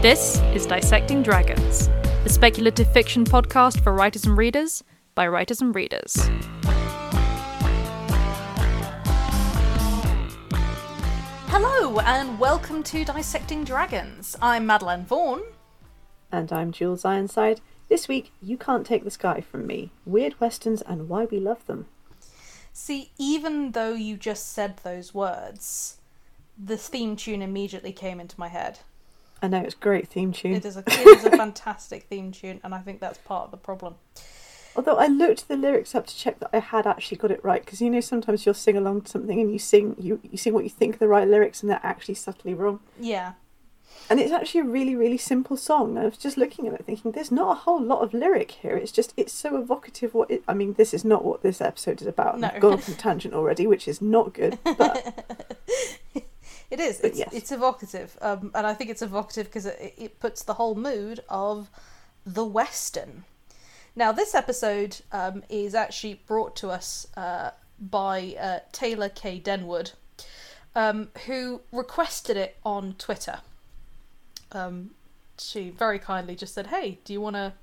This 0.00 0.38
is 0.54 0.64
Dissecting 0.64 1.24
Dragons, 1.24 1.88
the 2.22 2.28
speculative 2.28 2.92
fiction 2.92 3.24
podcast 3.24 3.82
for 3.82 3.92
writers 3.92 4.26
and 4.26 4.38
readers 4.38 4.84
by 5.16 5.26
writers 5.26 5.60
and 5.60 5.74
readers. 5.74 6.16
Hello, 11.48 11.98
and 11.98 12.38
welcome 12.38 12.84
to 12.84 13.04
Dissecting 13.04 13.64
Dragons. 13.64 14.36
I'm 14.40 14.66
Madeline 14.66 15.04
Vaughan. 15.04 15.42
And 16.30 16.52
I'm 16.52 16.70
Jules 16.70 17.04
Ironside. 17.04 17.60
This 17.88 18.06
week, 18.06 18.30
You 18.40 18.56
Can't 18.56 18.86
Take 18.86 19.02
the 19.02 19.10
Sky 19.10 19.40
from 19.40 19.66
Me 19.66 19.90
Weird 20.06 20.38
Westerns 20.38 20.80
and 20.82 21.08
Why 21.08 21.24
We 21.24 21.40
Love 21.40 21.66
Them. 21.66 21.86
See, 22.72 23.10
even 23.18 23.72
though 23.72 23.94
you 23.94 24.16
just 24.16 24.52
said 24.52 24.76
those 24.84 25.12
words, 25.12 25.96
the 26.56 26.76
theme 26.76 27.16
tune 27.16 27.42
immediately 27.42 27.92
came 27.92 28.20
into 28.20 28.38
my 28.38 28.46
head. 28.46 28.78
I 29.40 29.48
know, 29.48 29.60
it's 29.60 29.74
a 29.74 29.78
great 29.78 30.08
theme 30.08 30.32
tune. 30.32 30.54
It 30.54 30.64
is 30.64 30.76
a, 30.76 30.82
it 30.86 31.06
is 31.06 31.24
a 31.24 31.30
fantastic 31.30 32.02
theme 32.10 32.32
tune, 32.32 32.60
and 32.64 32.74
I 32.74 32.78
think 32.78 33.00
that's 33.00 33.18
part 33.18 33.46
of 33.46 33.50
the 33.50 33.56
problem. 33.56 33.94
Although 34.76 34.96
I 34.96 35.06
looked 35.06 35.48
the 35.48 35.56
lyrics 35.56 35.94
up 35.94 36.06
to 36.06 36.16
check 36.16 36.38
that 36.40 36.50
I 36.52 36.60
had 36.60 36.86
actually 36.86 37.16
got 37.16 37.30
it 37.30 37.44
right, 37.44 37.64
because 37.64 37.80
you 37.80 37.90
know 37.90 38.00
sometimes 38.00 38.46
you'll 38.46 38.54
sing 38.54 38.76
along 38.76 39.02
to 39.02 39.10
something 39.10 39.40
and 39.40 39.52
you 39.52 39.58
sing 39.58 39.96
you, 39.98 40.20
you 40.22 40.38
sing 40.38 40.54
what 40.54 40.64
you 40.64 40.70
think 40.70 40.96
are 40.96 40.98
the 40.98 41.08
right 41.08 41.26
lyrics 41.26 41.62
and 41.62 41.70
they're 41.70 41.80
actually 41.82 42.14
subtly 42.14 42.54
wrong. 42.54 42.80
Yeah. 43.00 43.32
And 44.10 44.20
it's 44.20 44.32
actually 44.32 44.60
a 44.60 44.64
really, 44.64 44.94
really 44.94 45.18
simple 45.18 45.56
song. 45.56 45.98
I 45.98 46.04
was 46.04 46.16
just 46.16 46.36
looking 46.38 46.66
at 46.66 46.74
it 46.74 46.86
thinking, 46.86 47.12
there's 47.12 47.32
not 47.32 47.50
a 47.50 47.60
whole 47.60 47.82
lot 47.82 48.00
of 48.00 48.14
lyric 48.14 48.52
here. 48.52 48.76
It's 48.76 48.92
just, 48.92 49.12
it's 49.16 49.32
so 49.32 49.60
evocative. 49.60 50.14
What 50.14 50.30
it, 50.30 50.42
I 50.48 50.54
mean, 50.54 50.74
this 50.74 50.94
is 50.94 51.04
not 51.04 51.24
what 51.24 51.42
this 51.42 51.60
episode 51.60 52.00
is 52.00 52.06
about. 52.06 52.38
No. 52.38 52.48
I've 52.48 52.60
gone 52.60 52.74
off 52.74 52.88
on 52.88 52.94
a 52.94 52.98
tangent 52.98 53.34
already, 53.34 53.66
which 53.66 53.86
is 53.86 54.00
not 54.00 54.32
good. 54.32 54.58
But 54.64 55.26
It 56.70 56.80
is. 56.80 57.00
It's, 57.00 57.18
yes. 57.18 57.30
it's 57.32 57.52
evocative, 57.52 58.18
um, 58.20 58.50
and 58.54 58.66
I 58.66 58.74
think 58.74 58.90
it's 58.90 59.00
evocative 59.02 59.46
because 59.46 59.66
it, 59.66 59.94
it 59.96 60.20
puts 60.20 60.42
the 60.42 60.54
whole 60.54 60.74
mood 60.74 61.20
of 61.28 61.70
the 62.26 62.44
Western. 62.44 63.24
Now, 63.96 64.12
this 64.12 64.34
episode 64.34 64.98
um, 65.10 65.42
is 65.48 65.74
actually 65.74 66.20
brought 66.26 66.54
to 66.56 66.68
us 66.70 67.06
uh, 67.16 67.50
by 67.80 68.36
uh, 68.38 68.58
Taylor 68.70 69.08
K. 69.08 69.40
Denwood, 69.40 69.92
um, 70.76 71.08
who 71.26 71.62
requested 71.72 72.36
it 72.36 72.58
on 72.64 72.94
Twitter. 72.98 73.40
Um, 74.52 74.90
she 75.38 75.70
very 75.70 75.98
kindly 75.98 76.36
just 76.36 76.54
said, 76.54 76.68
"Hey, 76.68 76.98
do 77.04 77.12
you 77.12 77.20
want 77.20 77.36
to? 77.36 77.54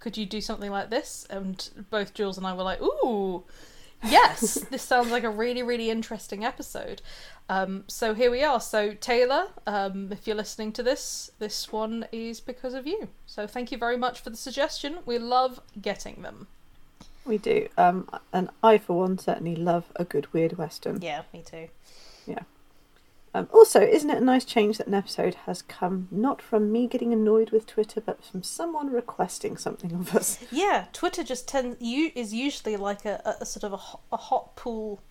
Could 0.00 0.16
you 0.16 0.26
do 0.26 0.40
something 0.40 0.70
like 0.70 0.90
this?" 0.90 1.26
And 1.30 1.86
both 1.90 2.14
Jules 2.14 2.36
and 2.36 2.46
I 2.46 2.52
were 2.52 2.62
like, 2.62 2.82
"Ooh, 2.82 3.44
yes, 4.04 4.54
this 4.70 4.82
sounds 4.82 5.10
like 5.10 5.24
a 5.24 5.30
really, 5.30 5.62
really 5.62 5.90
interesting 5.90 6.44
episode." 6.44 7.02
Um, 7.48 7.84
so 7.88 8.14
here 8.14 8.30
we 8.30 8.42
are. 8.42 8.60
So 8.60 8.94
Taylor, 8.94 9.48
um, 9.66 10.10
if 10.12 10.26
you're 10.26 10.36
listening 10.36 10.72
to 10.72 10.82
this, 10.82 11.30
this 11.38 11.70
one 11.70 12.06
is 12.10 12.40
because 12.40 12.72
of 12.74 12.86
you. 12.86 13.08
So 13.26 13.46
thank 13.46 13.70
you 13.70 13.76
very 13.78 13.96
much 13.98 14.20
for 14.20 14.30
the 14.30 14.36
suggestion. 14.36 14.98
We 15.04 15.18
love 15.18 15.60
getting 15.80 16.22
them. 16.22 16.46
we 17.26 17.36
do. 17.38 17.68
Um, 17.76 18.08
and 18.32 18.48
I, 18.62 18.78
for 18.78 18.98
one, 18.98 19.18
certainly 19.18 19.56
love 19.56 19.84
a 19.96 20.04
good 20.04 20.32
weird 20.32 20.56
western. 20.58 21.02
Yeah, 21.02 21.22
me 21.32 21.42
too. 21.44 21.68
Um, 23.36 23.48
also, 23.52 23.80
isn't 23.80 24.08
it 24.08 24.18
a 24.18 24.24
nice 24.24 24.44
change 24.44 24.78
that 24.78 24.86
an 24.86 24.94
episode 24.94 25.34
has 25.46 25.60
come 25.60 26.06
not 26.12 26.40
from 26.40 26.70
me 26.70 26.86
getting 26.86 27.12
annoyed 27.12 27.50
with 27.50 27.66
Twitter, 27.66 28.00
but 28.00 28.24
from 28.24 28.44
someone 28.44 28.92
requesting 28.92 29.56
something 29.56 29.92
of 29.92 30.14
us? 30.14 30.38
Yeah, 30.52 30.86
Twitter 30.92 31.24
just 31.24 31.48
tends 31.48 31.76
you 31.80 32.12
is 32.14 32.32
usually 32.32 32.76
like 32.76 33.04
a, 33.04 33.20
a, 33.24 33.42
a 33.42 33.46
sort 33.46 33.64
of 33.64 33.72
a, 33.72 34.14
a 34.14 34.16
hot 34.16 34.54
pool 34.54 35.02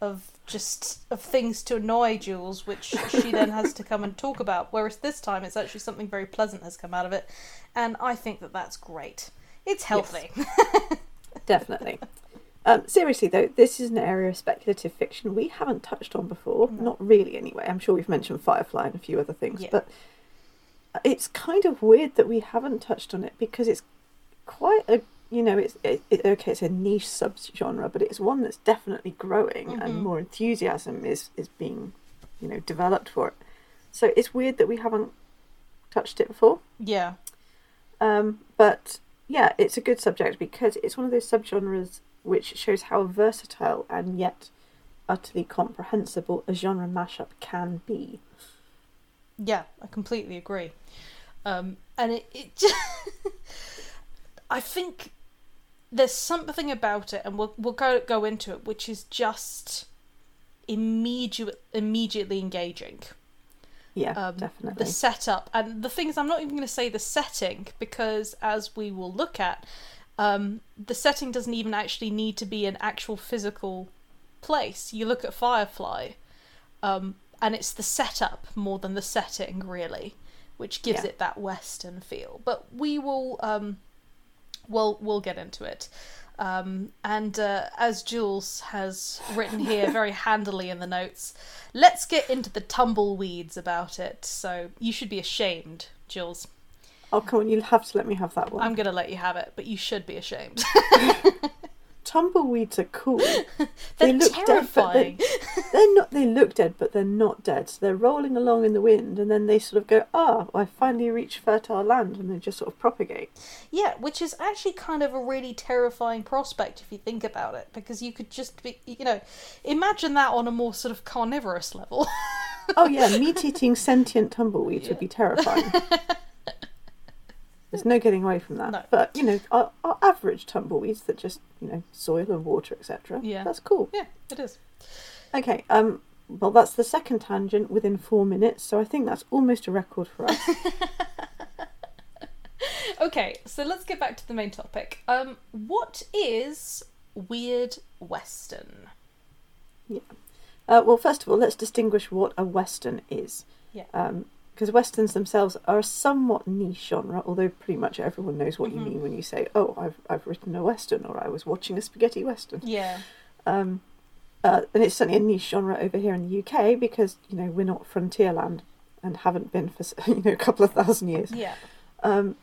of 0.00 0.30
just 0.46 1.00
of 1.10 1.20
things 1.20 1.62
to 1.64 1.76
annoy 1.76 2.16
Jules, 2.16 2.66
which 2.66 2.94
she 3.10 3.32
then 3.32 3.50
has 3.50 3.74
to 3.74 3.84
come 3.84 4.02
and 4.02 4.16
talk 4.16 4.40
about. 4.40 4.68
Whereas 4.72 4.96
this 4.96 5.20
time, 5.20 5.44
it's 5.44 5.56
actually 5.56 5.80
something 5.80 6.08
very 6.08 6.24
pleasant 6.24 6.62
has 6.62 6.78
come 6.78 6.94
out 6.94 7.04
of 7.04 7.12
it, 7.12 7.28
and 7.74 7.96
I 8.00 8.14
think 8.14 8.40
that 8.40 8.52
that's 8.54 8.78
great. 8.78 9.30
It's 9.66 9.84
healthy. 9.84 10.30
Definitely. 11.46 11.98
Um, 12.68 12.86
seriously, 12.86 13.28
though, 13.28 13.46
this 13.56 13.80
is 13.80 13.88
an 13.90 13.96
area 13.96 14.28
of 14.28 14.36
speculative 14.36 14.92
fiction 14.92 15.34
we 15.34 15.48
haven't 15.48 15.82
touched 15.82 16.14
on 16.14 16.28
before. 16.28 16.68
No. 16.70 16.82
Not 16.84 16.96
really, 17.00 17.36
anyway. 17.38 17.64
I'm 17.66 17.78
sure 17.78 17.94
we've 17.94 18.10
mentioned 18.10 18.42
Firefly 18.42 18.86
and 18.88 18.94
a 18.94 18.98
few 18.98 19.18
other 19.18 19.32
things, 19.32 19.62
Yeah. 19.62 19.70
but 19.72 19.88
it's 21.02 21.28
kind 21.28 21.64
of 21.64 21.80
weird 21.80 22.16
that 22.16 22.28
we 22.28 22.40
haven't 22.40 22.82
touched 22.82 23.14
on 23.14 23.24
it 23.24 23.32
because 23.38 23.68
it's 23.68 23.82
quite 24.44 24.82
a 24.88 25.00
you 25.30 25.42
know 25.42 25.56
it's 25.58 25.76
it, 25.84 26.02
it, 26.10 26.24
okay 26.24 26.52
it's 26.52 26.62
a 26.62 26.68
niche 26.70 27.04
subgenre 27.04 27.92
but 27.92 28.00
it's 28.00 28.18
one 28.18 28.40
that's 28.40 28.56
definitely 28.58 29.10
growing 29.18 29.68
Mhm. 29.68 29.84
and 29.84 30.02
more 30.02 30.18
enthusiasm 30.18 31.04
is 31.04 31.28
is 31.36 31.48
being 31.48 31.92
you 32.40 32.48
know 32.48 32.60
developed 32.60 33.10
for 33.10 33.28
it 33.28 33.34
so 33.92 34.10
it's 34.16 34.32
weird 34.32 34.56
that 34.56 34.66
we 34.66 34.78
haven't 34.78 35.12
touched 35.90 36.18
it 36.18 36.28
before 36.28 36.60
yeah, 36.80 37.12
um, 38.00 38.40
but 38.56 38.98
yeah, 39.28 39.52
it's 39.58 39.76
a 39.76 39.80
good 39.82 40.00
subject 40.00 40.38
because 40.38 40.78
it's 40.82 40.96
one 40.96 41.04
of 41.04 41.12
those 41.12 41.30
subgenres 41.30 42.00
which 42.22 42.56
shows 42.56 42.82
how 42.82 43.04
versatile 43.04 43.86
and 43.88 44.18
yet 44.18 44.50
utterly 45.08 45.44
comprehensible 45.44 46.44
a 46.46 46.54
genre 46.54 46.86
mashup 46.86 47.28
can 47.40 47.80
be. 47.86 48.20
yeah, 49.38 49.62
I 49.80 49.86
completely 49.86 50.36
agree. 50.36 50.72
Um, 51.44 51.76
and 51.96 52.12
it, 52.12 52.26
it 52.32 52.56
just, 52.56 52.74
I 54.50 54.60
think 54.60 55.12
there's 55.90 56.12
something 56.12 56.70
about 56.70 57.12
it, 57.12 57.22
and 57.24 57.38
we'll 57.38 57.54
we'll 57.56 57.72
go 57.72 58.00
go 58.06 58.24
into 58.24 58.52
it, 58.52 58.66
which 58.66 58.88
is 58.88 59.04
just 59.04 59.86
immediate 60.66 61.60
immediately 61.72 62.38
engaging. 62.40 63.00
Yeah, 63.94 64.12
um, 64.12 64.36
definitely. 64.36 64.84
the 64.84 64.90
setup 64.90 65.50
and 65.52 65.82
the 65.82 65.88
thing 65.88 66.08
is 66.08 66.16
i'm 66.16 66.28
not 66.28 66.38
even 66.38 66.50
going 66.50 66.62
to 66.62 66.68
say 66.68 66.88
the 66.88 67.00
setting 67.00 67.66
because 67.80 68.36
as 68.40 68.76
we 68.76 68.92
will 68.92 69.12
look 69.12 69.40
at 69.40 69.66
um, 70.18 70.60
the 70.76 70.94
setting 70.94 71.30
doesn't 71.30 71.54
even 71.54 71.72
actually 71.74 72.10
need 72.10 72.36
to 72.36 72.46
be 72.46 72.66
an 72.66 72.76
actual 72.80 73.16
physical 73.16 73.88
place 74.40 74.92
you 74.92 75.06
look 75.06 75.24
at 75.24 75.34
firefly 75.34 76.10
um, 76.82 77.14
and 77.40 77.54
it's 77.54 77.72
the 77.72 77.82
setup 77.82 78.46
more 78.54 78.78
than 78.78 78.94
the 78.94 79.02
setting 79.02 79.60
really 79.60 80.14
which 80.56 80.82
gives 80.82 81.02
Yeah. 81.04 81.10
it 81.10 81.18
that 81.18 81.38
western 81.38 82.00
feel 82.00 82.40
but 82.44 82.66
we 82.74 82.98
will 82.98 83.38
um, 83.40 83.78
we'll 84.68 84.98
we'll 85.00 85.20
get 85.20 85.38
into 85.38 85.64
it 85.64 85.88
um, 86.40 86.92
and 87.02 87.36
uh, 87.38 87.64
as 87.78 88.02
Jules 88.04 88.60
has 88.60 89.20
written 89.34 89.58
here 89.58 89.90
very 89.92 90.12
handily 90.12 90.70
in 90.70 90.78
the 90.78 90.86
notes, 90.86 91.34
let's 91.74 92.06
get 92.06 92.30
into 92.30 92.48
the 92.48 92.60
tumbleweeds 92.60 93.56
about 93.56 93.98
it. 93.98 94.24
So 94.24 94.70
you 94.78 94.92
should 94.92 95.08
be 95.08 95.18
ashamed, 95.18 95.86
Jules. 96.06 96.46
Oh, 97.12 97.20
come 97.20 97.40
on, 97.40 97.48
you'll 97.48 97.62
have 97.62 97.84
to 97.86 97.96
let 97.98 98.06
me 98.06 98.14
have 98.16 98.34
that 98.34 98.52
one. 98.52 98.62
I'm 98.64 98.74
going 98.74 98.86
to 98.86 98.92
let 98.92 99.10
you 99.10 99.16
have 99.16 99.36
it, 99.36 99.52
but 99.56 99.66
you 99.66 99.76
should 99.76 100.06
be 100.06 100.16
ashamed. 100.16 100.62
Tumbleweeds 102.04 102.78
are 102.78 102.84
cool. 102.84 103.18
They're 103.98 104.14
look 104.14 104.32
dead, 104.32 104.34
but 104.34 104.34
they're- 104.34 104.44
terrifying. 104.46 105.20
They're 105.72 105.94
not. 105.94 106.10
They 106.10 106.24
look 106.24 106.54
dead, 106.54 106.74
but 106.78 106.92
they're 106.92 107.04
not 107.04 107.42
dead. 107.44 107.68
So 107.68 107.76
they're 107.82 107.94
rolling 107.94 108.34
along 108.34 108.64
in 108.64 108.72
the 108.72 108.80
wind, 108.80 109.18
and 109.18 109.30
then 109.30 109.46
they 109.46 109.58
sort 109.58 109.82
of 109.82 109.86
go, 109.86 110.06
"Ah, 110.14 110.46
I 110.54 110.64
finally 110.64 111.10
reached 111.10 111.40
fertile 111.40 111.82
land," 111.82 112.16
and 112.16 112.30
they 112.30 112.38
just 112.38 112.56
sort 112.56 112.72
of 112.72 112.78
propagate. 112.78 113.30
Yeah, 113.70 113.92
which 113.98 114.22
is 114.22 114.34
actually 114.40 114.72
kind 114.72 115.02
of 115.02 115.12
a 115.12 115.22
really 115.22 115.52
terrifying 115.52 116.22
prospect 116.22 116.80
if 116.80 116.90
you 116.90 116.96
think 116.96 117.22
about 117.24 117.54
it, 117.54 117.68
because 117.74 118.00
you 118.00 118.12
could 118.12 118.30
just 118.30 118.62
be, 118.62 118.78
you 118.86 119.04
know, 119.04 119.20
imagine 119.64 120.14
that 120.14 120.30
on 120.30 120.48
a 120.48 120.52
more 120.52 120.72
sort 120.72 120.92
of 120.92 121.04
carnivorous 121.04 121.74
level. 121.74 122.06
Oh 122.76 122.86
yeah, 122.86 123.16
meat-eating 123.18 123.74
sentient 123.76 124.30
tumbleweeds 124.32 124.88
would 124.88 124.98
be 124.98 125.08
terrifying. 125.08 125.70
There's 127.70 127.84
no 127.84 127.98
getting 127.98 128.24
away 128.24 128.38
from 128.38 128.56
that. 128.56 128.72
No. 128.72 128.82
But 128.90 129.14
you 129.14 129.22
know, 129.22 129.40
our, 129.50 129.70
our 129.84 129.98
average 130.02 130.46
tumbleweeds 130.46 131.02
that 131.02 131.16
just 131.18 131.40
you 131.60 131.68
know 131.68 131.82
soil 131.92 132.30
and 132.30 132.44
water, 132.44 132.76
etc. 132.78 133.20
Yeah. 133.22 133.44
that's 133.44 133.60
cool. 133.60 133.90
yeah, 133.92 134.06
it 134.30 134.38
is. 134.38 134.58
Okay, 135.34 135.64
um, 135.68 136.00
well 136.28 136.50
that's 136.50 136.72
the 136.72 136.84
second 136.84 137.20
tangent 137.20 137.70
within 137.70 137.98
four 137.98 138.24
minutes, 138.24 138.62
so 138.62 138.80
I 138.80 138.84
think 138.84 139.06
that's 139.06 139.24
almost 139.30 139.66
a 139.66 139.70
record 139.70 140.08
for 140.08 140.30
us. 140.30 140.40
Okay, 143.00 143.36
so 143.44 143.62
let's 143.64 143.84
get 143.84 144.00
back 144.00 144.16
to 144.16 144.26
the 144.26 144.34
main 144.34 144.50
topic. 144.50 145.02
Um, 145.06 145.36
what 145.52 146.02
is 146.12 146.84
weird 147.14 147.78
western? 148.00 148.88
uh, 149.90 150.82
well, 150.84 150.96
first 150.96 151.22
of 151.22 151.28
all, 151.28 151.36
let's 151.38 151.54
distinguish 151.54 152.10
what 152.10 152.32
a 152.36 152.44
western 152.44 153.02
is. 153.08 153.44
Yeah. 153.72 153.84
Um, 153.94 154.24
because 154.58 154.72
westerns 154.72 155.12
themselves 155.12 155.56
are 155.68 155.78
a 155.78 155.84
somewhat 155.84 156.44
niche 156.48 156.84
genre, 156.88 157.22
although 157.24 157.48
pretty 157.48 157.76
much 157.78 158.00
everyone 158.00 158.36
knows 158.36 158.58
what 158.58 158.70
Mhm. 158.70 158.74
you 158.74 158.80
mean 158.80 159.02
when 159.02 159.12
you 159.12 159.22
say, 159.22 159.46
"Oh, 159.54 159.72
I've 159.76 160.00
I've 160.10 160.26
written 160.26 160.56
a 160.56 160.64
western," 160.64 161.04
or 161.04 161.22
"I 161.22 161.28
was 161.28 161.46
watching 161.46 161.78
a 161.78 161.80
spaghetti 161.80 162.24
western." 162.24 162.60
Yeah. 162.64 162.98
Um, 163.46 163.82
uh, 164.42 164.62
and 164.74 164.82
it's 164.82 164.96
certainly 164.96 165.18
a 165.20 165.22
niche 165.22 165.48
genre 165.48 165.78
over 165.78 165.96
here 165.96 166.12
in 166.12 166.28
the 166.28 166.36
UK 166.38 166.74
because 166.74 167.18
you 167.28 167.36
know 167.38 167.46
we're 167.52 167.64
not 167.64 167.86
frontier 167.86 168.32
land 168.32 168.62
and 169.00 169.18
haven't 169.18 169.52
been 169.52 169.68
for 169.68 169.84
you 170.10 170.22
know 170.24 170.32
a 170.32 170.36
couple 170.36 170.64
of 170.64 170.72
thousand 170.72 171.06
years. 171.06 171.30
Yeah. 171.30 171.54
Um, 172.02 172.34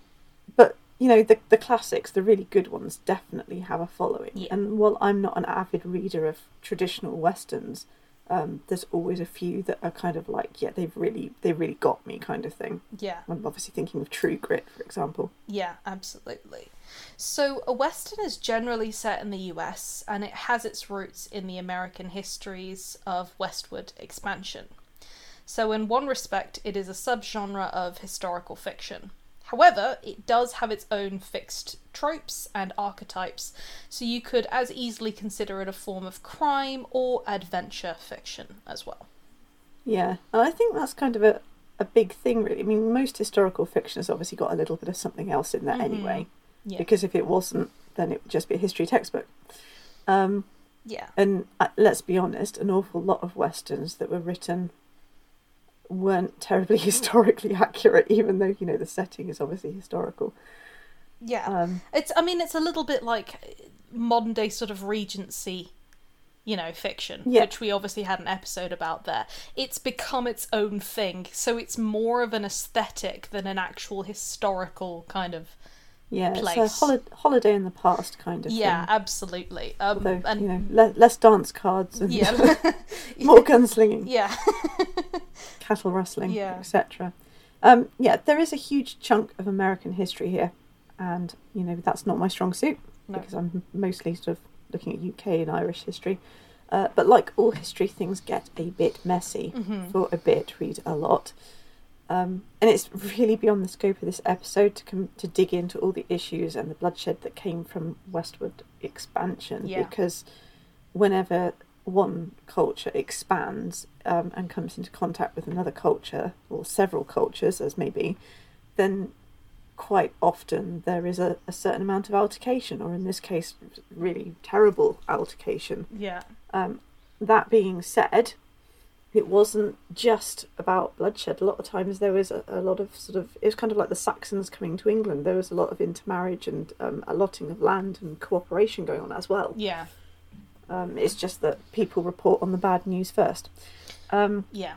but 0.56 0.78
you 1.00 1.10
know 1.10 1.22
the 1.22 1.38
the 1.50 1.58
classics, 1.58 2.12
the 2.12 2.24
really 2.24 2.48
good 2.50 2.70
ones, 2.70 3.00
definitely 3.06 3.60
have 3.60 3.82
a 3.82 3.88
following. 3.88 4.32
Yeah. 4.36 4.48
And 4.52 4.78
while 4.78 4.98
I'm 5.02 5.22
not 5.22 5.38
an 5.38 5.44
avid 5.44 5.86
reader 5.86 6.26
of 6.28 6.38
traditional 6.62 7.18
westerns, 7.18 7.86
um, 8.30 8.62
there's 8.68 8.86
always 8.92 9.20
a 9.20 9.26
few 9.26 9.62
that 9.64 9.78
are 9.84 9.92
kind 9.92 10.16
of 10.16 10.28
like, 10.28 10.62
yeah, 10.62 10.72
they've 10.74 10.96
really 10.96 11.32
they 11.42 11.54
really 11.54 11.76
got 11.76 12.06
me 12.08 12.18
kind 12.18 12.46
of 12.46 12.54
thing. 12.54 12.82
Yeah. 12.98 13.20
I'm 13.30 13.46
obviously 13.46 13.74
thinking 13.74 14.02
of 14.02 14.10
True 14.10 14.38
Grit, 14.38 14.66
for 14.76 14.84
example. 14.84 15.32
Yeah, 15.48 15.76
absolutely. 15.86 16.70
So, 17.18 17.62
a 17.68 17.74
Western 17.74 18.26
is 18.26 18.38
generally 18.38 18.92
set 18.92 19.22
in 19.22 19.30
the 19.30 19.38
US 19.54 20.04
and 20.08 20.24
it 20.24 20.32
has 20.32 20.66
its 20.66 20.90
roots 20.90 21.28
in 21.28 21.48
the 21.48 21.58
American 21.58 22.10
histories 22.10 22.98
of 23.06 23.36
westward 23.38 23.94
expansion. 23.98 24.66
So, 25.46 25.72
in 25.72 25.88
one 25.88 26.08
respect, 26.08 26.60
it 26.64 26.76
is 26.76 26.90
a 26.90 26.94
subgenre 26.94 27.72
of 27.72 28.00
historical 28.00 28.56
fiction. 28.56 29.12
However, 29.50 30.00
it 30.02 30.26
does 30.26 30.54
have 30.54 30.72
its 30.72 30.88
own 30.92 31.20
fixed 31.20 31.78
tropes 31.94 32.48
and 32.56 32.74
archetypes, 32.78 33.54
so 33.90 34.04
you 34.04 34.20
could 34.22 34.48
as 34.52 34.72
easily 34.72 35.12
consider 35.12 35.62
it 35.62 35.68
a 35.68 35.74
form 35.74 36.06
of 36.06 36.24
crime 36.24 36.86
or 36.90 37.22
adventure 37.28 37.96
fiction 38.00 38.56
as 38.66 38.86
well. 38.88 39.06
Yeah, 39.86 40.18
and 40.34 40.42
I 40.42 40.50
think 40.50 40.74
that's 40.74 40.96
kind 40.96 41.16
of 41.16 41.22
a, 41.24 41.42
a 41.80 41.86
big 41.86 42.12
thing, 42.14 42.44
really. 42.44 42.62
I 42.62 42.64
mean, 42.64 42.92
most 42.92 43.20
historical 43.20 43.68
fiction 43.68 44.00
has 44.00 44.10
obviously 44.10 44.36
got 44.36 44.52
a 44.52 44.56
little 44.56 44.78
bit 44.78 44.90
of 44.90 44.98
something 44.98 45.32
else 45.32 45.54
in 45.54 45.66
there 45.66 45.76
Mhm. 45.78 45.82
anyway, 45.84 46.28
Yeah. 46.66 46.80
because 46.80 47.04
if 47.04 47.14
it 47.14 47.28
wasn't, 47.28 47.70
then 47.94 48.12
it 48.12 48.24
would 48.24 48.32
just 48.32 48.50
be 48.50 48.56
a 48.56 48.60
history 48.60 48.88
textbook. 48.88 49.28
Um, 50.08 50.44
Yeah. 50.86 51.10
and 51.16 51.48
uh, 51.60 51.68
let's 51.78 52.02
be 52.02 52.18
honest, 52.18 52.58
an 52.58 52.72
awful 52.72 53.02
lot 53.02 53.22
of 53.22 53.36
westerns 53.36 53.96
that 53.98 54.10
were 54.10 54.20
written 54.20 54.72
weren't 55.90 56.40
terribly 56.42 56.78
historically 56.90 57.54
accurate, 57.54 58.08
even 58.10 58.40
though 58.40 58.56
you 58.60 58.66
know 58.68 58.78
the 58.78 58.86
setting 58.86 59.30
is 59.30 59.40
obviously 59.42 59.72
historical. 59.72 60.34
Yeah. 61.22 61.46
Um, 61.48 61.82
It's 61.94 62.12
I 62.16 62.22
mean 62.22 62.42
it's 62.42 62.56
a 62.56 62.60
little 62.60 62.84
bit 62.84 63.04
like 63.04 63.40
modern 63.92 64.34
day 64.34 64.50
sort 64.50 64.70
of 64.72 64.84
regency 64.84 65.70
you 66.44 66.56
know 66.58 66.72
fiction 66.74 67.22
Yeah. 67.26 67.42
which 67.42 67.60
we 67.60 67.72
obviously 67.72 68.04
had 68.04 68.20
an 68.20 68.28
episode 68.28 68.72
about 68.72 69.06
there 69.06 69.26
it's 69.56 69.78
become 69.80 70.28
its 70.28 70.48
own 70.54 70.80
thing 70.80 71.26
so 71.32 71.58
it's 71.58 71.78
more 71.78 72.22
of 72.22 72.34
an 72.34 72.44
aesthetic 72.46 73.30
than 73.32 73.48
an 73.48 73.58
actual 73.58 74.04
historical 74.04 75.06
kind 75.08 75.34
of 75.34 75.56
yeah, 76.10 76.32
Place. 76.34 76.58
it's 76.58 76.82
a 76.82 76.86
holi- 76.86 77.00
holiday 77.14 77.54
in 77.56 77.64
the 77.64 77.72
past 77.72 78.18
kind 78.20 78.46
of 78.46 78.52
thing. 78.52 78.60
yeah 78.62 78.86
thing. 78.86 78.96
absolutely 78.96 79.76
um 79.80 79.98
Although 79.98 80.22
and 80.26 80.42
you 80.42 80.48
know, 80.48 80.62
le- 80.70 80.94
less 80.96 81.18
dance 81.18 81.52
cards 81.52 82.00
and 82.02 82.14
yeah 82.14 82.32
more 83.20 83.44
gunslinging. 83.44 84.04
yeah 84.06 84.34
cattle 85.60 85.92
rustling, 85.92 86.32
Yeah. 86.32 86.56
etc. 86.60 87.14
Um, 87.64 87.90
yeah, 87.98 88.18
there 88.24 88.38
is 88.40 88.54
a 88.54 88.58
huge 88.58 89.00
chunk 89.00 89.34
of 89.40 89.48
American 89.48 89.94
history 89.94 90.30
here, 90.30 90.52
and 91.00 91.34
you 91.54 91.64
know 91.64 91.76
that's 91.76 92.06
not 92.06 92.18
my 92.20 92.28
strong 92.28 92.54
suit 92.54 92.78
No. 93.08 93.18
because 93.18 93.34
I'm 93.34 93.64
mostly 93.74 94.14
sort 94.16 94.38
of 94.38 94.40
looking 94.72 94.94
at 94.94 95.00
UK 95.04 95.28
and 95.42 95.50
Irish 95.50 95.84
history. 95.84 96.20
Uh, 96.72 96.90
but 96.96 97.08
like 97.08 97.32
all 97.38 97.52
history, 97.52 97.88
things 97.88 98.20
get 98.20 98.50
a 98.58 98.64
bit 98.66 99.00
messy 99.06 99.54
Mhm. 99.56 99.92
for 99.92 100.10
a 100.12 100.18
bit. 100.18 100.54
Read 100.60 100.80
a 100.86 100.96
lot, 100.96 101.34
um, 102.10 102.44
and 102.62 102.70
it's 102.70 102.90
really 103.18 103.36
beyond 103.36 103.64
the 103.64 103.70
scope 103.70 104.02
of 104.02 104.06
this 104.06 104.22
episode 104.26 104.76
to 104.76 104.84
com- 104.84 105.10
to 105.18 105.28
dig 105.28 105.54
into 105.54 105.80
all 105.80 105.92
the 105.92 106.06
issues 106.10 106.56
and 106.56 106.70
the 106.70 106.76
bloodshed 106.76 107.22
that 107.22 107.36
came 107.36 107.64
from 107.64 107.98
westward 108.12 108.64
expansion. 108.82 109.68
Yeah. 109.68 109.84
Because 109.84 110.24
whenever 110.94 111.54
one 111.84 112.32
culture 112.48 112.92
expands 112.94 113.88
um, 114.06 114.32
and 114.36 114.50
comes 114.50 114.78
into 114.78 114.90
contact 114.92 115.36
with 115.36 115.48
another 115.48 115.72
culture 115.72 116.34
or 116.50 116.66
several 116.66 117.04
cultures, 117.04 117.62
as 117.62 117.78
maybe 117.78 118.18
then 118.76 119.12
quite 119.78 120.14
often 120.22 120.82
there 120.86 121.06
is 121.06 121.20
a, 121.20 121.38
a 121.48 121.52
certain 121.52 121.82
amount 121.82 122.08
of 122.10 122.16
altercation, 122.16 122.82
or 122.82 122.94
in 122.94 123.04
this 123.04 123.20
case, 123.20 123.56
really 123.96 124.36
terrible 124.42 125.00
altercation. 125.10 125.86
yeah 125.96 126.22
Um, 126.54 126.80
that 127.20 127.50
being 127.50 127.82
said, 127.82 128.34
it 129.16 129.28
wasn't 129.28 129.78
just 129.94 130.46
about 130.58 130.98
bloodshed. 130.98 131.42
A 131.42 131.46
lot 131.46 131.60
of 131.60 131.66
times 131.66 132.00
there 132.00 132.12
was 132.12 132.32
a, 132.32 132.44
a 132.48 132.62
lot 132.62 132.80
of 132.80 132.96
sort 132.96 133.18
of, 133.18 133.38
it 133.42 133.46
was 133.46 133.56
kind 133.56 133.72
of 133.72 133.78
like 133.78 133.90
the 133.90 133.96
Saxons 133.96 134.50
coming 134.50 134.78
to 134.78 134.90
England. 134.90 135.26
There 135.26 135.36
was 135.36 135.52
a 135.52 135.56
lot 135.56 135.72
of 135.72 135.80
intermarriage 135.80 136.48
and 136.48 136.74
um, 136.80 137.04
allotting 137.08 137.50
of 137.50 137.62
land 137.62 138.00
and 138.02 138.20
cooperation 138.20 138.86
going 138.86 139.02
on 139.02 139.12
as 139.12 139.30
well. 139.30 139.54
yeah 139.56 139.86
Um, 140.70 140.98
it's 140.98 141.16
just 141.16 141.42
that 141.42 141.60
people 141.72 142.04
report 142.04 142.42
on 142.42 142.52
the 142.52 142.58
bad 142.58 142.86
news 142.86 143.10
first. 143.10 143.50
Um, 144.12 144.46
yeah 144.52 144.76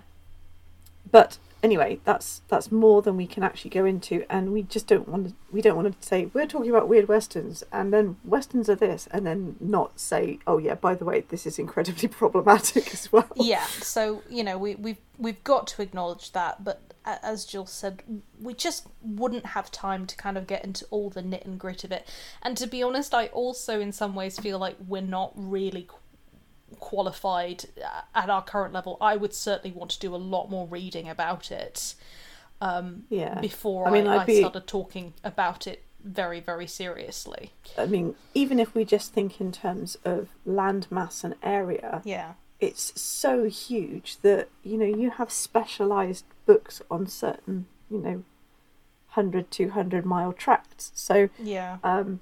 but 1.10 1.38
anyway, 1.62 2.00
that's 2.04 2.42
that's 2.48 2.70
more 2.72 3.02
than 3.02 3.16
we 3.16 3.26
can 3.26 3.42
actually 3.42 3.70
go 3.70 3.84
into, 3.84 4.24
and 4.30 4.52
we 4.52 4.62
just 4.62 4.86
don't 4.86 5.08
want 5.08 5.28
to. 5.28 5.34
We 5.50 5.60
don't 5.60 5.76
want 5.76 6.00
to 6.00 6.06
say 6.06 6.30
we're 6.32 6.46
talking 6.46 6.70
about 6.70 6.88
weird 6.88 7.08
westerns, 7.08 7.64
and 7.72 7.92
then 7.92 8.16
westerns 8.24 8.68
are 8.68 8.74
this, 8.74 9.08
and 9.10 9.26
then 9.26 9.56
not 9.60 9.98
say, 9.98 10.38
oh 10.46 10.58
yeah, 10.58 10.74
by 10.74 10.94
the 10.94 11.04
way, 11.04 11.24
this 11.28 11.46
is 11.46 11.58
incredibly 11.58 12.08
problematic 12.08 12.92
as 12.92 13.12
well. 13.12 13.28
yeah 13.36 13.64
so 13.82 14.22
you 14.28 14.42
know 14.42 14.58
we, 14.58 14.74
we've 14.74 14.98
we've 15.18 15.42
got 15.44 15.66
to 15.66 15.82
acknowledge 15.82 16.32
that 16.32 16.62
but 16.62 16.94
as 17.04 17.44
jill 17.44 17.66
said 17.66 18.02
we 18.40 18.52
just 18.54 18.86
wouldn't 19.02 19.46
have 19.46 19.70
time 19.70 20.06
to 20.06 20.16
kind 20.16 20.36
of 20.36 20.46
get 20.46 20.64
into 20.64 20.84
all 20.90 21.08
the 21.10 21.22
knit 21.22 21.44
and 21.44 21.58
grit 21.58 21.84
of 21.84 21.90
it 21.92 22.06
and 22.42 22.56
to 22.56 22.66
be 22.66 22.82
honest 22.82 23.14
i 23.14 23.26
also 23.28 23.80
in 23.80 23.92
some 23.92 24.14
ways 24.14 24.38
feel 24.38 24.58
like 24.58 24.76
we're 24.86 25.00
not 25.00 25.32
really 25.34 25.88
qualified 26.80 27.64
uh, 27.84 28.02
at 28.14 28.28
our 28.30 28.42
current 28.42 28.72
level 28.74 28.96
i 29.00 29.16
would 29.16 29.34
certainly 29.34 29.74
want 29.76 29.90
to 29.90 29.98
do 29.98 30.14
a 30.14 30.16
lot 30.16 30.50
more 30.50 30.66
reading 30.66 31.08
about 31.08 31.50
it 31.50 31.94
um, 32.60 33.04
Yeah. 33.08 33.40
before 33.40 33.86
I 33.86 33.90
I, 33.90 33.92
mean, 33.92 34.06
I, 34.06 34.16
I'd 34.18 34.26
be- 34.26 34.40
started 34.40 34.66
talking 34.66 35.14
about 35.22 35.66
it 35.66 35.84
very 36.02 36.40
very 36.40 36.66
seriously. 36.66 37.52
I 37.76 37.86
mean, 37.86 38.14
even 38.34 38.58
if 38.58 38.74
we 38.74 38.84
just 38.84 39.12
think 39.12 39.40
in 39.40 39.52
terms 39.52 39.96
of 40.04 40.28
land 40.46 40.86
mass 40.90 41.24
and 41.24 41.34
area, 41.42 42.02
yeah. 42.04 42.34
it's 42.60 42.98
so 43.00 43.44
huge 43.44 44.18
that 44.22 44.48
you 44.62 44.76
know 44.78 44.86
you 44.86 45.10
have 45.10 45.30
specialized 45.30 46.24
books 46.46 46.80
on 46.90 47.06
certain 47.06 47.66
you 47.90 47.98
know 47.98 48.24
100 49.14 49.50
200 49.50 50.06
mile 50.06 50.32
tracts. 50.32 50.92
So 50.94 51.28
yeah. 51.38 51.78
um, 51.82 52.20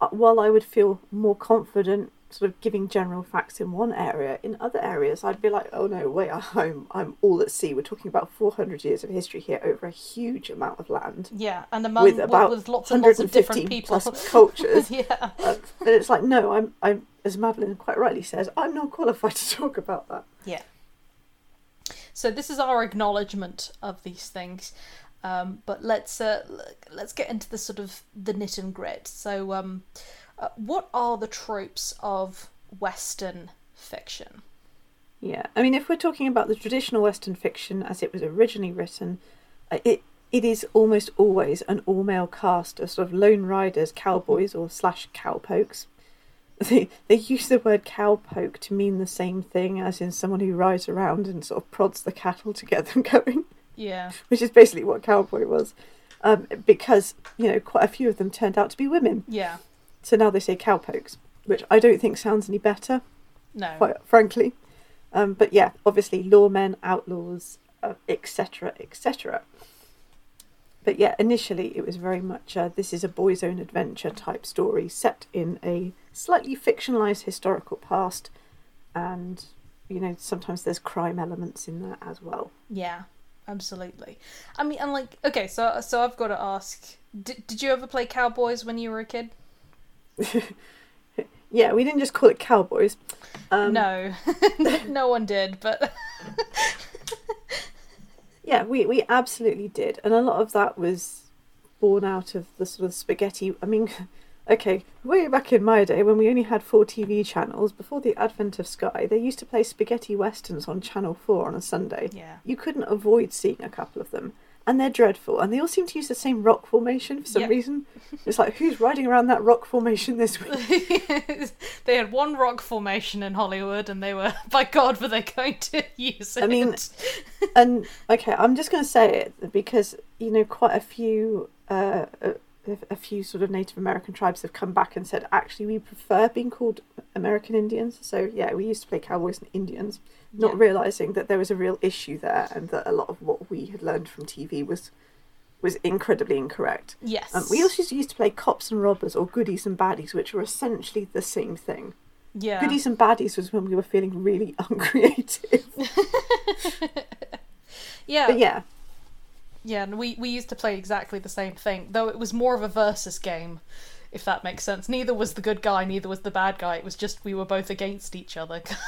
uh, 0.00 0.08
while 0.08 0.40
I 0.40 0.50
would 0.50 0.64
feel 0.64 1.00
more 1.10 1.36
confident 1.36 2.12
sort 2.30 2.50
of 2.50 2.60
giving 2.60 2.88
general 2.88 3.22
facts 3.22 3.60
in 3.60 3.72
one 3.72 3.92
area, 3.92 4.38
in 4.42 4.56
other 4.60 4.80
areas 4.82 5.24
I'd 5.24 5.40
be 5.40 5.48
like, 5.50 5.68
oh 5.72 5.86
no, 5.86 6.08
wait, 6.08 6.30
I'm 6.54 6.86
I'm 6.90 7.16
all 7.22 7.40
at 7.40 7.50
sea. 7.50 7.74
We're 7.74 7.82
talking 7.82 8.08
about 8.08 8.30
400 8.30 8.84
years 8.84 9.04
of 9.04 9.10
history 9.10 9.40
here 9.40 9.60
over 9.62 9.86
a 9.86 9.90
huge 9.90 10.50
amount 10.50 10.78
of 10.80 10.90
land 10.90 11.30
yeah 11.34 11.64
and 11.72 11.84
among 11.86 12.04
with 12.04 12.18
about 12.18 12.50
with 12.50 12.68
lots 12.68 12.90
and 12.90 13.02
lots 13.02 13.18
of 13.18 13.30
different 13.30 13.68
people 13.68 14.00
plus 14.00 14.28
cultures. 14.28 14.90
yeah 14.90 15.04
uh, 15.20 15.56
and 15.80 15.88
it's 15.88 16.10
like, 16.10 16.22
no, 16.22 16.52
I'm 16.52 16.74
I'm 16.82 17.06
as 17.24 17.36
Madeline 17.36 17.76
quite 17.76 17.98
rightly 17.98 18.22
says, 18.22 18.48
I'm 18.56 18.74
not 18.74 18.90
qualified 18.90 19.34
to 19.36 19.50
talk 19.50 19.78
about 19.78 20.08
that. 20.08 20.24
Yeah. 20.44 20.62
So 22.12 22.30
this 22.30 22.50
is 22.50 22.58
our 22.58 22.82
acknowledgement 22.82 23.70
of 23.80 24.02
these 24.02 24.28
things, 24.28 24.72
um, 25.22 25.62
but 25.66 25.84
let's 25.84 26.20
uh, 26.20 26.44
let's 26.90 27.12
get 27.12 27.30
into 27.30 27.48
the 27.48 27.58
sort 27.58 27.78
of 27.78 28.02
the 28.14 28.32
knit 28.32 28.58
and 28.58 28.74
grit. 28.74 29.06
So, 29.06 29.52
um, 29.52 29.84
uh, 30.38 30.48
what 30.56 30.88
are 30.94 31.16
the 31.16 31.26
tropes 31.26 31.94
of 32.00 32.48
Western 32.78 33.50
fiction? 33.74 34.42
Yeah, 35.20 35.46
I 35.56 35.62
mean, 35.62 35.74
if 35.74 35.88
we're 35.88 35.96
talking 35.96 36.28
about 36.28 36.48
the 36.48 36.54
traditional 36.54 37.02
Western 37.02 37.34
fiction 37.34 37.82
as 37.82 38.02
it 38.02 38.12
was 38.12 38.22
originally 38.22 38.72
written, 38.72 39.18
uh, 39.70 39.78
it 39.84 40.02
it 40.30 40.44
is 40.44 40.66
almost 40.74 41.10
always 41.16 41.62
an 41.62 41.82
all 41.86 42.04
male 42.04 42.26
cast 42.26 42.80
of 42.80 42.90
sort 42.90 43.08
of 43.08 43.14
lone 43.14 43.46
riders, 43.46 43.92
cowboys, 43.94 44.54
or 44.54 44.70
slash 44.70 45.08
cowpokes. 45.12 45.86
They 46.60 46.88
they 47.06 47.14
use 47.14 47.46
the 47.48 47.60
word 47.60 47.84
cowpoke 47.84 48.58
to 48.58 48.74
mean 48.74 48.98
the 48.98 49.06
same 49.06 49.42
thing 49.42 49.80
as 49.80 50.00
in 50.00 50.10
someone 50.10 50.40
who 50.40 50.54
rides 50.54 50.88
around 50.88 51.28
and 51.28 51.44
sort 51.44 51.62
of 51.62 51.70
prods 51.70 52.02
the 52.02 52.10
cattle 52.10 52.52
to 52.52 52.66
get 52.66 52.86
them 52.86 53.02
going, 53.12 53.44
Yeah, 53.76 54.10
which 54.26 54.42
is 54.42 54.50
basically 54.50 54.82
what 54.82 55.04
cowboy 55.04 55.46
was. 55.46 55.74
Um, 56.20 56.48
because 56.66 57.14
you 57.36 57.46
know 57.46 57.60
quite 57.60 57.84
a 57.84 57.88
few 57.88 58.08
of 58.08 58.16
them 58.16 58.28
turned 58.28 58.58
out 58.58 58.70
to 58.70 58.76
be 58.76 58.88
women, 58.88 59.22
yeah, 59.28 59.58
so 60.02 60.16
now 60.16 60.30
they 60.30 60.40
say 60.40 60.56
cowpokes, 60.56 61.18
which 61.44 61.64
I 61.70 61.78
don't 61.78 62.00
think 62.00 62.16
sounds 62.16 62.48
any 62.48 62.58
better 62.58 63.02
no, 63.54 63.74
quite 63.78 63.96
frankly. 64.04 64.54
Um, 65.12 65.34
but 65.34 65.52
yeah, 65.52 65.70
obviously 65.86 66.22
lawmen, 66.22 66.76
outlaws, 66.82 67.58
uh, 67.82 67.94
etc., 68.08 68.74
etc. 68.78 69.42
But 70.84 70.98
yeah, 70.98 71.14
initially 71.18 71.76
it 71.76 71.84
was 71.84 71.96
very 71.96 72.20
much 72.20 72.56
uh, 72.56 72.70
this 72.74 72.92
is 72.92 73.04
a 73.04 73.08
boy's 73.08 73.42
own 73.42 73.58
adventure 73.58 74.10
type 74.10 74.46
story 74.46 74.88
set 74.88 75.26
in 75.32 75.58
a 75.62 75.92
slightly 76.12 76.56
fictionalized 76.56 77.24
historical 77.24 77.76
past, 77.76 78.30
and 78.94 79.44
you 79.88 80.00
know 80.00 80.14
sometimes 80.18 80.62
there's 80.62 80.78
crime 80.78 81.18
elements 81.18 81.68
in 81.68 81.82
there 81.82 81.98
as 82.00 82.22
well. 82.22 82.50
yeah, 82.70 83.02
absolutely. 83.46 84.18
I 84.56 84.64
mean, 84.64 84.78
and 84.78 84.92
like, 84.92 85.16
okay, 85.24 85.46
so 85.46 85.80
so 85.80 86.02
I've 86.02 86.16
got 86.16 86.28
to 86.28 86.40
ask: 86.40 86.96
did 87.20 87.46
did 87.46 87.62
you 87.62 87.70
ever 87.70 87.86
play 87.86 88.06
cowboys 88.06 88.64
when 88.64 88.78
you 88.78 88.90
were 88.90 89.00
a 89.00 89.04
kid? 89.04 89.30
Yeah, 91.50 91.72
we 91.72 91.82
didn't 91.82 92.00
just 92.00 92.12
call 92.12 92.28
it 92.28 92.38
cowboys. 92.38 92.98
Um, 93.50 93.72
no, 93.72 94.12
no 94.86 95.08
one 95.08 95.24
did, 95.24 95.58
but 95.60 95.94
Yeah, 98.44 98.64
we, 98.64 98.84
we 98.84 99.02
absolutely 99.08 99.68
did. 99.68 99.98
And 100.04 100.12
a 100.12 100.20
lot 100.20 100.42
of 100.42 100.52
that 100.52 100.78
was 100.78 101.30
born 101.80 102.04
out 102.04 102.34
of 102.34 102.46
the 102.58 102.66
sort 102.66 102.86
of 102.86 102.94
spaghetti. 102.94 103.54
I 103.62 103.66
mean, 103.66 103.88
Okay, 104.50 104.82
way 105.04 105.28
back 105.28 105.52
in 105.52 105.62
my 105.62 105.84
day 105.84 106.02
when 106.02 106.16
we 106.16 106.30
only 106.30 106.44
had 106.44 106.62
four 106.62 106.86
TV 106.86 107.24
channels, 107.24 107.70
before 107.70 108.00
the 108.00 108.16
advent 108.16 108.58
of 108.58 108.66
Sky, 108.66 109.06
they 109.08 109.18
used 109.18 109.38
to 109.40 109.46
play 109.46 109.62
spaghetti 109.62 110.16
westerns 110.16 110.66
on 110.66 110.80
Channel 110.80 111.12
4 111.12 111.48
on 111.48 111.54
a 111.54 111.60
Sunday. 111.60 112.08
Yeah. 112.12 112.38
You 112.46 112.56
couldn't 112.56 112.84
avoid 112.84 113.34
seeing 113.34 113.62
a 113.62 113.68
couple 113.68 114.00
of 114.00 114.10
them. 114.10 114.32
And 114.68 114.78
they're 114.78 114.90
dreadful. 114.90 115.40
And 115.40 115.50
they 115.52 115.58
all 115.58 115.66
seem 115.66 115.86
to 115.86 115.98
use 115.98 116.08
the 116.08 116.14
same 116.14 116.42
rock 116.42 116.66
formation 116.66 117.22
for 117.22 117.26
some 117.28 117.40
Yep. 117.42 117.50
reason. 117.50 117.86
It's 118.26 118.38
like, 118.38 118.56
who's 118.58 118.78
riding 118.80 119.06
around 119.06 119.26
that 119.28 119.42
rock 119.42 119.64
formation 119.64 120.18
this 120.18 120.38
week? 120.44 121.08
they 121.86 121.96
had 121.96 122.12
one 122.12 122.34
rock 122.36 122.60
formation 122.60 123.22
in 123.22 123.32
Hollywood, 123.34 123.88
and 123.88 124.02
they 124.02 124.12
were, 124.12 124.34
by 124.50 124.64
God, 124.64 125.00
were 125.00 125.08
they 125.08 125.22
going 125.22 125.56
to 125.58 125.82
use 125.96 126.36
it? 126.36 126.44
I 126.44 126.46
mean, 126.46 126.74
and 127.56 127.86
okay, 128.10 128.34
I'm 128.36 128.54
just 128.56 128.70
going 128.70 128.84
to 128.84 128.88
say 128.88 129.08
it 129.22 129.52
because 129.52 129.96
you 130.18 130.30
know 130.30 130.44
quite 130.44 130.76
a 130.76 130.80
few, 130.80 131.48
uh, 131.70 132.04
a, 132.90 132.96
few 132.96 133.22
sort 133.22 133.42
of 133.42 133.50
Native 133.50 133.78
American 133.78 134.12
tribes 134.14 134.42
have 134.42 134.52
come 134.52 134.72
back 134.72 134.96
and 134.96 135.06
said 135.06 135.26
actually 135.32 135.66
we 135.66 135.78
prefer 135.78 136.28
being 136.28 136.50
called 136.50 136.80
American 137.14 137.54
Indians. 137.54 137.98
So 138.02 138.30
yeah, 138.32 138.52
we 138.54 138.66
used 138.66 138.82
to 138.82 138.88
play 138.88 138.98
cowboys 138.98 139.38
and 139.38 139.48
Indians, 139.52 140.00
not 140.32 140.52
Yeah. 140.52 140.58
realizing 140.58 141.12
that 141.14 141.28
there 141.28 141.38
was 141.38 141.50
a 141.50 141.56
real 141.56 141.78
issue 141.80 142.18
there 142.18 142.48
and 142.54 142.68
that 142.68 142.86
a 142.86 142.92
lot 142.92 143.08
of 143.08 143.22
what 143.22 143.50
we 143.50 143.66
had 143.66 143.82
learned 143.82 144.08
from 144.08 144.26
TV 144.26 144.64
was 144.66 144.90
was 145.60 145.74
incredibly 145.82 146.36
incorrect. 146.36 146.94
yes, 147.02 147.34
Um, 147.34 147.44
we 147.50 147.60
also 147.62 147.82
used 147.92 148.10
to 148.10 148.16
play 148.16 148.30
cops 148.30 148.70
and 148.70 148.80
robbers 148.80 149.16
or 149.16 149.26
goodies 149.26 149.66
and 149.66 149.76
baddies, 149.76 150.14
which 150.14 150.32
were 150.32 150.40
essentially 150.42 151.08
the 151.12 151.20
same 151.22 151.56
thing. 151.56 151.94
yeah, 152.32 152.60
Goodies 152.60 152.86
and 152.86 152.96
baddies 152.96 153.36
was 153.36 153.52
when 153.52 153.64
we 153.68 153.74
were 153.74 153.82
feeling 153.82 154.22
really 154.22 154.54
uncreative. 154.70 155.64
yeah, 158.06 158.26
But 158.28 158.38
yeah, 158.38 158.62
Yeah, 159.68 159.82
and 159.82 159.98
we, 159.98 160.16
we 160.18 160.30
used 160.30 160.48
to 160.48 160.56
play 160.56 160.78
exactly 160.78 161.18
the 161.18 161.28
same 161.28 161.52
thing, 161.52 161.88
though 161.90 162.08
it 162.08 162.18
was 162.18 162.32
more 162.32 162.54
of 162.54 162.62
a 162.62 162.68
versus 162.68 163.18
game, 163.18 163.60
if 164.10 164.24
that 164.24 164.42
makes 164.42 164.64
sense. 164.64 164.88
Neither 164.88 165.12
was 165.12 165.34
the 165.34 165.42
good 165.42 165.60
guy, 165.60 165.84
neither 165.84 166.08
was 166.08 166.20
the 166.20 166.30
bad 166.30 166.56
guy. 166.56 166.76
It 166.76 166.84
was 166.84 166.94
just 166.94 167.22
we 167.22 167.34
were 167.34 167.44
both 167.44 167.68
against 167.68 168.16
each 168.16 168.38
other, 168.38 168.60
kind 168.64 168.78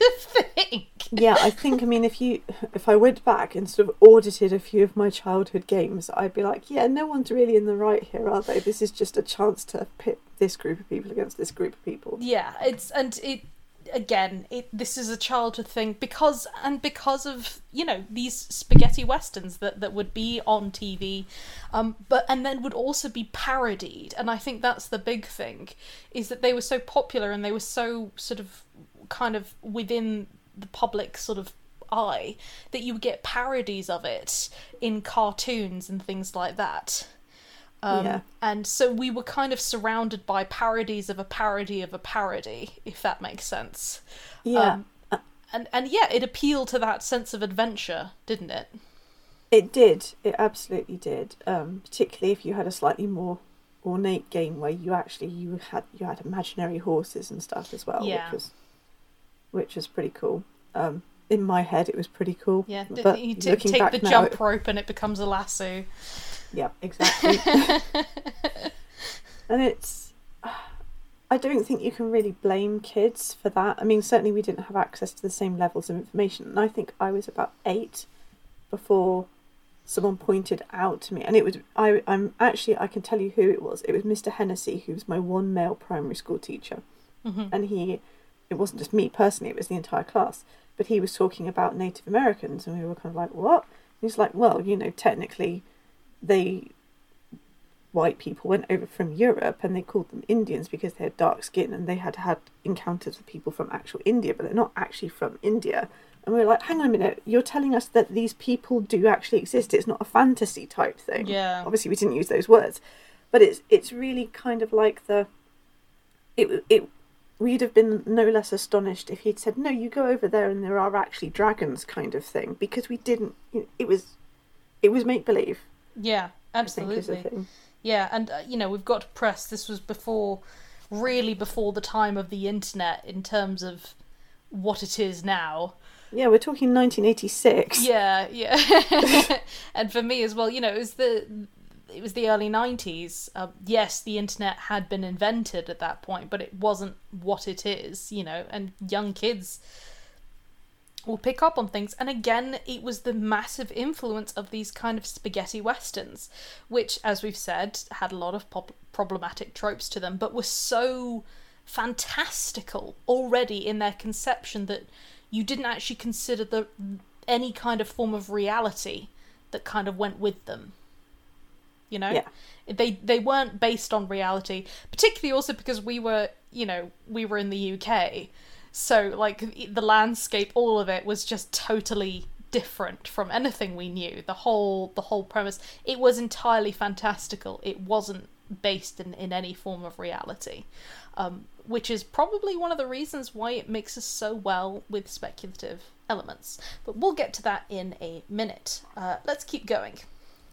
of 0.00 0.22
thing. 0.22 0.86
yeah, 1.12 1.36
I 1.38 1.50
think 1.50 1.84
I 1.84 1.86
mean 1.86 2.02
if 2.02 2.20
you 2.20 2.42
if 2.74 2.88
I 2.88 2.96
went 2.96 3.24
back 3.24 3.54
and 3.54 3.70
sort 3.70 3.88
of 3.88 3.94
audited 4.00 4.52
a 4.52 4.58
few 4.58 4.82
of 4.82 4.96
my 4.96 5.08
childhood 5.08 5.68
games, 5.68 6.10
I'd 6.14 6.34
be 6.34 6.42
like, 6.42 6.68
yeah, 6.68 6.88
no 6.88 7.06
one's 7.06 7.30
really 7.30 7.54
in 7.54 7.66
the 7.66 7.76
right 7.76 8.02
here, 8.02 8.28
are 8.28 8.42
they? 8.42 8.58
This 8.58 8.82
is 8.82 8.90
just 8.90 9.16
a 9.16 9.22
chance 9.22 9.64
to 9.66 9.86
pit 9.98 10.18
this 10.40 10.56
group 10.56 10.80
of 10.80 10.88
people 10.88 11.12
against 11.12 11.36
this 11.36 11.52
group 11.52 11.74
of 11.74 11.84
people. 11.84 12.18
Yeah, 12.20 12.54
it's 12.60 12.90
and 12.90 13.20
it 13.22 13.42
again, 13.92 14.46
it 14.50 14.68
this 14.72 14.96
is 14.98 15.08
a 15.08 15.16
childhood 15.16 15.66
thing 15.66 15.94
because 15.98 16.46
and 16.62 16.80
because 16.80 17.26
of 17.26 17.60
you 17.72 17.84
know 17.84 18.04
these 18.10 18.34
spaghetti 18.34 19.04
westerns 19.04 19.58
that 19.58 19.80
that 19.80 19.92
would 19.92 20.14
be 20.14 20.40
on 20.46 20.70
TV, 20.70 21.24
um, 21.72 21.96
but 22.08 22.24
and 22.28 22.44
then 22.44 22.62
would 22.62 22.74
also 22.74 23.08
be 23.08 23.30
parodied, 23.32 24.14
and 24.16 24.30
I 24.30 24.36
think 24.36 24.62
that's 24.62 24.88
the 24.88 24.98
big 24.98 25.26
thing, 25.26 25.68
is 26.10 26.28
that 26.28 26.42
they 26.42 26.52
were 26.52 26.60
so 26.60 26.78
popular 26.78 27.30
and 27.30 27.44
they 27.44 27.52
were 27.52 27.60
so 27.60 28.12
sort 28.16 28.40
of 28.40 28.62
kind 29.08 29.36
of 29.36 29.54
within 29.62 30.26
the 30.56 30.66
public 30.68 31.16
sort 31.16 31.38
of 31.38 31.52
eye 31.90 32.36
that 32.70 32.82
you 32.82 32.92
would 32.92 33.02
get 33.02 33.22
parodies 33.22 33.88
of 33.88 34.04
it 34.04 34.48
in 34.80 35.00
cartoons 35.00 35.88
and 35.88 36.02
things 36.02 36.34
like 36.34 36.56
that. 36.56 37.06
Um, 37.82 38.04
Yeah. 38.04 38.20
And 38.42 38.66
so 38.66 38.92
we 38.92 39.10
were 39.10 39.22
kind 39.22 39.52
of 39.52 39.60
surrounded 39.60 40.26
by 40.26 40.44
parodies 40.44 41.08
of 41.10 41.18
a 41.18 41.24
parody 41.24 41.80
of 41.82 41.92
a 41.94 41.98
parody, 41.98 42.70
if 42.84 43.00
that 43.02 43.20
makes 43.20 43.44
sense. 43.44 44.00
Yeah, 44.44 44.80
Um, 45.12 45.20
and 45.52 45.68
and 45.72 45.88
yeah, 45.88 46.10
it 46.12 46.22
appealed 46.22 46.68
to 46.68 46.78
that 46.80 47.02
sense 47.02 47.32
of 47.34 47.42
adventure, 47.42 48.10
didn't 48.26 48.50
it? 48.50 48.68
it 49.50 49.72
did. 49.72 50.12
It 50.22 50.34
absolutely 50.38 50.96
did. 50.98 51.34
Um, 51.46 51.80
particularly 51.84 52.32
if 52.32 52.44
you 52.44 52.52
had 52.54 52.66
a 52.66 52.70
slightly 52.70 53.06
more 53.06 53.38
ornate 53.86 54.28
game 54.28 54.60
where 54.60 54.70
you 54.70 54.92
actually 54.92 55.28
you 55.28 55.58
had 55.70 55.84
you 55.98 56.04
had 56.04 56.20
imaginary 56.24 56.78
horses 56.78 57.30
and 57.30 57.42
stuff 57.42 57.72
as 57.72 57.86
well, 57.86 58.04
Yeah. 58.04 58.24
which 58.26 58.32
was 58.34 58.50
which 59.50 59.74
was 59.76 59.86
pretty 59.86 60.10
cool. 60.10 60.44
Um, 60.74 61.02
in 61.30 61.42
my 61.42 61.62
head, 61.62 61.88
it 61.88 61.94
was 61.96 62.06
pretty 62.06 62.34
cool. 62.34 62.64
Yeah. 62.68 62.84
but 62.90 63.20
you 63.20 63.34
t- 63.34 63.56
take 63.56 63.90
the 63.92 64.00
now, 64.02 64.10
jump 64.10 64.38
rope 64.40 64.66
and 64.68 64.78
it 64.78 64.86
becomes 64.86 65.18
a 65.18 65.26
lasso. 65.26 65.84
Yeah, 66.52 66.70
exactly. 66.82 67.38
and 69.48 69.62
it's. 69.62 70.12
I 71.30 71.36
don't 71.36 71.64
think 71.64 71.82
you 71.82 71.92
can 71.92 72.10
really 72.10 72.32
blame 72.32 72.80
kids 72.80 73.34
for 73.34 73.50
that. 73.50 73.76
I 73.78 73.84
mean, 73.84 74.00
certainly 74.00 74.32
we 74.32 74.40
didn't 74.40 74.64
have 74.64 74.76
access 74.76 75.12
to 75.12 75.20
the 75.20 75.28
same 75.28 75.58
levels 75.58 75.90
of 75.90 75.96
information. 75.96 76.46
And 76.46 76.58
I 76.58 76.68
think 76.68 76.94
I 76.98 77.10
was 77.10 77.28
about 77.28 77.52
eight 77.66 78.06
before 78.70 79.26
someone 79.84 80.16
pointed 80.16 80.62
out 80.72 81.02
to 81.02 81.14
me. 81.14 81.22
And 81.22 81.36
it 81.36 81.44
was. 81.44 81.58
I, 81.76 82.02
I'm 82.06 82.34
actually. 82.40 82.78
I 82.78 82.86
can 82.86 83.02
tell 83.02 83.20
you 83.20 83.30
who 83.36 83.50
it 83.50 83.62
was. 83.62 83.82
It 83.82 83.92
was 83.92 84.04
Mr. 84.04 84.32
Hennessy, 84.32 84.84
who 84.86 84.94
was 84.94 85.06
my 85.08 85.18
one 85.18 85.52
male 85.52 85.74
primary 85.74 86.14
school 86.14 86.38
teacher. 86.38 86.82
Mhm. 87.26 87.48
And 87.52 87.66
he. 87.66 88.00
It 88.48 88.54
wasn't 88.54 88.78
just 88.78 88.94
me 88.94 89.10
personally, 89.10 89.50
it 89.50 89.56
was 89.56 89.68
the 89.68 89.74
entire 89.76 90.04
class. 90.04 90.44
But 90.78 90.86
he 90.86 91.00
was 91.00 91.12
talking 91.12 91.46
about 91.46 91.76
Native 91.76 92.06
Americans. 92.06 92.66
And 92.66 92.80
we 92.80 92.86
were 92.86 92.94
kind 92.94 93.10
of 93.12 93.16
like, 93.16 93.34
what? 93.34 93.64
And 93.64 94.08
he's 94.08 94.16
like, 94.16 94.32
well, 94.32 94.62
you 94.62 94.76
know, 94.76 94.90
technically 94.90 95.62
they 96.22 96.70
white 97.92 98.18
people 98.18 98.50
went 98.50 98.66
over 98.68 98.86
from 98.86 99.12
Europe 99.12 99.58
and 99.62 99.74
they 99.74 99.82
called 99.82 100.10
them 100.10 100.22
Indians 100.28 100.68
because 100.68 100.94
they 100.94 101.04
had 101.04 101.16
dark 101.16 101.42
skin 101.42 101.72
and 101.72 101.86
they 101.86 101.96
had 101.96 102.16
had 102.16 102.38
encounters 102.64 103.16
with 103.16 103.26
people 103.26 103.50
from 103.50 103.68
actual 103.72 104.00
India, 104.04 104.34
but 104.34 104.44
they're 104.44 104.54
not 104.54 104.72
actually 104.76 105.08
from 105.08 105.38
India. 105.42 105.88
And 106.24 106.34
we 106.34 106.42
are 106.42 106.44
like, 106.44 106.62
hang 106.62 106.80
on 106.80 106.86
a 106.86 106.90
minute, 106.90 107.22
you're 107.24 107.42
telling 107.42 107.74
us 107.74 107.86
that 107.86 108.10
these 108.10 108.34
people 108.34 108.80
do 108.80 109.06
actually 109.06 109.38
exist. 109.38 109.72
It's 109.72 109.86
not 109.86 110.00
a 110.00 110.04
fantasy 110.04 110.66
type 110.66 110.98
thing. 110.98 111.26
Yeah. 111.26 111.62
Obviously, 111.64 111.88
we 111.88 111.96
didn't 111.96 112.16
use 112.16 112.28
those 112.28 112.48
words, 112.48 112.80
but 113.30 113.40
it's 113.42 113.62
it's 113.70 113.92
really 113.92 114.26
kind 114.32 114.62
of 114.62 114.72
like 114.72 115.06
the. 115.06 115.26
It 116.36 116.64
it. 116.68 116.88
We'd 117.38 117.60
have 117.60 117.72
been 117.72 118.02
no 118.04 118.24
less 118.24 118.52
astonished 118.52 119.10
if 119.10 119.20
he'd 119.20 119.38
said, 119.38 119.56
"No, 119.56 119.70
you 119.70 119.88
go 119.88 120.06
over 120.08 120.26
there 120.26 120.50
and 120.50 120.62
there 120.62 120.78
are 120.78 120.94
actually 120.96 121.30
dragons," 121.30 121.84
kind 121.84 122.14
of 122.14 122.24
thing, 122.24 122.56
because 122.58 122.88
we 122.88 122.96
didn't. 122.96 123.34
It 123.78 123.86
was, 123.86 124.16
it 124.82 124.88
was 124.88 125.04
make 125.04 125.24
believe. 125.24 125.60
Yeah, 126.00 126.30
I 126.54 126.64
think 126.64 126.90
is 126.92 127.06
the 127.06 127.16
absolutely. 127.18 127.46
Yeah, 127.82 128.08
and 128.10 128.30
uh, 128.30 128.38
you 128.46 128.56
know 128.56 128.68
we've 128.68 128.84
got 128.84 129.02
to 129.02 129.06
press. 129.08 129.46
This 129.46 129.68
was 129.68 129.80
before, 129.80 130.40
really 130.90 131.34
before 131.34 131.72
the 131.72 131.80
time 131.80 132.16
of 132.16 132.30
the 132.30 132.48
internet 132.48 133.04
in 133.04 133.22
terms 133.22 133.62
of 133.62 133.94
what 134.50 134.82
it 134.82 134.98
is 134.98 135.24
now. 135.24 135.74
Yeah, 136.10 136.28
we're 136.28 136.38
talking 136.38 136.72
1986. 136.72 137.86
Yeah, 137.86 138.28
yeah. 138.30 139.38
and 139.74 139.92
for 139.92 140.02
me 140.02 140.22
as 140.22 140.34
well, 140.34 140.48
you 140.48 140.60
know, 140.60 140.72
it 140.74 140.78
was 140.78 140.94
the 140.94 141.46
it 141.94 142.02
was 142.02 142.14
the 142.14 142.28
early 142.28 142.48
nineties. 142.48 143.30
Uh, 143.34 143.48
yes, 143.64 144.00
the 144.00 144.18
internet 144.18 144.56
had 144.56 144.88
been 144.88 145.04
invented 145.04 145.70
at 145.70 145.78
that 145.80 146.02
point, 146.02 146.30
but 146.30 146.40
it 146.40 146.54
wasn't 146.54 146.96
what 147.10 147.46
it 147.46 147.64
is. 147.66 148.10
You 148.10 148.24
know, 148.24 148.44
and 148.50 148.72
young 148.88 149.12
kids 149.12 149.60
will 151.08 151.18
pick 151.18 151.42
up 151.42 151.58
on 151.58 151.66
things. 151.66 151.94
And 151.98 152.08
again, 152.08 152.60
it 152.66 152.82
was 152.82 153.00
the 153.00 153.12
massive 153.14 153.72
influence 153.72 154.32
of 154.32 154.50
these 154.50 154.70
kind 154.70 154.98
of 154.98 155.06
spaghetti 155.06 155.60
westerns, 155.60 156.28
which, 156.68 157.00
as 157.02 157.22
we've 157.22 157.36
said, 157.36 157.80
had 157.92 158.12
a 158.12 158.16
lot 158.16 158.34
of 158.34 158.48
pop- 158.50 158.76
problematic 158.92 159.54
tropes 159.54 159.88
to 159.88 159.98
them, 160.00 160.16
but 160.18 160.34
were 160.34 160.42
so 160.42 161.24
fantastical 161.64 162.94
already 163.06 163.66
in 163.66 163.78
their 163.78 163.92
conception 163.92 164.66
that 164.66 164.84
you 165.30 165.42
didn't 165.44 165.64
actually 165.66 165.96
consider 165.96 166.44
the 166.44 166.66
any 167.26 167.52
kind 167.52 167.80
of 167.80 167.88
form 167.88 168.14
of 168.14 168.30
reality 168.30 169.08
that 169.50 169.64
kind 169.64 169.86
of 169.88 169.98
went 169.98 170.18
with 170.18 170.42
them. 170.46 170.72
You 171.90 171.98
know, 171.98 172.10
Yeah. 172.10 172.28
they 172.66 172.92
they 173.02 173.18
weren't 173.18 173.58
based 173.60 173.92
on 173.94 174.08
reality, 174.08 174.66
particularly 174.90 175.32
also 175.34 175.52
because 175.52 175.80
we 175.80 175.98
were, 175.98 176.30
you 176.50 176.66
know, 176.66 176.90
we 177.06 177.24
were 177.26 177.38
in 177.38 177.50
the 177.50 177.72
UK, 177.74 178.28
so 178.72 179.12
like 179.16 179.72
the 179.72 179.82
landscape, 179.82 180.52
all 180.54 180.78
of 180.78 180.88
it 180.88 181.04
was 181.04 181.24
just 181.24 181.52
totally 181.52 182.26
different 182.50 183.06
from 183.06 183.30
anything 183.30 183.76
we 183.76 183.88
knew. 183.88 184.22
The 184.26 184.34
whole 184.34 184.92
the 184.94 185.02
whole 185.02 185.24
premise, 185.24 185.58
it 185.84 185.98
was 185.98 186.18
entirely 186.18 186.72
fantastical. 186.72 187.60
It 187.62 187.80
wasn't 187.80 188.28
based 188.62 189.00
in 189.00 189.14
in 189.14 189.32
any 189.32 189.54
form 189.54 189.84
of 189.84 189.98
reality. 189.98 190.64
Um, 191.16 191.46
which 191.66 191.90
is 191.90 192.02
probably 192.02 192.56
one 192.56 192.72
of 192.72 192.78
the 192.78 192.86
reasons 192.86 193.34
why 193.34 193.50
it 193.50 193.68
mixes 193.68 194.04
so 194.04 194.32
well 194.34 194.84
with 194.88 195.06
speculative 195.08 195.82
elements. 196.08 196.58
But 196.86 196.96
we'll 196.96 197.12
get 197.12 197.34
to 197.34 197.42
that 197.42 197.64
in 197.68 197.94
a 198.00 198.22
minute. 198.28 198.80
Uh, 198.96 199.16
let's 199.26 199.44
keep 199.44 199.66
going. 199.66 199.94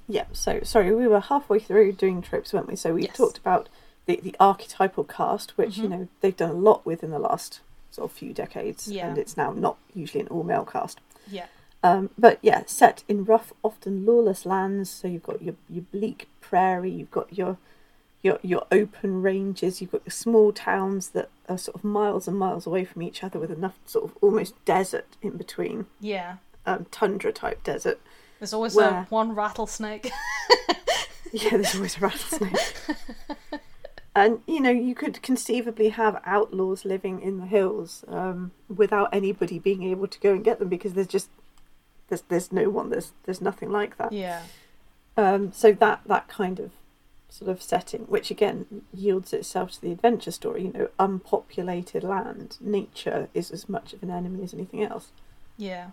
Yeah, 0.10 0.26
so 0.34 0.60
sorry, 0.64 0.94
we 0.94 1.08
were 1.08 1.22
halfway 1.22 1.60
through 1.60 1.94
doing 1.94 2.22
tropes, 2.22 2.52
weren't 2.52 2.68
we? 2.68 2.76
So 2.76 2.94
we 2.96 3.04
Yes. 3.04 3.12
Mm-hmm. 3.14 3.24
talked 3.24 3.38
about 3.38 3.70
the, 4.08 4.20
the 4.22 4.36
archetypal 4.40 5.06
cast, 5.06 5.58
which, 5.58 5.78
you 5.78 5.88
know, 5.88 6.08
they've 6.20 6.36
done 6.36 6.50
a 6.50 6.54
lot 6.54 6.86
with 6.86 7.02
in 7.04 7.12
the 7.12 7.20
last 7.20 7.62
sort 7.96 8.12
of 8.12 8.18
few 8.18 8.34
decades. 8.34 8.88
Yeah. 8.88 9.08
And 9.08 9.18
it's 9.18 9.36
now 9.38 9.52
not 9.52 9.78
usually 9.94 10.22
an 10.22 10.28
all 10.28 10.44
male 10.44 10.66
cast. 10.66 11.00
Yeah. 11.30 11.48
Um, 11.84 12.10
but 12.18 12.40
yeah, 12.42 12.64
set 12.66 13.04
in 13.08 13.26
rough, 13.26 13.54
often 13.64 14.06
lawless 14.06 14.46
lands. 14.46 14.90
So 14.90 15.08
you've 15.08 15.24
got 15.24 15.42
your, 15.42 15.56
your 15.70 15.84
bleak 15.92 16.28
prairie, 16.42 16.92
you've 16.92 17.12
got 17.12 17.36
your 17.38 17.58
your 18.22 18.40
your 18.42 18.66
open 18.72 19.22
ranges, 19.22 19.82
you've 19.82 19.92
got 19.92 20.02
your 20.06 20.12
small 20.12 20.52
towns 20.52 21.10
that 21.10 21.30
are 21.48 21.60
sort 21.60 21.76
of 21.76 21.84
miles 21.84 22.28
and 22.28 22.38
miles 22.40 22.66
away 22.66 22.84
from 22.86 23.04
each 23.04 23.24
other 23.24 23.38
with 23.38 23.52
enough 23.52 23.78
sort 23.86 24.06
of 24.06 24.18
almost 24.20 24.54
desert 24.66 25.06
in 25.22 25.38
between, 25.38 25.86
Yeah. 26.00 26.38
um, 26.66 26.88
tundra 26.90 27.32
type 27.32 27.64
desert. 27.64 28.00
There's 28.40 28.52
always 28.54 28.74
Where- 28.76 28.90
a 28.90 29.06
one 29.10 29.36
rattlesnake. 29.36 30.12
Yeah, 31.34 31.50
there's 31.58 31.76
always 31.76 31.98
a 31.98 32.00
rattlesnake. 32.00 32.76
And 34.16 34.40
you 34.48 34.62
know, 34.62 34.72
you 34.72 34.96
could 34.96 35.22
conceivably 35.22 35.90
have 35.90 36.22
outlaws 36.26 36.86
living 36.86 37.22
in 37.22 37.38
the 37.38 37.46
hills 37.46 38.06
um, 38.08 38.52
without 38.74 39.10
anybody 39.12 39.60
being 39.60 39.84
able 39.84 40.08
to 40.08 40.20
go 40.20 40.32
and 40.32 40.44
get 40.44 40.60
them 40.60 40.70
because 40.70 40.94
there's 40.94 41.08
just 41.08 41.30
there's 42.08 42.22
there's 42.30 42.52
no 42.52 42.70
one 42.70 42.90
there's 42.90 43.12
there's 43.26 43.42
nothing 43.42 43.70
like 43.70 43.98
that. 43.98 44.14
Yeah. 44.14 44.44
Um, 45.18 45.52
so 45.52 45.74
that 45.74 46.02
that 46.06 46.30
kind 46.30 46.60
of 46.62 46.72
sort 47.28 47.52
of 47.52 47.62
setting, 47.62 48.02
which 48.04 48.32
again 48.32 48.84
yields 48.94 49.34
itself 49.34 49.74
to 49.74 49.82
the 49.82 49.92
adventure 49.92 50.32
story. 50.32 50.64
You 50.64 50.72
know, 50.72 50.90
unpopulated 50.98 52.04
land, 52.04 52.58
nature 52.62 53.28
is 53.34 53.52
as 53.52 53.68
much 53.68 53.92
of 53.92 54.02
an 54.02 54.12
enemy 54.12 54.44
as 54.44 54.54
anything 54.54 54.82
else. 54.82 55.10
Yeah. 55.58 55.90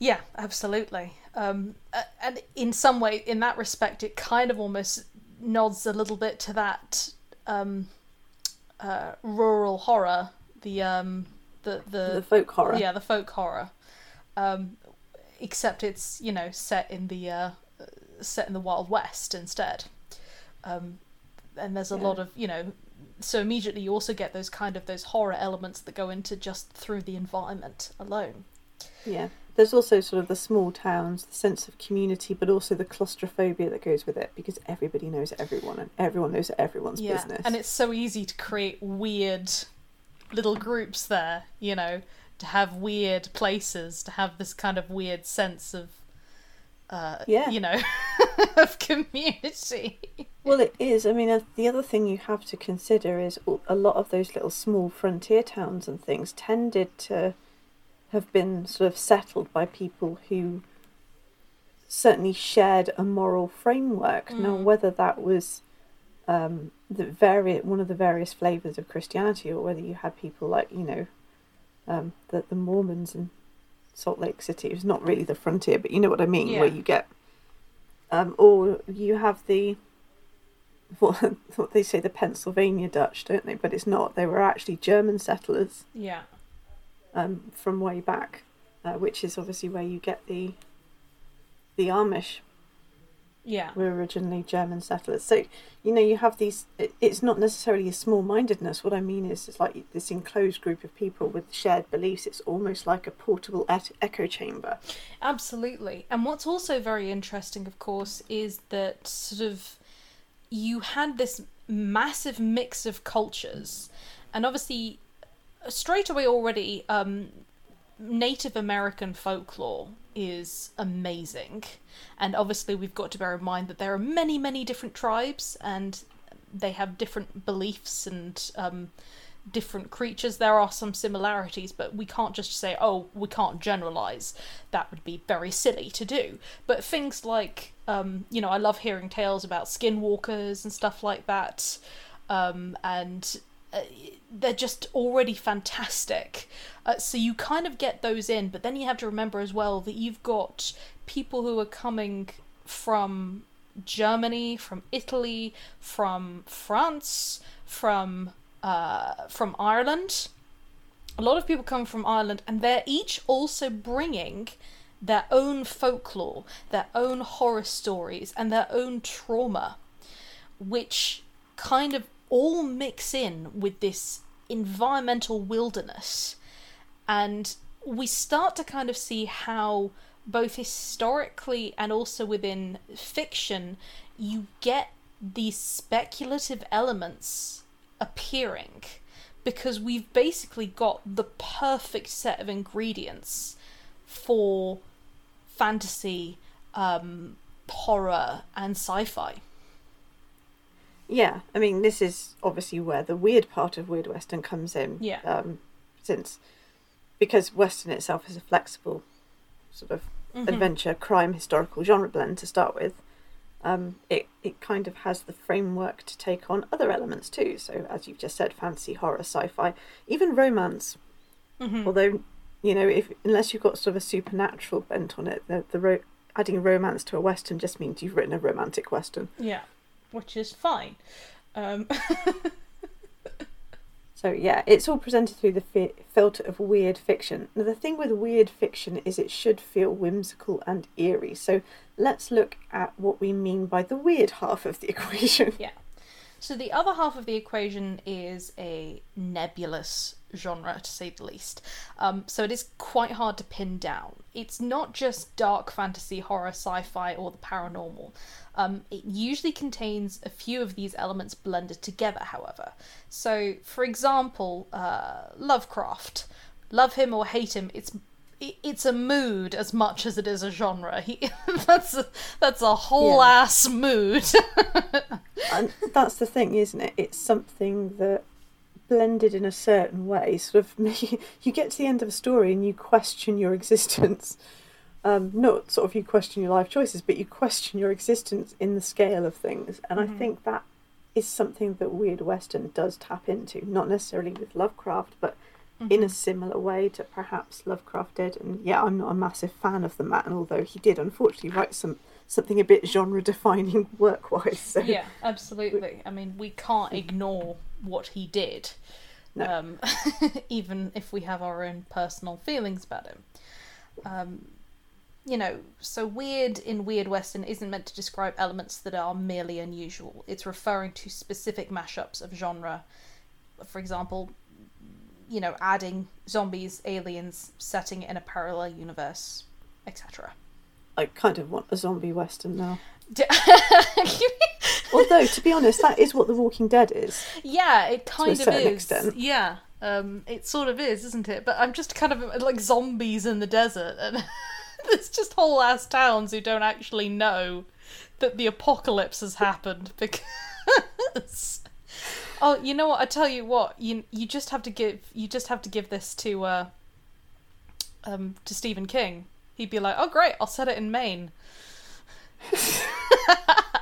Yeah, 0.00 0.20
absolutely. 0.36 1.14
Um, 1.36 1.76
and 2.20 2.40
in 2.56 2.72
some 2.72 3.00
way, 3.00 3.22
in 3.26 3.40
that 3.40 3.56
respect, 3.56 4.02
it 4.02 4.16
kind 4.16 4.50
of 4.50 4.58
almost 4.58 5.04
nods 5.44 5.86
a 5.86 5.92
little 5.92 6.16
bit 6.16 6.38
to 6.40 6.52
that 6.54 7.12
um, 7.46 7.88
uh, 8.80 9.12
rural 9.22 9.78
horror, 9.78 10.30
the 10.62 10.82
um, 10.82 11.26
the 11.62 11.82
the, 11.90 12.14
the 12.14 12.22
folk 12.22 12.50
horror. 12.50 12.76
Yeah, 12.76 12.92
the 12.92 13.00
folk 13.00 13.30
horror. 13.30 13.70
Um, 14.36 14.76
except 15.40 15.82
it's 15.82 16.20
you 16.20 16.32
know 16.32 16.50
set 16.50 16.90
in 16.90 17.08
the 17.08 17.30
uh, 17.30 17.50
set 18.20 18.46
in 18.46 18.52
the 18.52 18.60
Wild 18.60 18.88
West 18.90 19.34
instead. 19.34 19.84
Um, 20.64 20.98
and 21.56 21.76
there's 21.76 21.92
a 21.92 21.96
yeah. 21.96 22.02
lot 22.02 22.18
of 22.18 22.30
you 22.34 22.46
know 22.46 22.72
so 23.20 23.40
immediately 23.40 23.82
you 23.82 23.92
also 23.92 24.12
get 24.12 24.32
those 24.32 24.50
kind 24.50 24.76
of 24.76 24.86
those 24.86 25.04
horror 25.04 25.32
elements 25.32 25.80
that 25.80 25.94
go 25.94 26.10
into 26.10 26.36
just 26.36 26.72
through 26.72 27.02
the 27.02 27.16
environment 27.16 27.92
alone 27.98 28.44
yeah 29.06 29.28
there's 29.56 29.72
also 29.72 30.00
sort 30.00 30.20
of 30.20 30.28
the 30.28 30.36
small 30.36 30.72
towns 30.72 31.24
the 31.26 31.34
sense 31.34 31.68
of 31.68 31.78
community 31.78 32.34
but 32.34 32.48
also 32.48 32.74
the 32.74 32.84
claustrophobia 32.84 33.70
that 33.70 33.82
goes 33.82 34.06
with 34.06 34.16
it 34.16 34.30
because 34.34 34.58
everybody 34.66 35.08
knows 35.08 35.32
everyone 35.38 35.78
and 35.78 35.90
everyone 35.98 36.32
knows 36.32 36.50
everyone's 36.58 37.00
yeah. 37.00 37.14
business 37.14 37.42
and 37.44 37.54
it's 37.56 37.68
so 37.68 37.92
easy 37.92 38.24
to 38.24 38.36
create 38.36 38.78
weird 38.80 39.50
little 40.32 40.56
groups 40.56 41.06
there 41.06 41.44
you 41.60 41.74
know 41.74 42.02
to 42.38 42.46
have 42.46 42.74
weird 42.74 43.28
places 43.32 44.02
to 44.02 44.10
have 44.12 44.36
this 44.38 44.52
kind 44.52 44.76
of 44.76 44.90
weird 44.90 45.24
sense 45.24 45.72
of 45.72 45.90
uh, 46.90 47.24
yeah. 47.26 47.50
you 47.50 47.60
know, 47.60 47.80
of 48.56 48.78
community. 48.78 49.98
Well, 50.42 50.60
it 50.60 50.74
is. 50.78 51.06
I 51.06 51.12
mean, 51.12 51.30
uh, 51.30 51.40
the 51.56 51.66
other 51.68 51.82
thing 51.82 52.06
you 52.06 52.18
have 52.18 52.44
to 52.46 52.56
consider 52.56 53.18
is 53.18 53.38
a 53.66 53.74
lot 53.74 53.96
of 53.96 54.10
those 54.10 54.34
little 54.34 54.50
small 54.50 54.90
frontier 54.90 55.42
towns 55.42 55.88
and 55.88 56.02
things 56.02 56.32
tended 56.32 56.96
to 56.98 57.34
have 58.14 58.32
been 58.32 58.66
sort 58.66 58.90
of 58.90 58.96
settled 58.96 59.52
by 59.52 59.66
people 59.66 60.18
who 60.28 60.62
certainly 61.86 62.32
shared 62.32 62.90
a 62.96 63.04
moral 63.04 63.48
framework. 63.48 64.30
Mm. 64.30 64.40
Now, 64.40 64.54
whether 64.56 64.90
that 64.90 65.20
was 65.20 65.62
um, 66.26 66.70
the 66.90 67.04
vari- 67.04 67.60
one 67.60 67.80
of 67.80 67.88
the 67.88 67.94
various 67.94 68.32
flavors 68.32 68.78
of 68.78 68.88
Christianity, 68.88 69.52
or 69.52 69.62
whether 69.62 69.80
you 69.80 69.94
had 69.94 70.16
people 70.16 70.48
like 70.48 70.70
you 70.70 70.84
know 70.84 71.06
um, 71.86 72.12
the 72.28 72.44
the 72.48 72.56
Mormons 72.56 73.14
and 73.14 73.30
Salt 73.94 74.18
Lake 74.18 74.42
City. 74.42 74.68
It's 74.68 74.84
not 74.84 75.06
really 75.06 75.24
the 75.24 75.34
frontier, 75.34 75.78
but 75.78 75.90
you 75.90 76.00
know 76.00 76.10
what 76.10 76.20
I 76.20 76.26
mean, 76.26 76.48
yeah. 76.48 76.60
where 76.60 76.68
you 76.68 76.82
get, 76.82 77.06
um, 78.10 78.34
or 78.38 78.80
you 78.88 79.18
have 79.18 79.46
the, 79.46 79.76
what, 80.98 81.16
what 81.56 81.72
they 81.72 81.82
say, 81.82 82.00
the 82.00 82.10
Pennsylvania 82.10 82.88
Dutch, 82.88 83.24
don't 83.24 83.46
they? 83.46 83.54
But 83.54 83.72
it's 83.72 83.86
not. 83.86 84.14
They 84.14 84.26
were 84.26 84.42
actually 84.42 84.76
German 84.76 85.18
settlers. 85.18 85.84
Yeah. 85.94 86.22
Um, 87.14 87.52
from 87.54 87.78
way 87.78 88.00
back, 88.00 88.42
uh, 88.84 88.94
which 88.94 89.22
is 89.22 89.38
obviously 89.38 89.68
where 89.68 89.84
you 89.84 90.00
get 90.00 90.26
the, 90.26 90.54
the 91.76 91.88
Amish. 91.88 92.40
Yeah. 93.46 93.72
Were 93.74 93.94
originally 93.94 94.42
german 94.42 94.80
settlers. 94.80 95.22
So 95.22 95.44
you 95.82 95.92
know 95.92 96.00
you 96.00 96.16
have 96.16 96.38
these 96.38 96.64
it, 96.78 96.94
it's 97.02 97.22
not 97.22 97.38
necessarily 97.38 97.90
a 97.90 97.92
small-mindedness. 97.92 98.82
What 98.82 98.94
i 98.94 99.02
mean 99.02 99.30
is 99.30 99.46
it's 99.48 99.60
like 99.60 99.84
this 99.92 100.10
enclosed 100.10 100.62
group 100.62 100.82
of 100.82 100.94
people 100.94 101.28
with 101.28 101.52
shared 101.52 101.90
beliefs. 101.90 102.26
It's 102.26 102.40
almost 102.40 102.86
like 102.86 103.06
a 103.06 103.10
portable 103.10 103.66
et- 103.68 103.92
echo 104.00 104.26
chamber. 104.26 104.78
Absolutely. 105.20 106.06
And 106.10 106.24
what's 106.24 106.46
also 106.46 106.80
very 106.80 107.10
interesting 107.10 107.66
of 107.66 107.78
course 107.78 108.22
is 108.30 108.60
that 108.70 109.06
sort 109.06 109.42
of 109.42 109.76
you 110.48 110.80
had 110.80 111.18
this 111.18 111.42
massive 111.68 112.40
mix 112.40 112.86
of 112.86 113.04
cultures. 113.04 113.90
And 114.32 114.46
obviously 114.46 115.00
straight 115.68 116.10
away 116.10 116.26
already 116.26 116.84
um, 116.88 117.28
native 117.98 118.56
american 118.56 119.12
folklore 119.12 119.88
is 120.14 120.70
amazing. 120.78 121.64
And 122.18 122.34
obviously, 122.36 122.74
we've 122.74 122.94
got 122.94 123.10
to 123.12 123.18
bear 123.18 123.34
in 123.34 123.44
mind 123.44 123.68
that 123.68 123.78
there 123.78 123.92
are 123.94 123.98
many, 123.98 124.38
many 124.38 124.64
different 124.64 124.94
tribes 124.94 125.56
and 125.60 126.02
they 126.52 126.72
have 126.72 126.96
different 126.98 127.44
beliefs 127.44 128.06
and 128.06 128.50
um, 128.56 128.90
different 129.50 129.90
creatures. 129.90 130.36
There 130.36 130.58
are 130.58 130.70
some 130.70 130.94
similarities, 130.94 131.72
but 131.72 131.94
we 131.94 132.06
can't 132.06 132.34
just 132.34 132.56
say, 132.56 132.76
oh, 132.80 133.06
we 133.14 133.28
can't 133.28 133.60
generalize. 133.60 134.34
That 134.70 134.90
would 134.90 135.04
be 135.04 135.22
very 135.26 135.50
silly 135.50 135.90
to 135.90 136.04
do. 136.04 136.38
But 136.66 136.84
things 136.84 137.24
like, 137.24 137.72
um, 137.88 138.26
you 138.30 138.40
know, 138.40 138.50
I 138.50 138.58
love 138.58 138.78
hearing 138.78 139.08
tales 139.08 139.44
about 139.44 139.66
skinwalkers 139.66 140.64
and 140.64 140.72
stuff 140.72 141.02
like 141.02 141.26
that. 141.26 141.78
Um, 142.30 142.76
and 142.82 143.40
uh, 143.74 143.80
they're 144.30 144.52
just 144.52 144.88
already 144.94 145.34
fantastic. 145.34 146.48
Uh, 146.86 146.98
so 146.98 147.18
you 147.18 147.34
kind 147.34 147.66
of 147.66 147.76
get 147.78 148.02
those 148.02 148.30
in, 148.30 148.48
but 148.48 148.62
then 148.62 148.76
you 148.76 148.86
have 148.86 148.98
to 148.98 149.06
remember 149.06 149.40
as 149.40 149.52
well 149.52 149.80
that 149.80 149.94
you've 149.94 150.22
got 150.22 150.72
people 151.06 151.42
who 151.42 151.58
are 151.58 151.66
coming 151.66 152.28
from 152.64 153.42
Germany, 153.84 154.56
from 154.56 154.82
Italy, 154.92 155.54
from 155.80 156.44
France, 156.46 157.40
from 157.66 158.30
uh, 158.62 159.26
from 159.28 159.56
Ireland. 159.58 160.28
A 161.18 161.22
lot 161.22 161.36
of 161.36 161.46
people 161.46 161.64
come 161.64 161.84
from 161.84 162.06
Ireland, 162.06 162.42
and 162.46 162.60
they're 162.60 162.82
each 162.86 163.20
also 163.26 163.70
bringing 163.70 164.48
their 165.00 165.24
own 165.30 165.64
folklore, 165.64 166.44
their 166.70 166.86
own 166.94 167.20
horror 167.20 167.64
stories, 167.64 168.32
and 168.36 168.52
their 168.52 168.66
own 168.70 169.00
trauma, 169.00 169.76
which 170.58 171.22
kind 171.56 171.94
of 171.94 172.04
all 172.34 172.64
mix 172.64 173.14
in 173.14 173.48
with 173.54 173.78
this 173.78 174.22
environmental 174.48 175.40
wilderness. 175.40 176.34
And 177.06 177.54
we 177.86 178.08
start 178.08 178.56
to 178.56 178.64
kind 178.64 178.90
of 178.90 178.96
see 178.96 179.26
how, 179.26 179.92
both 180.26 180.56
historically 180.56 181.74
and 181.78 181.92
also 181.92 182.24
within 182.24 182.78
fiction, 182.96 183.76
you 184.18 184.48
get 184.60 184.90
these 185.22 185.56
speculative 185.56 186.64
elements 186.72 187.62
appearing 188.00 188.82
because 189.44 189.78
we've 189.78 190.12
basically 190.12 190.66
got 190.66 191.02
the 191.06 191.22
perfect 191.38 192.08
set 192.08 192.40
of 192.40 192.48
ingredients 192.48 193.56
for 194.06 194.80
fantasy, 195.56 196.36
um, 196.74 197.36
horror, 197.68 198.42
and 198.56 198.72
sci 198.72 199.04
fi. 199.04 199.36
Yeah, 201.08 201.40
I 201.54 201.58
mean, 201.58 201.82
this 201.82 202.00
is 202.00 202.34
obviously 202.42 202.80
where 202.80 203.02
the 203.02 203.16
weird 203.16 203.50
part 203.50 203.76
of 203.76 203.88
Weird 203.88 204.06
Western 204.06 204.42
comes 204.42 204.74
in. 204.74 204.98
Yeah. 205.00 205.20
Um, 205.24 205.58
since 206.02 206.38
because 207.18 207.54
Western 207.54 207.92
itself 207.92 208.28
is 208.28 208.36
a 208.36 208.40
flexible 208.40 209.02
sort 209.70 209.90
of 209.90 210.02
mm-hmm. 210.34 210.48
adventure, 210.48 210.94
crime, 210.94 211.32
historical 211.32 211.84
genre 211.84 212.08
blend 212.08 212.38
to 212.38 212.46
start 212.46 212.74
with. 212.74 212.94
Um, 213.62 213.96
it 214.10 214.28
it 214.42 214.60
kind 214.60 214.86
of 214.86 214.96
has 214.98 215.22
the 215.22 215.32
framework 215.32 216.04
to 216.04 216.18
take 216.18 216.50
on 216.50 216.66
other 216.72 216.90
elements 216.90 217.30
too. 217.30 217.56
So 217.58 217.86
as 217.88 218.06
you've 218.06 218.18
just 218.18 218.36
said, 218.36 218.52
fantasy, 218.52 218.94
horror, 218.94 219.20
sci-fi, 219.20 219.74
even 220.06 220.34
romance. 220.34 220.98
Mm-hmm. 221.60 221.86
Although, 221.86 222.20
you 222.62 222.74
know, 222.74 222.86
if 222.86 223.10
unless 223.24 223.52
you've 223.52 223.62
got 223.62 223.78
sort 223.78 223.92
of 223.92 223.96
a 223.96 224.00
supernatural 224.00 224.82
bent 224.82 225.18
on 225.18 225.26
it, 225.26 225.42
the 225.48 225.64
the 225.70 225.78
ro- 225.78 226.00
adding 226.36 226.62
romance 226.62 227.04
to 227.04 227.16
a 227.16 227.20
western 227.20 227.58
just 227.58 227.80
means 227.80 228.02
you've 228.02 228.16
written 228.16 228.34
a 228.34 228.38
romantic 228.38 228.90
western. 228.92 229.28
Yeah 229.38 229.60
which 230.14 230.36
is 230.36 230.52
fine. 230.52 230.96
Um... 231.54 231.86
so 234.14 234.32
yeah, 234.32 234.62
it's 234.66 234.88
all 234.88 234.98
presented 234.98 235.36
through 235.36 235.52
the 235.52 235.60
fi- 235.60 235.92
filter 236.12 236.42
of 236.44 236.58
weird 236.58 236.96
fiction. 236.96 237.48
Now 237.54 237.64
the 237.64 237.74
thing 237.74 237.98
with 237.98 238.12
weird 238.12 238.48
fiction 238.48 238.98
is 239.04 239.18
it 239.18 239.30
should 239.30 239.60
feel 239.60 239.90
whimsical 239.90 240.62
and 240.66 240.88
eerie. 240.96 241.34
So 241.34 241.60
let's 241.98 242.30
look 242.30 242.56
at 242.72 242.94
what 242.96 243.20
we 243.20 243.32
mean 243.32 243.66
by 243.66 243.82
the 243.82 243.96
weird 243.96 244.30
half 244.30 244.64
of 244.64 244.80
the 244.80 244.88
equation. 244.94 245.52
Yeah. 245.58 245.70
So 246.40 246.56
the 246.56 246.72
other 246.72 246.94
half 246.94 247.16
of 247.16 247.24
the 247.24 247.36
equation 247.36 248.00
is 248.04 248.52
a 248.58 249.02
nebulous 249.16 250.16
genre, 250.36 250.80
to 250.82 250.90
say 250.90 251.10
the 251.10 251.24
least. 251.24 251.62
Um, 251.98 252.24
so 252.26 252.44
it 252.44 252.52
is 252.52 252.68
quite 252.78 253.12
hard 253.12 253.38
to 253.38 253.44
pin 253.44 253.78
down. 253.78 254.16
It's 254.32 254.60
not 254.60 254.94
just 254.94 255.34
dark 255.36 255.70
fantasy, 255.70 256.20
horror, 256.20 256.48
sci-fi, 256.48 257.14
or 257.14 257.30
the 257.30 257.38
paranormal. 257.38 258.12
Um, 258.56 258.82
it 258.90 259.04
usually 259.04 259.52
contains 259.52 260.20
a 260.24 260.30
few 260.30 260.62
of 260.62 260.74
these 260.74 260.94
elements 260.96 261.34
blended 261.34 261.82
together, 261.82 262.20
however. 262.22 262.72
So, 263.08 263.54
for 263.62 263.84
example, 263.84 264.68
uh, 264.72 265.28
Lovecraft. 265.36 266.26
Love 266.70 266.94
him 266.94 267.14
or 267.14 267.26
hate 267.26 267.54
him, 267.54 267.70
it's 267.72 267.92
it's 268.62 268.84
a 268.84 268.92
mood 268.92 269.54
as 269.54 269.72
much 269.72 270.06
as 270.06 270.18
it 270.18 270.26
is 270.26 270.42
a 270.42 270.50
genre. 270.50 271.00
He, 271.00 271.30
that's 271.66 271.94
a, 271.94 272.06
that's 272.40 272.62
a 272.62 272.74
whole 272.74 273.18
yeah. 273.18 273.42
ass 273.42 273.68
mood. 273.68 274.24
and 275.52 275.72
that's 275.92 276.16
the 276.16 276.26
thing, 276.26 276.54
isn't 276.54 276.80
it? 276.80 276.92
It's 276.96 277.18
something 277.18 277.96
that 277.98 278.24
blended 278.94 279.34
in 279.34 279.44
a 279.44 279.50
certain 279.52 280.06
way. 280.06 280.38
Sort 280.38 280.64
of, 280.64 280.74
you 281.42 281.52
get 281.52 281.72
to 281.72 281.78
the 281.78 281.86
end 281.86 282.00
of 282.02 282.08
a 282.08 282.12
story 282.12 282.52
and 282.52 282.64
you 282.64 282.72
question 282.72 283.38
your 283.38 283.52
existence. 283.52 284.38
Um, 285.02 285.30
not 285.34 285.70
sort 285.70 285.84
of 285.84 285.94
you 285.94 286.04
question 286.04 286.42
your 286.42 286.52
life 286.52 286.70
choices, 286.70 287.02
but 287.02 287.16
you 287.18 287.26
question 287.26 287.78
your 287.80 287.90
existence 287.90 288.54
in 288.60 288.74
the 288.74 288.80
scale 288.80 289.26
of 289.26 289.34
things. 289.34 289.80
And 289.90 289.98
Mhm. 289.98 290.02
I 290.02 290.18
think 290.18 290.44
that 290.44 290.62
is 291.14 291.26
something 291.26 291.74
that 291.74 291.92
Weird 291.92 292.20
Western 292.20 292.70
does 292.72 292.96
tap 292.96 293.28
into, 293.28 293.68
not 293.68 293.88
necessarily 293.88 294.32
with 294.32 294.54
Lovecraft, 294.54 295.14
but 295.20 295.36
in 295.90 296.02
a 296.02 296.06
Mhm. 296.06 296.10
similar 296.10 296.58
way 296.58 296.88
to 296.88 297.04
perhaps 297.04 297.66
Lovecraft 297.66 298.14
did. 298.14 298.36
And 298.40 298.64
yeah, 298.64 298.82
I'm 298.82 298.96
not 298.96 299.10
a 299.10 299.14
massive 299.14 299.52
fan 299.52 299.84
of 299.84 299.96
the 299.96 300.04
man, 300.04 300.28
although 300.28 300.62
he 300.62 300.78
did 300.78 300.98
unfortunately 300.98 301.50
write 301.50 301.74
some 301.74 301.98
something 302.26 302.58
a 302.58 302.64
bit 302.64 302.88
genre 302.88 303.20
defining 303.20 303.86
work 303.98 304.30
wise. 304.30 304.58
So 304.58 304.80
yeah, 304.80 305.04
absolutely. 305.22 306.00
I 306.06 306.10
mean, 306.10 306.34
we 306.38 306.48
can't 306.50 306.94
ignore 306.94 307.56
what 307.82 308.08
he 308.08 308.26
did, 308.26 308.70
No. 309.34 309.44
um, 309.46 309.78
even 310.48 310.92
if 310.94 311.12
we 311.12 311.22
have 311.22 311.42
our 311.42 311.64
own 311.64 311.86
personal 311.90 312.36
feelings 312.44 312.84
about 312.84 313.06
him. 313.06 313.22
Um, 314.04 314.48
you 315.26 315.38
know, 315.38 315.60
so 315.80 316.06
weird 316.06 316.58
in 316.58 316.84
Weird 316.84 317.08
Western 317.08 317.44
isn't 317.44 317.70
meant 317.70 317.86
to 317.86 317.94
describe 317.94 318.34
elements 318.36 318.76
that 318.78 318.94
are 318.94 319.14
merely 319.14 319.58
unusual. 319.58 320.22
It's 320.26 320.44
referring 320.44 320.92
to 320.92 321.08
specific 321.08 321.70
mashups 321.70 322.20
of 322.22 322.34
genre. 322.34 322.84
For 323.66 323.78
example, 323.78 324.30
you 325.28 325.40
know, 325.40 325.56
adding 325.62 326.08
zombies, 326.28 326.82
aliens, 326.84 327.52
setting 327.58 328.02
it 328.02 328.10
in 328.10 328.16
a 328.18 328.20
parallel 328.20 328.68
universe, 328.72 329.44
etc. 329.86 330.32
I 330.96 331.06
kind 331.06 331.38
of 331.38 331.50
want 331.50 331.66
a 331.70 331.76
zombie 331.76 332.12
western 332.12 332.56
now. 332.56 332.78
Although, 334.94 335.26
to 335.26 335.40
be 335.40 335.52
honest, 335.52 335.82
that 335.82 335.98
is 335.98 336.14
what 336.14 336.26
The 336.26 336.34
Walking 336.34 336.68
Dead 336.68 336.92
is. 336.92 337.24
Yeah, 337.42 337.88
it 337.88 338.06
kind 338.06 338.40
of 338.40 338.48
is. 338.48 338.66
extent. 338.66 339.16
Yeah, 339.16 339.56
um, 339.82 340.22
it 340.26 340.46
sort 340.46 340.68
of 340.68 340.80
is, 340.80 341.04
isn't 341.04 341.28
it? 341.28 341.44
But 341.44 341.56
I'm 341.58 341.72
just 341.72 341.94
kind 341.94 342.12
of 342.12 342.42
like 342.42 342.60
zombies 342.60 343.26
in 343.26 343.40
the 343.40 343.46
desert, 343.46 343.96
and 343.98 344.24
there's 344.90 345.08
just 345.08 345.34
whole 345.34 345.60
ass 345.60 345.86
towns 345.86 346.30
who 346.30 346.40
don't 346.40 346.62
actually 346.62 347.08
know 347.08 347.64
that 348.20 348.36
the 348.36 348.46
apocalypse 348.46 349.20
has 349.20 349.36
happened 349.36 349.92
because. 349.98 351.60
Oh, 352.42 352.60
you 352.62 352.74
know 352.74 352.88
what? 352.88 353.00
I 353.00 353.06
tell 353.06 353.28
you 353.28 353.44
what, 353.44 353.74
you 353.78 354.04
you 354.10 354.26
just 354.26 354.50
have 354.50 354.62
to 354.62 354.70
give 354.70 354.98
you 355.14 355.28
just 355.28 355.48
have 355.48 355.62
to 355.62 355.68
give 355.68 355.88
this 355.88 356.14
to 356.16 356.44
uh, 356.44 356.66
um 358.04 358.34
to 358.44 358.54
Stephen 358.54 358.86
King. 358.86 359.26
He'd 359.54 359.70
be 359.70 359.78
like, 359.78 359.94
"Oh, 359.98 360.08
great, 360.08 360.34
I'll 360.40 360.46
set 360.46 360.68
it 360.68 360.76
in 360.76 360.90
Maine." 360.90 361.30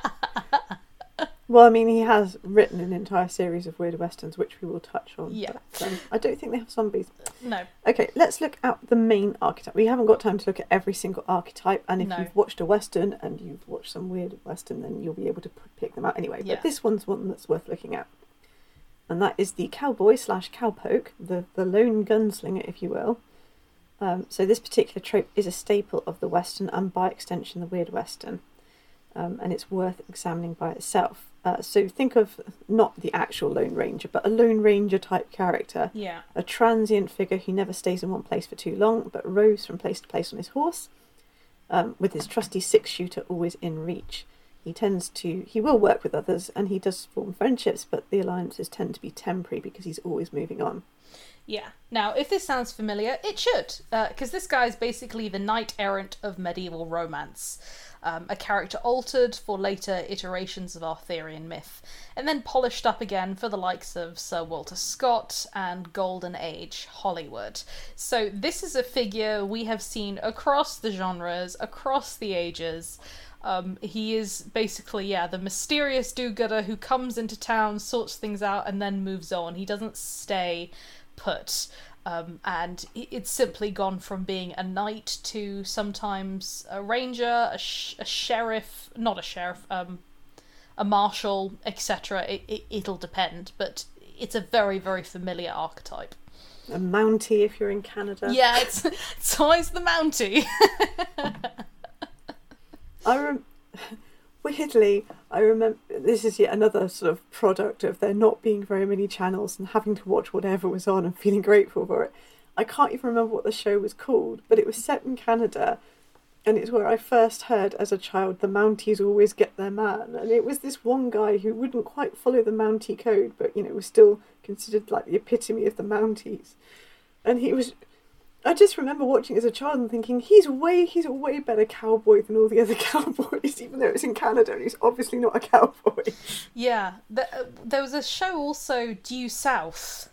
Well, 1.53 1.67
I 1.67 1.69
mean, 1.69 1.87
he 1.87 1.99
has 1.99 2.35
written 2.41 2.79
an 2.79 2.91
entire 2.91 3.27
series 3.27 3.67
of 3.67 3.77
weird 3.77 3.99
westerns, 3.99 4.39
which 4.39 4.59
we 4.59 4.67
will 4.67 4.79
touch 4.79 5.13
on. 5.19 5.29
Yeah. 5.35 5.51
But, 5.73 5.83
um, 5.83 5.99
I 6.11 6.17
don't 6.17 6.39
think 6.39 6.51
they 6.51 6.57
have 6.57 6.71
zombies. 6.71 7.11
No, 7.43 7.65
Okay, 7.85 8.09
let's 8.15 8.41
look 8.41 8.57
at 8.63 8.79
the 8.89 8.95
main 8.95 9.37
archetype. 9.39 9.75
We 9.75 9.85
haven't 9.85 10.07
got 10.07 10.19
time 10.19 10.39
to 10.39 10.49
look 10.49 10.59
at 10.59 10.65
every 10.71 10.95
single 10.95 11.23
archetype, 11.27 11.83
and 11.87 12.01
if 12.01 12.07
No. 12.07 12.17
you've 12.17 12.35
watched 12.35 12.59
a 12.59 12.65
western 12.65 13.19
and 13.21 13.39
you've 13.39 13.67
watched 13.67 13.91
some 13.91 14.09
weird 14.09 14.39
western, 14.43 14.81
then 14.81 15.03
you'll 15.03 15.13
be 15.13 15.27
able 15.27 15.43
to 15.43 15.51
pick 15.77 15.93
them 15.93 16.05
out 16.05 16.17
anyway. 16.17 16.41
Yeah. 16.43 16.55
But 16.55 16.63
this 16.63 16.83
one's 16.83 17.05
one 17.05 17.27
that's 17.27 17.47
worth 17.47 17.67
looking 17.67 17.93
at, 17.93 18.07
and 19.07 19.21
that 19.21 19.35
is 19.37 19.51
the 19.51 19.69
cowboy 19.71 20.15
slash 20.15 20.49
cowpoke, 20.49 21.09
the 21.19 21.45
the 21.53 21.65
lone 21.65 22.03
gunslinger, 22.03 22.67
if 22.67 22.81
you 22.81 22.89
will. 22.89 23.19
Um, 24.01 24.25
so 24.27 24.43
this 24.43 24.59
particular 24.59 25.01
trope 25.05 25.29
is 25.35 25.45
a 25.45 25.51
staple 25.51 26.01
of 26.07 26.19
the 26.19 26.27
western, 26.27 26.69
and 26.69 26.91
by 26.91 27.09
extension, 27.09 27.61
the 27.61 27.67
weird 27.67 27.89
western, 27.89 28.39
um, 29.15 29.39
and 29.43 29.53
it's 29.53 29.69
worth 29.69 30.01
examining 30.09 30.55
by 30.55 30.71
itself. 30.71 31.29
Uh, 31.45 31.61
so 31.61 31.87
think 31.89 32.15
of 32.15 32.39
not 32.69 32.99
the 32.99 33.13
actual 33.13 33.49
Lone 33.49 33.75
Ranger, 33.75 34.07
but 34.07 34.25
a 34.25 34.29
Lone 34.29 34.61
Ranger 34.61 34.97
type 34.97 35.29
character 35.31 35.91
yeah, 35.93 36.21
a 36.35 36.43
transient 36.43 37.11
figure 37.11 37.37
who 37.37 37.51
never 37.51 37.73
stays 37.73 38.01
in 38.01 38.11
one 38.11 38.23
place 38.23 38.45
for 38.45 38.55
too 38.55 38.75
long, 38.75 39.09
but 39.11 39.29
roves 39.29 39.65
from 39.65 39.77
place 39.77 39.99
to 39.99 40.07
place 40.07 40.31
on 40.31 40.37
his 40.37 40.49
horse, 40.49 40.87
um, 41.69 41.95
with 41.99 42.13
his 42.13 42.27
trusty 42.27 42.61
six 42.61 42.89
shooter 42.89 43.23
always 43.27 43.55
in 43.61 43.85
reach. 43.85 44.25
He 44.63 44.71
tends 44.71 45.09
to, 45.09 45.43
he 45.45 45.59
will 45.59 45.77
work 45.77 46.03
with 46.03 46.15
others 46.15 46.49
and 46.55 46.69
he 46.69 46.79
does 46.79 47.05
form 47.05 47.33
friendships, 47.33 47.85
but 47.89 48.09
the 48.09 48.21
alliances 48.21 48.69
tend 48.69 48.95
to 48.95 49.01
be 49.01 49.11
temporary 49.11 49.59
because 49.59 49.83
he's 49.83 49.99
always 49.99 50.31
moving 50.31 50.61
on. 50.61 50.83
Yeah. 51.45 51.69
Now, 51.91 52.13
if 52.13 52.29
this 52.29 52.45
sounds 52.45 52.71
familiar, 52.71 53.17
it 53.23 53.37
should, 53.37 53.75
because 53.91 54.31
this 54.31 54.47
guy 54.47 54.65
is 54.65 54.75
basically 54.75 55.27
the 55.27 55.39
knight 55.39 55.73
errant 55.77 56.17
of 56.23 56.39
medieval 56.39 56.85
romance. 56.85 57.59
Um, 58.01 58.25
a 58.27 58.35
character 58.35 58.79
altered 58.79 59.33
for 59.33 59.57
later 59.57 60.03
iterations 60.09 60.75
of 60.75 60.83
Arthurian 60.83 61.47
myth, 61.47 61.81
and 62.17 62.27
then 62.27 62.41
polished 62.41 62.85
up 62.85 62.99
again 62.99 63.35
for 63.35 63.47
the 63.47 63.57
likes 63.57 63.95
of 63.95 64.19
Sir 64.19 64.43
Walter 64.43 64.75
Scott 64.75 65.45
and 65.53 65.93
Golden 65.93 66.35
Age 66.35 66.87
Hollywood. 66.91 67.61
So, 67.95 68.29
this 68.29 68.61
is 68.63 68.75
a 68.75 68.83
figure 68.83 69.45
we 69.45 69.65
have 69.65 69.81
seen 69.81 70.19
across 70.23 70.77
the 70.77 70.91
genres, 70.91 71.55
across 71.59 72.17
the 72.17 72.33
ages. 72.33 72.99
Um, 73.41 73.77
he 73.81 74.15
is 74.15 74.41
basically, 74.41 75.05
yeah, 75.07 75.27
the 75.27 75.37
mysterious 75.37 76.13
do 76.13 76.29
gooder 76.29 76.61
who 76.61 76.77
comes 76.77 77.17
into 77.17 77.37
town, 77.37 77.79
sorts 77.79 78.15
things 78.15 78.41
out, 78.41 78.67
and 78.67 78.81
then 78.81 79.03
moves 79.03 79.31
on. 79.31 79.55
He 79.55 79.65
doesn't 79.65 79.97
stay 79.97 80.71
put. 81.15 81.67
Um, 82.05 82.41
and 82.43 82.85
it's 82.93 83.31
simply 83.31 83.71
gone 83.71 83.99
from 83.99 84.23
being 84.23 84.53
a 84.57 84.63
knight 84.63 85.19
to 85.23 85.63
sometimes 85.63 86.65
a 86.69 86.81
ranger, 86.81 87.49
a, 87.51 87.57
sh- 87.57 87.95
a 87.97 88.03
sheriff, 88.03 88.89
not 88.97 89.17
a 89.17 89.21
sheriff, 89.21 89.65
um, 89.71 89.99
a 90.77 90.83
marshal, 90.83 91.53
etc. 91.65 92.23
It, 92.23 92.41
it, 92.47 92.65
it'll 92.69 92.97
depend, 92.97 93.53
but 93.57 93.85
it's 94.19 94.35
a 94.35 94.41
very, 94.41 94.79
very 94.79 95.03
familiar 95.03 95.51
archetype. 95.51 96.13
A 96.71 96.77
Mountie 96.77 97.43
if 97.45 97.59
you're 97.59 97.69
in 97.69 97.81
Canada. 97.81 98.29
Yeah, 98.31 98.59
it's, 98.59 98.83
it's 99.17 99.39
always 99.39 99.69
the 99.69 99.81
Mountie. 99.81 100.43
I 103.05 103.17
rem- 103.17 103.45
weirdly, 104.43 105.05
I 105.31 105.39
remember 105.39 105.77
this 105.89 106.25
is 106.25 106.37
yet 106.37 106.53
another 106.53 106.87
sort 106.89 107.11
of 107.11 107.31
product 107.31 107.83
of 107.83 107.99
there 107.99 108.13
not 108.13 108.41
being 108.41 108.63
very 108.63 108.85
many 108.85 109.07
channels 109.07 109.57
and 109.57 109.69
having 109.69 109.95
to 109.95 110.09
watch 110.09 110.33
whatever 110.33 110.67
was 110.67 110.87
on 110.87 111.05
and 111.05 111.17
feeling 111.17 111.41
grateful 111.41 111.85
for 111.85 112.03
it. 112.03 112.13
I 112.55 112.63
can't 112.63 112.91
even 112.91 113.09
remember 113.09 113.33
what 113.33 113.45
the 113.45 113.51
show 113.51 113.79
was 113.79 113.93
called, 113.93 114.41
but 114.47 114.59
it 114.59 114.67
was 114.67 114.75
set 114.75 115.03
in 115.03 115.15
Canada, 115.15 115.79
and 116.45 116.57
it's 116.57 116.69
where 116.69 116.85
I 116.85 116.97
first 116.97 117.43
heard 117.43 117.73
as 117.75 117.91
a 117.91 117.97
child 117.97 118.39
the 118.39 118.47
Mounties 118.47 119.03
always 119.03 119.33
get 119.33 119.55
their 119.57 119.71
man, 119.71 120.15
and 120.15 120.29
it 120.29 120.45
was 120.45 120.59
this 120.59 120.83
one 120.83 121.09
guy 121.09 121.37
who 121.37 121.53
wouldn't 121.53 121.85
quite 121.85 122.17
follow 122.17 122.43
the 122.43 122.51
Mountie 122.51 122.99
code, 122.99 123.33
but 123.37 123.55
you 123.57 123.63
know 123.63 123.73
was 123.73 123.85
still 123.85 124.19
considered 124.43 124.91
like 124.91 125.05
the 125.05 125.15
epitome 125.15 125.65
of 125.65 125.77
the 125.77 125.83
Mounties, 125.83 126.53
and 127.25 127.39
he 127.39 127.53
was 127.53 127.73
I 128.45 128.53
just 128.53 128.77
remember 128.77 129.05
watching 129.05 129.37
as 129.37 129.45
a 129.45 129.51
child 129.51 129.79
and 129.79 129.89
thinking 129.89 130.19
he's 130.19 130.47
way 130.49 130.85
he's 130.85 131.05
a 131.05 131.11
way 131.11 131.39
better 131.39 131.65
cowboy 131.65 132.21
than 132.23 132.35
all 132.35 132.49
the 132.49 132.59
other 132.59 132.75
cowboys, 132.91 133.61
even 133.61 133.79
though 133.79 133.87
it's 133.87 134.03
in 134.03 134.13
Canada 134.13 134.53
and 134.53 134.61
he's 134.61 134.75
obviously 134.81 135.17
not 135.17 135.35
a 135.35 135.39
cowboy. 135.39 136.03
Yeah, 136.53 136.95
uh, 137.15 137.23
there 137.63 137.81
was 137.81 137.93
a 137.93 138.03
show 138.03 138.35
also 138.37 138.95
Due 138.95 139.29
South, 139.29 140.09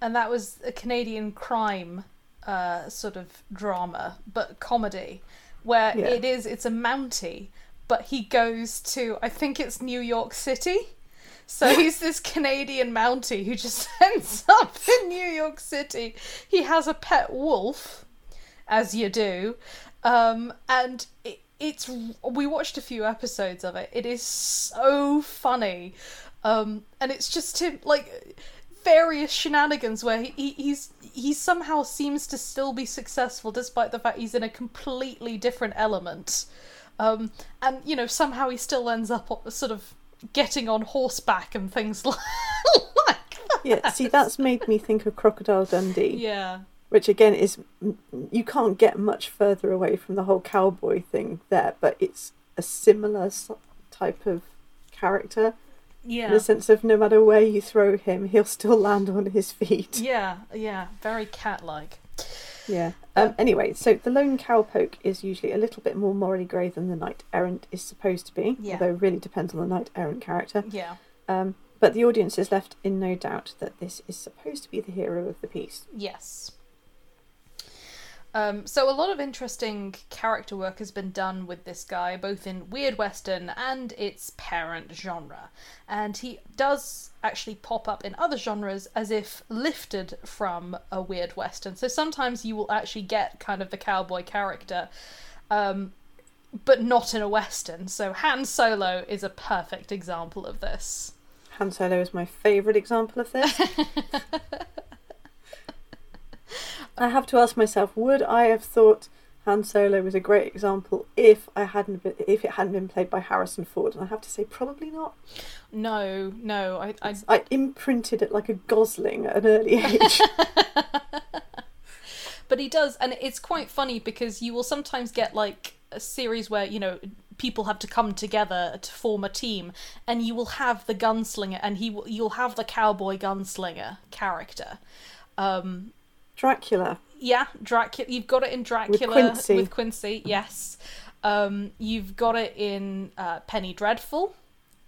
and 0.00 0.14
that 0.14 0.28
was 0.30 0.58
a 0.64 0.72
Canadian 0.72 1.32
crime 1.32 2.04
uh, 2.46 2.88
sort 2.88 3.16
of 3.16 3.42
drama, 3.52 4.18
but 4.32 4.60
comedy, 4.60 5.22
where 5.62 5.96
Yeah. 5.96 6.06
it 6.08 6.24
is 6.24 6.46
it's 6.46 6.66
a 6.66 6.70
Mountie, 6.70 7.48
but 7.88 8.02
he 8.02 8.22
goes 8.22 8.80
to 8.94 9.18
I 9.22 9.28
think 9.28 9.58
it's 9.58 9.80
New 9.80 10.00
York 10.00 10.34
City. 10.34 10.78
So 11.46 11.68
he's 11.68 12.00
this 12.00 12.18
Canadian 12.18 12.92
Mountie 12.92 13.44
who 13.44 13.54
just 13.54 13.88
ends 14.02 14.44
up 14.48 14.76
in 15.00 15.08
New 15.08 15.26
York 15.28 15.60
City. 15.60 16.16
He 16.46 16.64
has 16.64 16.88
a 16.88 16.94
pet 16.94 17.32
wolf, 17.32 18.04
as 18.66 18.94
you 18.94 19.08
do, 19.08 19.56
um, 20.02 20.52
and 20.68 21.06
it, 21.24 21.40
it's. 21.60 21.88
We 22.22 22.46
watched 22.46 22.76
a 22.76 22.82
few 22.82 23.04
episodes 23.04 23.62
of 23.64 23.76
it. 23.76 23.90
It 23.92 24.04
is 24.04 24.22
so 24.22 25.22
funny, 25.22 25.94
um, 26.42 26.84
and 27.00 27.12
it's 27.12 27.30
just 27.30 27.60
him 27.60 27.78
like 27.84 28.42
various 28.84 29.32
shenanigans 29.32 30.04
where 30.04 30.22
he, 30.22 30.30
he 30.36 30.50
he's 30.50 30.92
he 31.00 31.32
somehow 31.32 31.84
seems 31.84 32.26
to 32.26 32.38
still 32.38 32.72
be 32.72 32.84
successful 32.84 33.52
despite 33.52 33.92
the 33.92 33.98
fact 34.00 34.18
he's 34.18 34.34
in 34.34 34.42
a 34.42 34.48
completely 34.48 35.38
different 35.38 35.74
element, 35.76 36.46
um, 36.98 37.30
and 37.62 37.78
you 37.84 37.94
know 37.94 38.06
somehow 38.06 38.48
he 38.48 38.56
still 38.56 38.90
ends 38.90 39.12
up 39.12 39.30
sort 39.52 39.70
of 39.70 39.94
getting 40.32 40.68
on 40.68 40.82
horseback 40.82 41.54
and 41.54 41.72
things 41.72 42.04
like, 42.04 42.16
like 43.08 43.16
that. 43.48 43.60
Yeah, 43.64 43.88
see, 43.90 44.08
that's 44.08 44.38
made 44.38 44.66
me 44.68 44.78
think 44.78 45.06
of 45.06 45.16
Crocodile 45.16 45.64
Dundee, 45.64 46.16
Yeah. 46.16 46.60
which 46.88 47.08
again 47.08 47.34
is 47.34 47.58
you 48.30 48.44
can't 48.44 48.78
get 48.78 48.98
much 48.98 49.28
further 49.28 49.72
away 49.72 49.96
from 49.96 50.14
the 50.14 50.24
whole 50.24 50.40
cowboy 50.40 51.02
thing 51.02 51.40
there, 51.50 51.74
but 51.80 51.96
it's 52.00 52.32
a 52.56 52.62
similar 52.62 53.30
type 53.90 54.24
of 54.26 54.42
character 54.92 55.54
Yeah. 56.04 56.26
in 56.28 56.32
the 56.32 56.40
sense 56.40 56.68
of 56.68 56.84
no 56.84 56.96
matter 56.96 57.22
where 57.22 57.40
you 57.42 57.60
throw 57.60 57.96
him, 57.98 58.28
he'll 58.28 58.44
still 58.44 58.78
land 58.78 59.08
on 59.10 59.26
his 59.26 59.52
feet. 59.52 59.98
Yeah, 60.00 60.38
yeah, 60.54 60.86
very 61.02 61.26
cat 61.26 61.64
like. 61.64 61.98
Yeah. 62.68 62.92
Um, 63.14 63.34
anyway, 63.38 63.72
so 63.72 63.94
the 63.94 64.10
lone 64.10 64.36
cowpoke 64.38 64.94
is 65.02 65.24
usually 65.24 65.52
a 65.52 65.56
little 65.58 65.82
bit 65.82 65.96
more 65.96 66.14
morally 66.14 66.44
grey 66.44 66.68
than 66.68 66.88
the 66.88 66.96
knight 66.96 67.24
errant 67.32 67.66
is 67.70 67.82
supposed 67.82 68.26
to 68.26 68.34
be, 68.34 68.56
Yeah. 68.60 68.74
although 68.74 68.90
it 68.94 69.00
really 69.00 69.18
depends 69.18 69.54
on 69.54 69.60
the 69.60 69.66
knight 69.66 69.90
errant 69.96 70.20
character. 70.20 70.64
Yeah. 70.68 70.96
Um, 71.28 71.54
but 71.80 71.94
the 71.94 72.04
audience 72.04 72.38
is 72.38 72.50
left 72.52 72.76
in 72.84 72.98
no 72.98 73.14
doubt 73.14 73.54
that 73.58 73.78
this 73.80 74.02
is 74.08 74.16
supposed 74.16 74.62
to 74.64 74.70
be 74.70 74.80
the 74.80 74.92
hero 74.92 75.28
of 75.28 75.40
the 75.40 75.46
piece. 75.46 75.86
Yes. 75.94 76.52
Um, 78.36 78.66
so 78.66 78.90
a 78.90 78.92
lot 78.92 79.08
of 79.08 79.18
interesting 79.18 79.94
character 80.10 80.58
work 80.58 80.78
has 80.80 80.90
been 80.90 81.10
done 81.10 81.46
with 81.46 81.64
this 81.64 81.84
guy, 81.84 82.18
both 82.18 82.46
in 82.46 82.68
Weird 82.68 82.98
Western 82.98 83.50
and 83.56 83.94
its 83.96 84.30
parent 84.36 84.92
genre. 84.94 85.48
And 85.88 86.18
he 86.18 86.40
does 86.54 87.12
actually 87.24 87.54
pop 87.54 87.88
up 87.88 88.04
in 88.04 88.14
other 88.18 88.36
genres 88.36 88.88
as 88.94 89.10
if 89.10 89.42
lifted 89.48 90.18
from 90.22 90.76
a 90.92 91.00
Weird 91.00 91.34
Western. 91.34 91.76
So 91.76 91.88
sometimes 91.88 92.44
you 92.44 92.54
will 92.54 92.70
actually 92.70 93.02
get 93.02 93.40
kind 93.40 93.62
of 93.62 93.70
the 93.70 93.78
cowboy 93.78 94.22
character, 94.22 94.90
um, 95.50 95.94
but 96.66 96.82
not 96.82 97.14
in 97.14 97.22
a 97.22 97.28
Western. 97.30 97.88
So 97.88 98.12
Han 98.12 98.44
Solo 98.44 99.06
is 99.08 99.22
a 99.24 99.30
perfect 99.30 99.90
example 99.90 100.44
of 100.44 100.60
this. 100.60 101.14
Han 101.52 101.70
Solo 101.70 102.02
is 102.02 102.12
my 102.12 102.26
favourite 102.26 102.76
example 102.76 103.22
of 103.22 103.32
this. 103.32 103.58
I 106.98 107.08
have 107.08 107.26
to 107.26 107.38
ask 107.38 107.56
myself, 107.56 107.96
would 107.96 108.22
I 108.22 108.44
have 108.44 108.64
thought 108.64 109.08
Han 109.44 109.64
Solo 109.64 110.02
was 110.02 110.14
a 110.14 110.20
great 110.20 110.46
example 110.46 111.06
if 111.16 111.48
I 111.54 111.64
hadn't 111.64 112.02
been, 112.02 112.14
if 112.26 112.44
it 112.44 112.52
hadn't 112.52 112.72
been 112.72 112.88
played 112.88 113.10
by 113.10 113.20
Harrison 113.20 113.64
Ford? 113.64 113.94
And 113.94 114.04
I 114.04 114.06
have 114.06 114.20
to 114.22 114.30
say, 114.30 114.44
probably 114.44 114.90
not. 114.90 115.14
No, 115.70 116.32
no, 116.36 116.78
I, 116.78 116.94
I 117.02 117.14
I 117.28 117.44
imprinted 117.50 118.22
it 118.22 118.32
like 118.32 118.48
a 118.48 118.54
Gosling 118.54 119.26
at 119.26 119.36
an 119.36 119.46
early 119.46 119.74
age. 119.84 120.20
But 122.48 122.60
he 122.60 122.68
does, 122.68 122.96
and 122.96 123.16
it's 123.20 123.38
quite 123.38 123.70
funny 123.70 123.98
because 123.98 124.42
you 124.42 124.54
will 124.54 124.62
sometimes 124.62 125.10
get 125.10 125.34
like 125.34 125.74
a 125.92 126.00
series 126.00 126.48
where 126.50 126.64
you 126.64 126.78
know 126.78 126.98
people 127.38 127.64
have 127.64 127.78
to 127.80 127.86
come 127.86 128.14
together 128.14 128.78
to 128.80 128.92
form 128.92 129.24
a 129.24 129.28
team, 129.28 129.72
and 130.06 130.22
you 130.22 130.34
will 130.34 130.46
have 130.46 130.86
the 130.86 130.94
gunslinger, 130.94 131.58
and 131.62 131.78
he 131.78 131.90
will, 131.90 132.08
you'll 132.08 132.30
have 132.30 132.54
the 132.54 132.64
cowboy 132.64 133.18
gunslinger 133.18 133.98
character. 134.10 134.78
Um, 135.38 135.92
Dracula. 136.36 136.98
yeah, 137.18 137.46
Dracula. 137.62 138.10
You've 138.10 138.26
got 138.26 138.42
it 138.42 138.52
in 138.52 138.62
Dracula 138.62 139.12
Quincy. 139.12 139.56
with 139.56 139.70
Quincy, 139.70 140.22
Yes, 140.24 140.76
um, 141.24 141.72
you've 141.78 142.14
got 142.16 142.36
it 142.36 142.54
in 142.56 143.10
uh, 143.18 143.40
Penny 143.40 143.72
Dreadful 143.74 144.34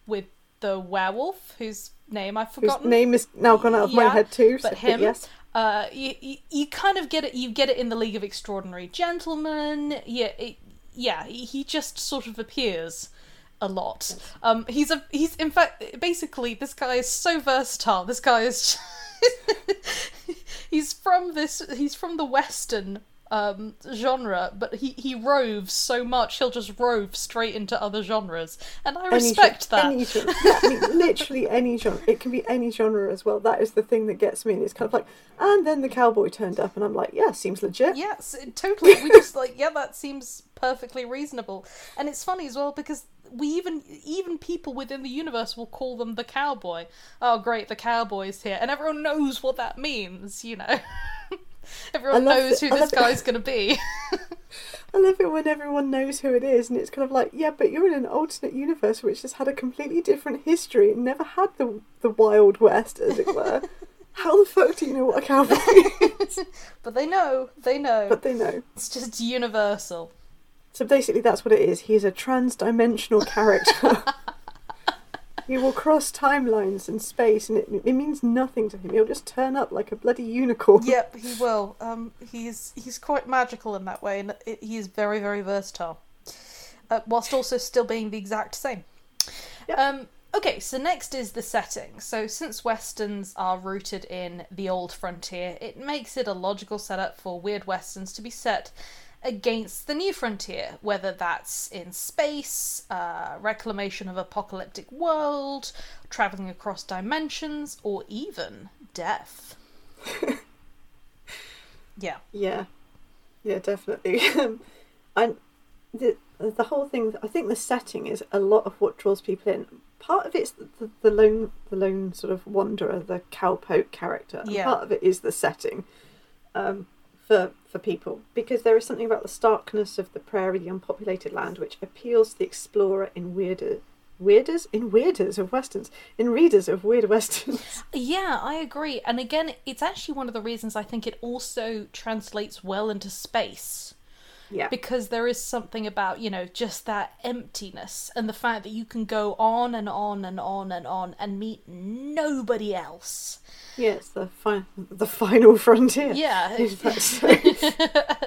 with 0.06 0.26
the 0.60 0.78
werewolf 0.78 1.54
whose 1.58 1.90
name 2.10 2.36
I've 2.36 2.48
Whose 2.48 2.54
forgotten. 2.56 2.90
name 2.90 3.14
is 3.14 3.28
now 3.34 3.56
gone 3.56 3.74
out 3.74 3.84
of 3.84 3.94
my 3.94 4.08
head 4.08 4.30
too. 4.30 4.58
so- 4.58 4.68
but 4.70 4.78
him. 4.78 5.00
yes. 5.00 5.28
Uh, 5.54 5.86
you, 5.92 6.14
you, 6.20 6.36
you 6.50 6.66
kind 6.66 6.98
of 6.98 7.08
get 7.08 7.24
it. 7.24 7.34
You 7.34 7.50
get 7.50 7.68
it 7.70 7.78
in 7.78 7.88
the 7.88 7.96
League 7.96 8.14
of 8.14 8.22
Extraordinary 8.22 8.86
Gentlemen. 8.86 10.00
Yeah, 10.04 10.32
it, 10.38 10.56
yeah. 10.94 11.24
He 11.24 11.44
he 11.46 11.64
just 11.64 11.98
sort 11.98 12.26
of 12.26 12.38
appears 12.38 13.08
a 13.60 13.66
lot. 13.66 14.14
Um, 14.42 14.66
he's 14.68 14.90
a 14.90 15.04
he's 15.10 15.34
in 15.36 15.50
fact 15.50 15.98
basically 16.00 16.52
this 16.54 16.74
guy 16.74 16.96
is 16.96 17.08
so 17.08 17.40
versatile. 17.40 18.04
This 18.04 18.20
guy 18.20 18.42
is. 18.42 18.76
he's 20.70 20.92
from 20.92 21.34
this. 21.34 21.62
He's 21.76 21.94
from 21.94 22.16
the 22.16 22.24
Western 22.24 23.00
um 23.30 23.74
genre 23.92 24.50
but 24.58 24.76
he 24.76 24.94
he 24.96 25.14
roves 25.14 25.70
so 25.70 26.02
much 26.02 26.38
he'll 26.38 26.50
just 26.50 26.72
rove 26.80 27.14
straight 27.14 27.54
into 27.54 27.78
other 27.82 28.02
genres 28.02 28.56
and 28.86 28.96
i 28.96 29.04
Any 29.04 29.14
respect 29.16 29.68
that 29.68 29.84
Any 29.84 30.06
genre. 30.06 30.32
I 30.34 30.68
mean, 30.68 30.98
literally 30.98 31.46
any 31.46 31.76
genre. 31.76 32.00
It 32.06 32.20
can 32.20 32.30
be 32.30 32.42
any 32.48 32.70
genre 32.70 33.12
as 33.12 33.26
well. 33.26 33.38
That 33.38 33.60
is 33.60 33.72
the 33.72 33.82
thing 33.82 34.06
that 34.06 34.14
gets 34.14 34.46
me. 34.46 34.54
And 34.54 34.62
it's 34.62 34.72
kind 34.72 34.88
of 34.88 34.94
like, 34.94 35.04
and 35.38 35.66
then 35.66 35.82
the 35.82 35.88
cowboy 35.90 36.28
turned 36.30 36.58
up, 36.58 36.74
and 36.74 36.84
I'm 36.84 36.94
like, 36.94 37.10
yeah, 37.12 37.32
seems 37.32 37.62
legit. 37.62 37.96
Yes, 37.96 38.34
it- 38.34 38.56
totally. 38.56 38.94
We 39.02 39.10
just 39.10 39.36
like, 39.36 39.54
yeah, 39.58 39.70
that 39.70 39.94
seems 39.94 40.42
perfectly 40.54 41.04
reasonable. 41.04 41.66
And 41.98 42.08
it's 42.08 42.24
funny 42.24 42.46
as 42.46 42.56
well 42.56 42.72
because 42.72 43.04
we 43.32 43.48
even 43.48 43.82
even 44.04 44.38
people 44.38 44.74
within 44.74 45.02
the 45.02 45.08
universe 45.10 45.56
will 45.56 45.66
call 45.66 45.96
them 45.96 46.14
the 46.14 46.24
cowboy. 46.24 46.86
Oh, 47.22 47.38
great, 47.38 47.68
the 47.68 47.76
cowboy's 47.76 48.42
here, 48.42 48.58
and 48.60 48.70
everyone 48.70 49.02
knows 49.02 49.42
what 49.42 49.56
that 49.56 49.78
means. 49.78 50.44
You 50.44 50.56
know, 50.56 50.78
everyone 51.94 52.24
knows 52.24 52.62
it- 52.62 52.68
who 52.70 52.76
this 52.78 52.92
it. 52.92 52.96
guy's 52.96 53.22
going 53.22 53.34
to 53.34 53.40
be. 53.40 53.78
I 54.94 54.98
love 54.98 55.20
it 55.20 55.30
when 55.30 55.46
everyone 55.46 55.90
knows 55.90 56.20
who 56.20 56.34
it 56.34 56.42
is, 56.42 56.70
and 56.70 56.78
it's 56.78 56.88
kind 56.88 57.04
of 57.04 57.10
like, 57.10 57.30
yeah, 57.34 57.50
but 57.50 57.70
you're 57.70 57.86
in 57.86 57.92
an 57.92 58.06
alternate 58.06 58.54
universe 58.54 59.02
which 59.02 59.20
has 59.20 59.34
had 59.34 59.46
a 59.46 59.52
completely 59.52 60.00
different 60.00 60.44
history 60.44 60.90
and 60.92 61.04
never 61.04 61.24
had 61.24 61.48
the 61.58 61.82
the 62.00 62.08
Wild 62.10 62.58
West, 62.58 62.98
as 62.98 63.18
it 63.18 63.26
were. 63.34 63.60
How 64.12 64.42
the 64.42 64.50
fuck 64.50 64.74
do 64.76 64.86
you 64.86 64.94
know 64.94 65.04
what 65.04 65.22
a 65.22 65.26
cowboy 65.26 65.54
is? 66.20 66.40
but 66.82 66.94
they 66.94 67.06
know, 67.06 67.50
they 67.56 67.78
know. 67.78 68.06
but 68.08 68.22
they 68.22 68.34
know. 68.34 68.62
It's 68.74 68.88
just 68.88 69.20
universal. 69.20 70.10
So 70.78 70.84
basically, 70.84 71.22
that's 71.22 71.44
what 71.44 71.50
it 71.50 71.58
is. 71.58 71.80
He's 71.80 72.04
a 72.04 72.12
trans-dimensional 72.12 73.22
character. 73.22 74.04
he 75.48 75.58
will 75.58 75.72
cross 75.72 76.12
timelines 76.12 76.88
and 76.88 77.02
space, 77.02 77.48
and 77.48 77.58
it, 77.58 77.68
it 77.84 77.94
means 77.94 78.22
nothing 78.22 78.68
to 78.68 78.78
him. 78.78 78.92
He'll 78.92 79.04
just 79.04 79.26
turn 79.26 79.56
up 79.56 79.72
like 79.72 79.90
a 79.90 79.96
bloody 79.96 80.22
unicorn. 80.22 80.86
Yep, 80.86 81.16
he 81.16 81.34
will. 81.40 81.74
Um, 81.80 82.12
he's 82.30 82.72
he's 82.76 82.96
quite 82.96 83.28
magical 83.28 83.74
in 83.74 83.86
that 83.86 84.04
way, 84.04 84.20
and 84.20 84.36
it, 84.46 84.62
he 84.62 84.76
is 84.76 84.86
very 84.86 85.18
very 85.18 85.40
versatile, 85.40 85.98
uh, 86.88 87.00
whilst 87.08 87.34
also 87.34 87.58
still 87.58 87.84
being 87.84 88.10
the 88.10 88.18
exact 88.18 88.54
same. 88.54 88.84
Yep. 89.68 89.78
Um, 89.80 90.06
okay, 90.32 90.60
so 90.60 90.78
next 90.78 91.12
is 91.12 91.32
the 91.32 91.42
setting. 91.42 91.98
So 91.98 92.28
since 92.28 92.64
westerns 92.64 93.34
are 93.34 93.58
rooted 93.58 94.04
in 94.04 94.46
the 94.48 94.68
old 94.68 94.92
frontier, 94.92 95.58
it 95.60 95.76
makes 95.76 96.16
it 96.16 96.28
a 96.28 96.32
logical 96.32 96.78
setup 96.78 97.20
for 97.20 97.40
weird 97.40 97.66
westerns 97.66 98.12
to 98.12 98.22
be 98.22 98.30
set 98.30 98.70
against 99.22 99.86
the 99.86 99.94
new 99.94 100.12
frontier, 100.12 100.78
whether 100.80 101.12
that's 101.12 101.68
in 101.68 101.92
space, 101.92 102.84
uh, 102.90 103.36
reclamation 103.40 104.08
of 104.08 104.16
apocalyptic 104.16 104.90
world, 104.92 105.72
traveling 106.08 106.48
across 106.48 106.82
dimensions, 106.82 107.78
or 107.82 108.04
even 108.08 108.68
death. 108.94 109.56
yeah. 111.98 112.18
Yeah, 112.32 112.64
yeah, 113.42 113.58
definitely. 113.58 114.20
And 115.16 115.36
the 115.92 116.16
the 116.38 116.64
whole 116.64 116.86
thing, 116.86 117.14
I 117.24 117.26
think 117.26 117.48
the 117.48 117.56
setting 117.56 118.06
is 118.06 118.22
a 118.30 118.38
lot 118.38 118.66
of 118.66 118.80
what 118.80 118.98
draws 118.98 119.20
people 119.20 119.52
in. 119.52 119.66
Part 119.98 120.26
of 120.26 120.34
it's 120.36 120.52
the, 120.52 120.68
the, 120.78 120.90
the 121.02 121.10
lone 121.10 121.50
the 121.70 121.76
lone 121.76 122.12
sort 122.12 122.32
of 122.32 122.46
wanderer, 122.46 123.00
the 123.00 123.22
cowpoke 123.32 123.90
character. 123.90 124.44
Yeah. 124.46 124.64
Part 124.64 124.84
of 124.84 124.92
it 124.92 125.02
is 125.02 125.20
the 125.20 125.32
setting 125.32 125.82
um, 126.54 126.86
for 127.28 127.52
for 127.68 127.78
people 127.78 128.22
because 128.34 128.62
there 128.62 128.76
is 128.76 128.86
something 128.86 129.04
about 129.04 129.22
the 129.22 129.28
starkness 129.28 129.98
of 129.98 130.12
the 130.14 130.18
prairie, 130.18 130.58
the 130.58 130.68
unpopulated 130.68 131.32
land, 131.32 131.58
which 131.58 131.76
appeals 131.82 132.32
to 132.32 132.38
the 132.38 132.46
explorer 132.46 133.10
in 133.14 133.34
weirder. 133.34 133.78
Weirders 134.20 134.66
in 134.72 134.90
weirders 134.90 135.38
of 135.38 135.52
westerns, 135.52 135.92
in 136.16 136.30
readers 136.30 136.68
of 136.68 136.82
weird 136.82 137.08
westerns. 137.08 137.84
Yeah, 137.92 138.40
I 138.42 138.54
agree. 138.54 139.00
And 139.06 139.20
again, 139.20 139.52
it's 139.64 139.82
actually 139.82 140.14
one 140.14 140.26
of 140.26 140.34
the 140.34 140.40
reasons 140.40 140.74
I 140.74 140.82
think 140.82 141.06
it 141.06 141.18
also 141.20 141.86
translates 141.92 142.64
well 142.64 142.90
into 142.90 143.10
space. 143.10 143.94
Yeah, 144.50 144.68
Because 144.68 145.08
there 145.08 145.26
is 145.26 145.40
something 145.42 145.86
about, 145.86 146.20
you 146.20 146.30
know, 146.30 146.46
just 146.46 146.86
that 146.86 147.12
emptiness 147.24 148.10
and 148.16 148.28
the 148.28 148.32
fact 148.32 148.64
that 148.64 148.70
you 148.70 148.84
can 148.84 149.04
go 149.04 149.34
on 149.38 149.74
and 149.74 149.88
on 149.88 150.24
and 150.24 150.40
on 150.40 150.72
and 150.72 150.86
on 150.86 151.14
and 151.18 151.38
meet 151.38 151.66
nobody 151.68 152.74
else. 152.74 153.40
yeah, 153.76 153.92
it's 153.92 154.08
the 154.10 154.26
fi- 154.28 154.64
the 154.76 155.06
final 155.06 155.56
frontier. 155.66 156.12
Yeah. 156.12 156.56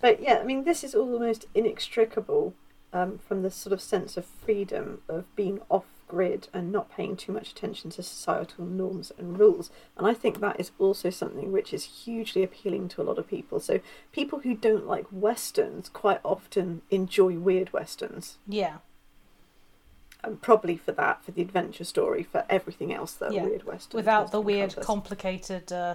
But 0.00 0.22
yeah, 0.22 0.38
I 0.38 0.44
mean, 0.44 0.62
this 0.64 0.84
is 0.84 0.94
almost 0.94 1.46
inextricable 1.54 2.54
um, 2.92 3.18
from 3.18 3.42
the 3.42 3.50
sort 3.50 3.72
of 3.72 3.80
sense 3.80 4.16
of 4.16 4.24
freedom 4.26 5.02
of 5.08 5.24
being 5.34 5.60
off 5.68 5.86
grid 6.08 6.48
and 6.52 6.72
not 6.72 6.90
paying 6.90 7.16
too 7.16 7.32
much 7.32 7.50
attention 7.52 7.90
to 7.90 8.02
societal 8.02 8.64
norms 8.64 9.12
and 9.18 9.38
rules. 9.38 9.70
And 9.96 10.06
I 10.06 10.14
think 10.14 10.40
that 10.40 10.58
is 10.58 10.70
also 10.78 11.10
something 11.10 11.52
which 11.52 11.72
is 11.72 11.84
hugely 12.04 12.42
appealing 12.42 12.88
to 12.88 13.02
a 13.02 13.04
lot 13.04 13.18
of 13.18 13.28
people. 13.28 13.60
So 13.60 13.80
people 14.12 14.40
who 14.40 14.54
don't 14.54 14.86
like 14.86 15.06
westerns 15.12 15.88
quite 15.88 16.20
often 16.24 16.82
enjoy 16.90 17.34
weird 17.38 17.72
westerns. 17.72 18.38
yeah. 18.46 18.78
And 20.24 20.42
probably 20.42 20.76
for 20.76 20.90
that, 20.92 21.24
for 21.24 21.30
the 21.30 21.42
adventure 21.42 21.84
story, 21.84 22.24
for 22.24 22.44
everything 22.50 22.92
else 22.92 23.12
that 23.14 23.32
Yeah. 23.32 23.44
weird 23.44 23.62
westerns 23.62 23.94
Without 23.94 24.32
the 24.32 24.40
weird, 24.40 24.74
complicated, 24.80 25.72
uh, 25.72 25.94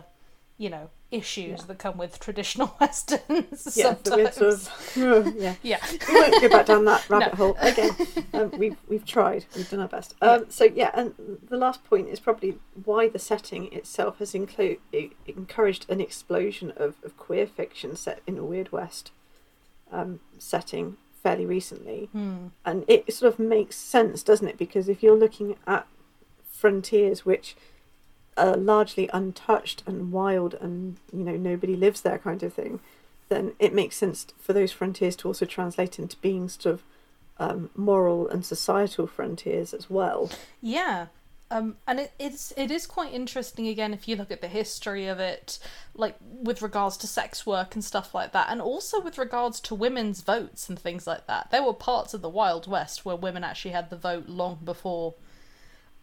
you 0.57 0.69
know, 0.69 0.89
issues 1.13 1.59
Yeah. 1.61 1.65
that 1.67 1.79
come 1.79 1.97
with 1.97 2.19
traditional 2.19 2.75
westerns 2.81 3.75
yeah, 3.77 3.95
the 4.03 4.15
weird 4.15 4.33
sort 4.33 4.53
of 4.53 5.35
yeah. 5.37 5.55
Yeah. 5.63 5.79
we 6.09 6.13
won't 6.15 6.41
go 6.41 6.49
back 6.49 6.65
down 6.65 6.85
that 6.85 7.09
rabbit 7.09 7.33
No. 7.33 7.37
hole 7.37 7.57
again. 7.59 7.91
Um, 8.33 8.51
we've 8.57 8.77
we've 8.87 9.05
tried. 9.05 9.45
We've 9.55 9.69
done 9.69 9.79
our 9.81 9.87
best. 9.87 10.15
Um, 10.21 10.45
So 10.49 10.65
yeah, 10.65 10.91
and 10.93 11.13
the 11.49 11.57
last 11.57 11.83
point 11.83 12.09
is 12.09 12.19
probably 12.19 12.57
why 12.85 13.07
the 13.07 13.19
setting 13.19 13.71
itself 13.73 14.19
has 14.19 14.33
inclu- 14.33 14.79
e- 14.91 15.11
encouraged 15.27 15.85
an 15.89 16.01
explosion 16.01 16.73
of, 16.75 16.95
of 17.03 17.15
queer 17.17 17.45
fiction 17.47 17.95
set 17.95 18.21
in 18.27 18.37
a 18.37 18.43
weird 18.43 18.71
west 18.71 19.11
um, 19.91 20.19
setting 20.39 20.97
fairly 21.21 21.45
recently, 21.45 22.09
Hmm. 22.11 22.47
and 22.65 22.83
it 22.87 23.13
sort 23.13 23.31
of 23.33 23.39
makes 23.39 23.77
sense, 23.77 24.23
doesn't 24.23 24.47
it? 24.47 24.57
Because 24.57 24.89
if 24.89 25.01
you're 25.01 25.15
looking 25.17 25.55
at 25.65 25.87
frontiers 26.51 27.25
which 27.25 27.55
are 28.37 28.57
largely 28.57 29.09
untouched 29.13 29.83
and 29.85 30.11
wild 30.11 30.53
and 30.55 30.97
you 31.11 31.23
know 31.23 31.35
nobody 31.35 31.75
lives 31.75 32.01
there 32.01 32.17
kind 32.17 32.43
of 32.43 32.53
thing 32.53 32.79
then 33.29 33.53
it 33.59 33.73
makes 33.73 33.95
sense 33.95 34.27
for 34.39 34.53
those 34.53 34.71
frontiers 34.71 35.15
to 35.15 35.27
also 35.27 35.45
translate 35.45 35.97
into 35.97 36.17
being 36.17 36.49
sort 36.49 36.65
of 36.65 36.83
um, 37.39 37.69
moral 37.75 38.27
and 38.29 38.45
societal 38.45 39.07
frontiers 39.07 39.73
as 39.73 39.89
well 39.89 40.29
Yeah. 40.61 41.07
Um, 41.51 41.77
and 41.85 41.99
it, 41.99 42.13
it's 42.17 42.51
it 42.57 42.71
is 42.71 42.87
quite 42.87 43.13
interesting 43.13 43.67
again 43.67 43.93
if 43.93 44.07
you 44.07 44.15
look 44.15 44.31
at 44.31 44.41
the 44.41 44.47
history 44.47 45.05
of 45.05 45.19
it, 45.19 45.59
like 45.93 46.15
with 46.19 46.63
regards 46.63 46.97
to 46.97 47.07
sex 47.07 47.45
work 47.45 47.75
and 47.75 47.83
stuff 47.83 48.15
like 48.15 48.31
that, 48.31 48.47
and 48.49 48.59
also 48.59 48.99
with 48.99 49.19
regards 49.19 49.59
to 49.61 49.75
women's 49.75 50.21
votes 50.21 50.67
and 50.67 50.79
things 50.79 51.05
like 51.05 51.27
that. 51.27 51.51
There 51.51 51.61
were 51.61 51.73
parts 51.73 52.15
of 52.15 52.23
the 52.23 52.29
Wild 52.29 52.65
West 52.65 53.05
where 53.05 53.15
women 53.15 53.43
actually 53.43 53.71
had 53.71 53.91
the 53.91 53.97
vote 53.97 54.27
long 54.27 54.59
before 54.63 55.13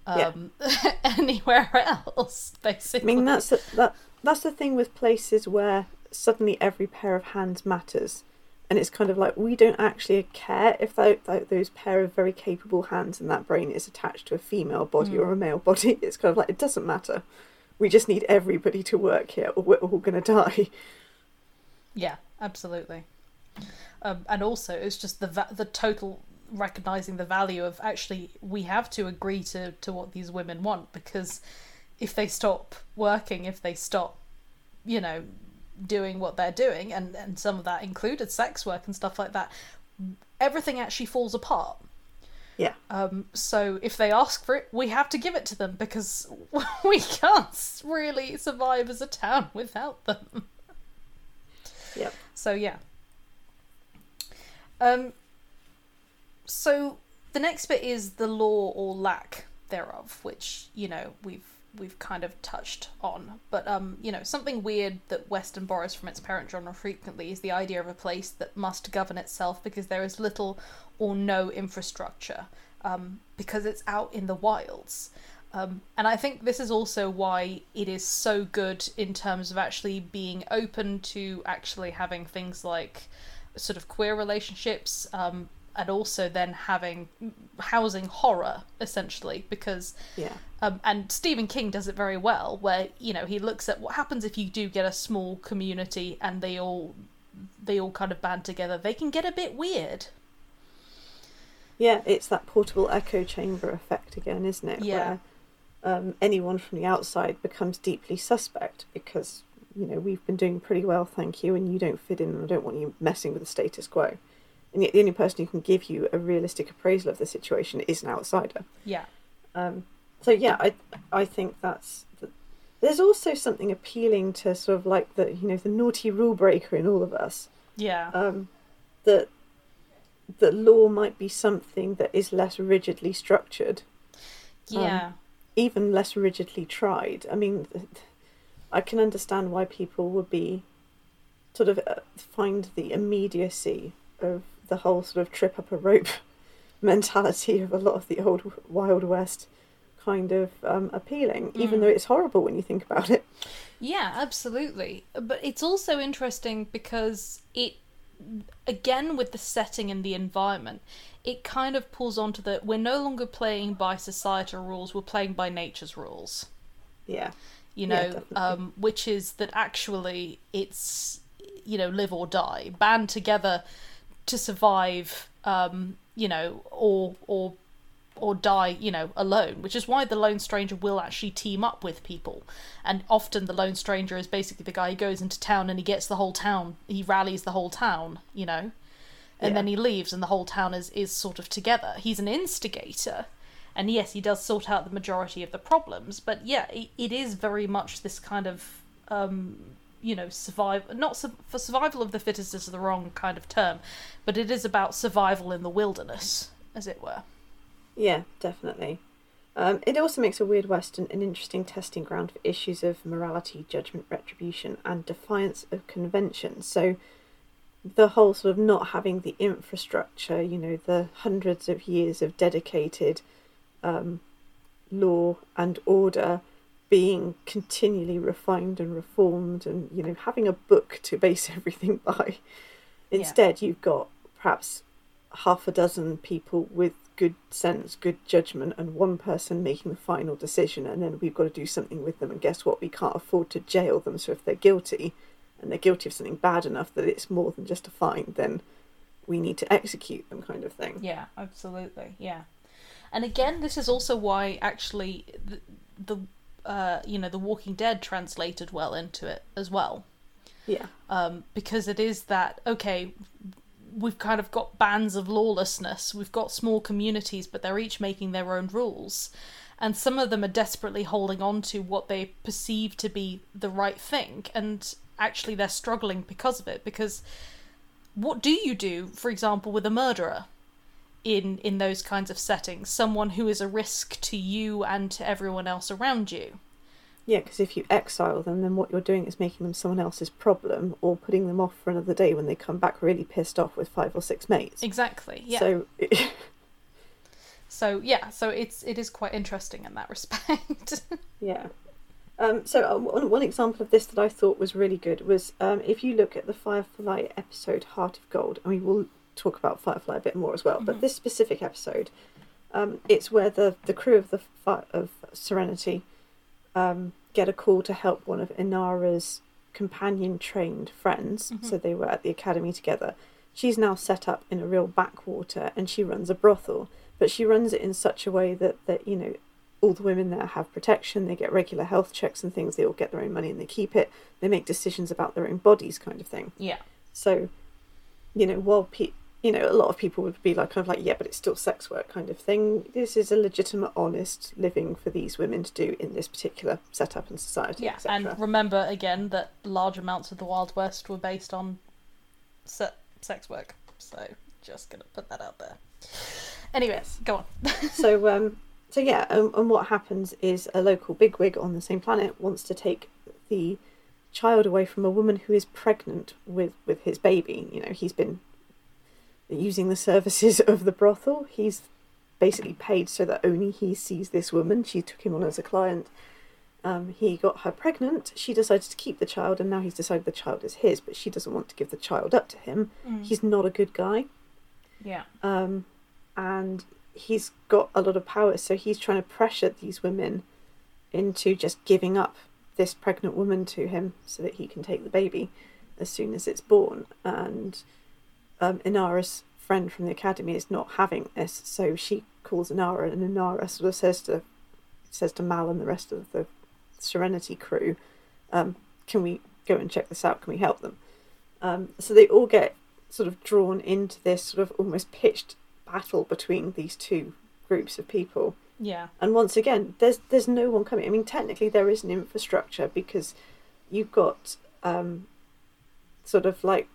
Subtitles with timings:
[0.06, 0.50] um,
[1.04, 2.52] anywhere else.
[2.62, 7.16] Basically, I mean that's the, that that's the thing with places where suddenly every pair
[7.16, 8.24] of hands matters.
[8.68, 12.14] And it's kind of like we don't actually care if tho- tho- those pair of
[12.14, 15.58] very capable hands and that brain is attached to a female body or a male
[15.58, 15.98] body.
[16.02, 17.24] It's kind of like it doesn't matter.
[17.80, 20.68] We just need everybody to work here or we're all going to die.
[21.92, 23.02] Yeah, absolutely.
[24.02, 26.20] Um, and also, it's just the va- the total
[26.52, 30.92] recognizing the value of actually we have to agree to to what these women want
[30.92, 31.40] because
[32.00, 34.18] if they stop working, if they stop,
[34.84, 35.22] you know,
[35.86, 39.32] doing what they're doing, and and some of that included sex work and stuff like
[39.32, 39.52] that,
[40.40, 41.76] everything actually falls apart.
[42.56, 45.76] yeah Um, so if they ask for it, we have to give it to them
[45.78, 46.26] because
[46.84, 50.46] we can't really survive as a town without them.
[51.96, 52.14] Yep.
[52.34, 52.76] So yeah.
[54.80, 55.12] Um.
[56.50, 56.98] So
[57.32, 61.46] the next bit is the law or lack thereof, which you know we've
[61.78, 63.38] we've kind of touched on.
[63.50, 67.40] But um, you know, something weird that Western borrows from its parent genre frequently is
[67.40, 70.58] the idea of a place that must govern itself because there is little
[70.98, 72.46] or no infrastructure,
[72.82, 75.10] um, because it's out in the wilds.
[75.52, 79.58] Um, and I think this is also why it is so good in terms of
[79.58, 83.04] actually being open to actually having things like
[83.56, 87.08] sort of queer relationships, um, and also then having
[87.58, 93.14] housing horror essentially because yeah um, and Stephen King does it very well, where you
[93.14, 96.58] know he looks at what happens if you do get a small community and they
[96.60, 96.94] all
[97.64, 98.76] they all kind of band together.
[98.76, 100.08] They can get a bit weird.
[101.78, 104.96] yeah it's that portable echo chamber effect again isn't it Yeah.
[105.82, 109.42] where um, anyone from the outside becomes deeply suspect because
[109.74, 112.44] you know we've been doing pretty well thank you and you don't fit in and
[112.44, 114.18] i don't want you messing with the status quo
[114.72, 117.80] and yet the only person who can give you a realistic appraisal of the situation
[117.80, 118.64] is an outsider.
[118.84, 119.04] Yeah,
[119.54, 119.84] um,
[120.22, 120.74] so yeah i
[121.12, 122.04] i think that's
[122.80, 126.76] there's also something appealing to sort of like the you know the naughty rule breaker
[126.76, 127.48] in all of us.
[127.76, 128.48] Yeah, um,
[129.04, 129.28] that
[130.38, 133.82] that law might be something that is less rigidly structured.
[134.68, 135.12] Yeah,
[135.56, 137.26] even less rigidly tried.
[137.30, 137.66] I mean,
[138.72, 140.62] I can understand why people would be
[141.52, 146.08] sort of uh, find the immediacy of the whole sort of trip up a rope
[146.82, 149.46] mentality of a lot of the old Wild West
[150.04, 151.82] kind of um, appealing, even Mm.
[151.82, 153.24] though it's horrible when you think about it.
[153.78, 155.04] yeah, absolutely.
[155.14, 157.74] But it's also interesting because it,
[158.66, 160.82] again, with the setting and the environment,
[161.24, 165.34] it kind of pulls onto the we're no longer playing by societal rules; we're playing
[165.34, 166.46] by nature's rules.
[167.06, 167.32] Yeah,
[167.74, 168.36] you know, definitely.
[168.36, 171.20] um, which is that actually it's
[171.64, 173.62] you know live or die, band together
[174.30, 177.52] to survive, um, you know, or or
[178.16, 179.62] or die, you know, alone.
[179.62, 182.42] Which is why the lone stranger will actually team up with people,
[182.84, 185.84] and often the lone stranger is basically the guy who goes into town and he
[185.84, 188.72] gets the whole town, he rallies the whole town, you know,
[189.40, 189.54] and Yeah.
[189.54, 191.94] then he leaves and the whole town is is sort of together.
[191.98, 193.26] He's an instigator.
[193.76, 197.12] And yes, he does sort out the majority of the problems, but yeah, it, it
[197.12, 200.94] is very much this kind of, um, you know, survive.
[200.96, 203.80] Not su- for survival of the fittest is the wrong kind of term,
[204.24, 207.22] but it is about survival in the wilderness, as it were.
[207.96, 208.98] yeah, definitely.
[209.56, 213.04] Um, it also makes a Weird western an, an interesting testing ground for issues of
[213.04, 216.62] morality, judgment, retribution, and defiance of convention.
[216.62, 216.96] So,
[217.82, 222.36] the whole sort of not having the infrastructure, you know, the hundreds of years of
[222.36, 223.22] dedicated
[223.82, 224.20] um,
[224.90, 226.42] law and order
[226.90, 232.36] being continually refined and reformed, and, you know, having a book to base everything by.
[233.10, 234.82] Instead, you've got perhaps
[235.44, 240.34] half a dozen people with good sense, good judgment, and one person making the final
[240.34, 242.30] decision, and then we've got to do something with them.
[242.30, 242.80] And guess what?
[242.80, 244.18] We can't afford to jail them.
[244.18, 245.14] So if they're guilty,
[245.62, 248.62] and they're guilty of something bad enough that it's more than just a fine, then
[249.26, 250.98] we need to execute them, kind of thing.
[251.02, 252.16] Yeah, absolutely.
[252.18, 252.42] Yeah,
[253.12, 255.60] and again, this is also why actually the,
[256.04, 256.20] the
[256.70, 260.04] uh, you know the Walking Dead translated well into it as well.
[260.66, 263.12] Yeah, um, because it is that okay
[263.92, 268.30] we've kind of got bands of lawlessness we've got small communities but they're each making
[268.30, 269.30] their own rules
[269.80, 273.70] and some of them are desperately holding on to what they perceive to be the
[273.70, 276.84] right thing, and actually they're struggling because of it.
[276.84, 277.22] Because
[278.14, 280.44] what do you do, for example, with a murderer?
[281.24, 285.28] In in those kinds of settings someone who is a risk to you and to
[285.28, 286.58] everyone else around you
[287.26, 290.30] Yeah, because if you exile them, then what you're doing is making them someone else's
[290.30, 293.76] problem or putting them off for another day when they come back really pissed off
[293.76, 294.82] with five or six mates.
[294.82, 295.86] exactly yeah so,
[297.68, 301.02] So, yeah so it's it is quite interesting in that respect
[301.40, 301.66] yeah.
[302.40, 305.52] Um, so uh, one, one example of this that I thought was really good was
[305.60, 309.06] um, if you look at the Firefly episode Heart of Gold, and we will
[309.40, 311.00] talk about Firefly a bit more as well, but Mhm.
[311.00, 312.10] this specific episode,
[312.72, 314.40] um, it's where the, the crew of the
[314.92, 316.02] of Serenity
[316.76, 319.40] um, get a call to help one of Inara's
[319.72, 321.50] companion trained friends.
[321.50, 321.64] Mhm.
[321.64, 323.14] So they were at the academy together.
[323.52, 326.88] She's now set up in a real backwater and she runs a brothel,
[327.18, 329.34] but she runs it in such a way that, that you know,
[329.80, 332.92] all the women there have protection, they get regular health checks and things, they all
[332.92, 334.10] get their own money and they keep it,
[334.40, 336.52] they make decisions about their own bodies, kind of thing.
[336.58, 336.76] yeah
[337.12, 337.48] So,
[338.34, 339.12] you know, while pe-
[339.42, 341.36] you know, a lot of people would be like, kind of like, yeah, but it's
[341.36, 342.86] still sex work kind of thing.
[342.92, 347.30] This is a legitimate, honest living for these women to do in this particular setup
[347.30, 351.54] in society, yeah and remember again that large amounts of the wild west were based
[351.54, 351.78] on
[352.64, 353.74] se- sex work.
[353.98, 355.78] So just gonna put that out there.
[356.74, 357.44] Anyways go on.
[357.92, 358.58] So, um,
[358.90, 362.62] so yeah, um, and what happens is a local bigwig on the same planet wants
[362.64, 363.08] to take
[363.48, 363.78] the
[364.32, 367.68] child away from a woman who is pregnant with with his baby.
[367.72, 368.40] You know, he's been
[369.50, 371.46] using the services of the brothel.
[371.50, 371.82] He's
[372.38, 374.84] basically paid so that only he sees this woman.
[374.84, 376.06] She took him on as a client.
[376.82, 378.32] Um, he got her pregnant.
[378.34, 381.14] She decided to keep the child, and now he's decided the child is his, but
[381.14, 382.90] she doesn't want to give the child up to him.
[383.22, 384.24] He's not a good guy
[385.04, 385.84] yeah um,
[386.36, 390.42] and he's got a lot of power, so he's trying to pressure these women
[391.12, 392.36] into just giving up
[392.76, 395.50] this pregnant woman to him so that he can take the baby
[395.98, 397.06] as soon as it's born.
[397.24, 397.82] And
[398.60, 403.22] um, Inara's friend from the academy is not having this, so she calls Inara, and
[403.22, 404.42] Inara sort of says to
[405.10, 406.46] says to Mal and the rest of the
[406.98, 407.96] Serenity crew,
[408.52, 410.40] um, "Can we go and check this out?
[410.40, 410.98] Can we help them?"
[411.62, 412.74] Um, so they all get
[413.10, 417.34] sort of drawn into this sort of almost pitched battle between these two
[417.68, 418.54] groups of people.
[418.78, 421.06] yeah And once again, there's there's no one coming.
[421.06, 423.34] I mean, technically there is an infrastructure because
[423.90, 425.26] you've got um,
[426.30, 426.88] sort of like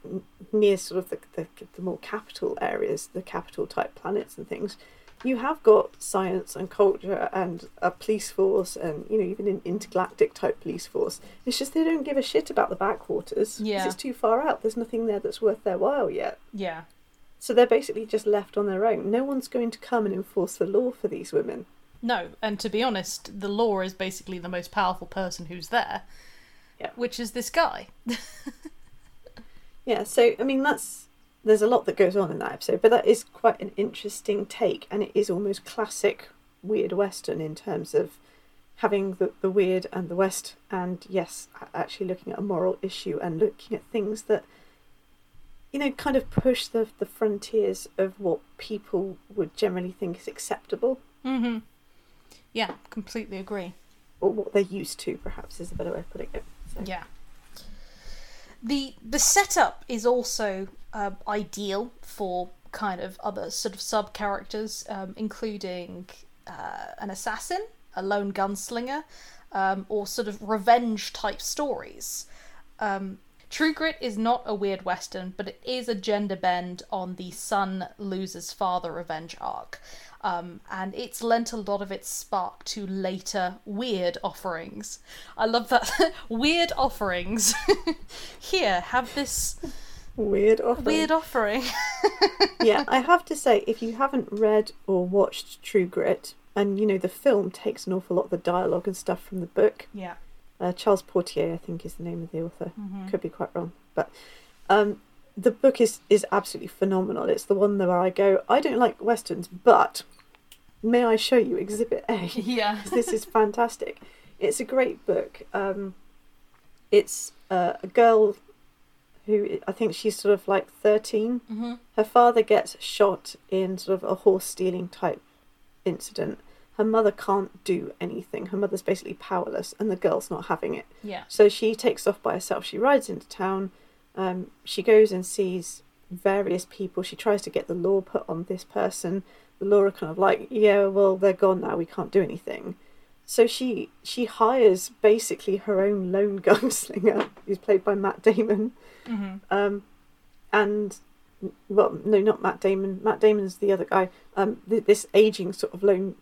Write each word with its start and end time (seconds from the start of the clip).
near 0.52 0.78
sort 0.78 1.00
of 1.00 1.10
the, 1.10 1.20
the 1.36 1.48
the 1.76 1.82
more 1.82 1.98
capital 2.14 2.58
areas, 2.62 3.10
the 3.14 3.22
capital 3.22 3.66
type 3.68 3.94
planets 3.96 4.38
and 4.38 4.48
things. 4.48 4.78
You 5.24 5.38
have 5.38 5.64
got 5.64 6.02
science 6.02 6.56
and 6.56 6.70
culture 6.70 7.30
and 7.34 7.68
a 7.82 7.90
police 7.90 8.30
force 8.32 8.76
and 8.76 9.06
you 9.10 9.18
know 9.20 9.26
even 9.34 9.48
an 9.48 9.62
intergalactic 9.66 10.34
type 10.34 10.60
police 10.62 10.88
force. 10.88 11.20
It's 11.46 11.58
just 11.58 11.74
they 11.74 11.84
don't 11.84 12.04
give 12.04 12.18
a 12.18 12.22
shit 12.32 12.50
about 12.50 12.70
the 12.70 12.76
backwaters 12.76 13.60
Yeah. 13.62 13.86
it's 13.86 13.96
too 13.96 14.14
far 14.14 14.42
out. 14.48 14.62
There's 14.62 14.78
nothing 14.78 15.08
there 15.08 15.20
that's 15.20 15.42
worth 15.42 15.64
their 15.64 15.78
while 15.78 16.10
yet. 16.10 16.38
yeah 16.54 16.82
So 17.40 17.54
they're 17.54 17.66
basically 17.78 18.06
just 18.06 18.28
left 18.28 18.58
on 18.58 18.66
their 18.68 18.86
own. 18.86 19.10
No 19.10 19.24
one's 19.24 19.48
going 19.48 19.72
to 19.72 19.80
come 19.80 20.06
and 20.06 20.14
enforce 20.14 20.56
the 20.58 20.68
law 20.78 20.92
for 20.92 21.08
these 21.08 21.32
women. 21.32 21.66
No, 22.02 22.20
and 22.42 22.60
to 22.60 22.70
be 22.70 22.84
honest, 22.84 23.40
the 23.40 23.48
law 23.62 23.80
is 23.82 23.94
basically 23.96 24.38
the 24.40 24.50
most 24.58 24.70
powerful 24.72 25.08
person 25.08 25.46
who's 25.48 25.70
there, 25.70 26.04
Yeah. 26.80 26.92
which 26.96 27.20
is 27.20 27.32
this 27.32 27.50
guy. 27.50 27.88
Yeah, 29.86 30.04
so 30.04 30.36
I 30.40 30.44
mean 30.44 30.64
that's 30.64 31.08
there's 31.44 31.62
a 31.62 31.68
lot 31.68 31.86
that 31.86 31.98
goes 31.98 32.16
on 32.16 32.32
in 32.32 32.40
that 32.40 32.54
episode, 32.54 32.82
but 32.82 32.92
that 32.92 33.06
is 33.06 33.24
quite 33.24 33.62
an 33.62 33.72
interesting 33.78 34.46
take, 34.46 34.88
and 34.90 35.04
it 35.04 35.12
is 35.14 35.30
almost 35.30 35.66
classic 35.66 36.30
weird 36.64 36.92
western 36.92 37.40
in 37.40 37.54
terms 37.54 37.94
of 37.94 38.18
having 38.78 39.14
the, 39.14 39.32
the 39.42 39.50
weird 39.50 39.86
and 39.94 40.10
the 40.10 40.16
west, 40.16 40.56
and 40.72 41.06
yes, 41.08 41.48
actually 41.74 42.08
looking 42.08 42.34
at 42.34 42.40
a 42.40 42.42
moral 42.42 42.78
issue 42.82 43.20
and 43.22 43.40
looking 43.40 43.78
at 43.78 43.84
things 43.92 44.24
that 44.24 44.44
you 45.72 45.80
know 45.80 45.92
kind 45.92 46.16
of 46.16 46.30
push 46.32 46.68
the 46.68 46.88
the 47.00 47.06
frontiers 47.06 47.88
of 47.98 48.20
what 48.20 48.40
people 48.58 49.18
would 49.36 49.56
generally 49.56 49.92
think 49.92 50.18
is 50.18 50.28
acceptable 50.28 51.00
mm-hmm. 51.24 51.60
Yeah, 52.54 52.76
completely 52.90 53.38
agree. 53.38 53.74
or 54.22 54.32
what 54.32 54.54
they're 54.54 54.62
used 54.62 54.98
to. 55.02 55.18
Perhaps 55.18 55.60
is 55.60 55.74
a 55.74 55.76
better 55.76 55.92
way 55.92 56.00
of 56.00 56.10
putting 56.10 56.30
it. 56.34 56.44
So. 56.74 56.82
Yeah. 56.86 57.04
The 58.66 58.95
the 59.07 59.20
setup 59.20 59.86
is 59.88 60.07
also 60.07 60.68
uh, 60.91 61.11
ideal 61.28 61.91
for 62.01 62.49
kind 62.72 62.99
of 62.99 63.20
other 63.24 63.51
sort 63.51 63.76
of 63.76 63.82
sub 63.82 64.11
characters, 64.11 64.84
um, 64.89 65.13
including 65.18 66.09
uh, 66.47 66.88
an 66.97 67.11
assassin, 67.11 67.63
a 67.95 68.01
lone 68.01 68.34
gunslinger, 68.34 69.03
um, 69.51 69.86
or 69.88 70.07
sort 70.07 70.28
of 70.28 70.41
revenge 70.41 71.13
type 71.13 71.43
stories. 71.43 72.26
Um, 72.80 73.20
True 73.56 73.74
Grit 73.74 73.95
is 74.01 74.18
not 74.18 74.43
a 74.45 74.53
weird 74.53 74.84
western, 74.84 75.34
but 75.38 75.47
it 75.47 75.62
is 75.66 75.88
a 75.88 75.95
gender 75.95 76.36
bend 76.36 76.84
on 76.91 77.16
the 77.16 77.32
son 77.32 77.88
loses 77.97 78.51
father 78.51 78.91
revenge 78.91 79.38
arc. 79.39 79.80
Um, 80.20 80.60
and 80.70 80.93
it's 80.93 81.24
lent 81.24 81.53
a 81.53 81.56
lot 81.56 81.82
of 81.82 81.89
its 81.89 82.10
spark 82.10 82.66
to 82.66 82.86
later 82.86 83.56
weird 83.64 84.18
offerings. 84.26 84.99
I 85.38 85.45
love 85.45 85.70
that. 85.70 85.89
weird 86.28 86.74
offerings. 86.78 87.53
Here, 88.41 88.82
have 88.82 89.16
this 89.16 89.56
Weird 90.18 90.60
offering. 90.60 90.86
weird 90.86 91.12
offering. 91.12 91.64
yeah, 92.62 92.84
I 92.89 92.99
have 92.99 93.24
to 93.24 93.38
say, 93.38 93.64
if 93.68 93.82
you 93.82 93.93
haven't 93.95 94.28
read 94.34 94.74
or 94.86 95.06
watched 95.08 95.64
True 95.64 95.86
Grit, 95.86 96.34
and 96.58 96.78
you 96.78 96.86
know 96.86 96.97
the 96.97 97.08
film 97.08 97.51
takes 97.51 97.88
an 97.88 97.93
awful 97.93 98.18
lot 98.18 98.26
of 98.26 98.32
the 98.32 98.38
dialogue 98.38 98.86
and 98.86 98.97
stuff 98.97 99.24
from 99.24 99.39
the 99.39 99.47
book. 99.47 99.88
yeah. 99.93 100.16
Uh, 100.60 100.72
Charles 100.72 101.01
Portis, 101.03 101.53
I 101.53 101.58
think, 101.58 101.86
is 101.86 101.95
the 101.95 102.03
name 102.03 102.24
of 102.24 102.32
the 102.32 102.41
author. 102.41 102.72
Mhm. 102.80 103.10
Could 103.10 103.22
be 103.22 103.30
quite 103.30 103.49
wrong, 103.53 103.74
but 103.93 104.10
um, 104.70 105.01
the 105.38 105.51
book 105.51 105.82
is 105.82 105.99
is 106.10 106.26
absolutely 106.32 106.68
phenomenal. 106.68 107.26
It's 107.26 107.43
the 107.45 107.56
one 107.56 107.78
where 107.78 107.99
I 107.99 108.10
go, 108.10 108.41
I 108.47 108.62
don't 108.62 108.78
like 108.80 109.01
westerns, 109.03 109.47
but 109.47 110.03
may 110.82 111.03
I 111.03 111.18
show 111.18 111.38
you 111.38 111.58
Exhibit 111.58 112.06
A? 112.08 112.28
Yeah. 112.36 112.82
this 112.91 113.10
is 113.10 113.26
fantastic. 113.26 113.99
It's 114.39 114.60
a 114.60 114.64
great 114.66 115.06
book. 115.06 115.41
Um, 115.53 115.95
it's 116.91 117.34
uh, 117.51 117.74
a 117.84 117.88
girl 117.88 118.36
who 119.26 119.60
I 119.68 119.72
think 119.72 119.93
she's 119.95 120.16
sort 120.16 120.34
of 120.34 120.47
like 120.47 120.70
13. 120.72 121.41
hmm 121.47 121.74
Her 121.95 122.03
father 122.03 122.41
gets 122.43 122.78
shot 122.80 123.36
in 123.49 123.78
sort 123.78 124.01
of 124.03 124.10
a 124.10 124.16
horse 124.16 124.45
stealing 124.45 124.88
type 124.88 125.22
incident. 125.84 126.39
Her 126.78 126.84
mother 126.84 127.11
can't 127.11 127.63
do 127.63 127.93
anything. 128.01 128.47
Her 128.47 128.57
mother's 128.57 128.82
basically 128.82 129.13
powerless, 129.13 129.73
and 129.80 129.89
the 129.89 129.95
girl's 129.95 130.30
not 130.30 130.47
having 130.47 130.76
it. 130.76 130.86
Yeah. 131.03 131.23
So 131.28 131.47
she 131.47 131.73
takes 131.73 132.05
off 132.05 132.21
by 132.21 132.34
herself. 132.34 132.65
She 132.65 132.78
rides 132.78 133.09
into 133.09 133.28
town. 133.28 133.71
Um, 134.15 134.51
she 134.63 134.84
goes 134.84 135.11
and 135.11 135.26
sees 135.26 135.84
various 136.11 136.65
people. 136.69 137.01
She 137.03 137.15
tries 137.15 137.41
to 137.43 137.49
get 137.49 137.67
the 137.67 137.73
law 137.73 138.01
put 138.01 138.26
on 138.28 138.43
this 138.45 138.63
person. 138.63 139.23
The 139.59 139.65
law 139.65 139.82
are 139.82 139.91
kind 139.91 140.11
of 140.11 140.17
like, 140.17 140.47
yeah, 140.49 140.86
well, 140.88 141.15
they're 141.15 141.34
gone 141.34 141.61
now. 141.61 141.78
We 141.78 141.86
can't 141.86 142.11
do 142.11 142.21
anything. 142.21 142.76
So 143.26 143.47
she 143.47 143.89
she 144.03 144.26
hires 144.26 144.89
basically 145.01 145.57
her 145.57 145.82
own 145.82 146.11
lone 146.11 146.39
gunslinger, 146.41 147.30
who's 147.45 147.57
played 147.57 147.84
by 147.84 147.95
Matt 147.95 148.21
Damon, 148.21 148.73
hmm 149.07 149.36
um, 149.49 149.84
and 150.51 150.97
well, 151.69 151.99
no, 152.05 152.19
not 152.19 152.41
Matt 152.41 152.59
Damon. 152.59 152.99
Matt 153.03 153.19
Damon's 153.19 153.57
the 153.57 153.71
other 153.71 153.86
guy. 153.86 154.09
Um, 154.36 154.57
th- 154.69 154.86
this 154.86 155.07
aging 155.13 155.53
sort 155.53 155.73
of 155.73 155.84
lone 155.84 156.15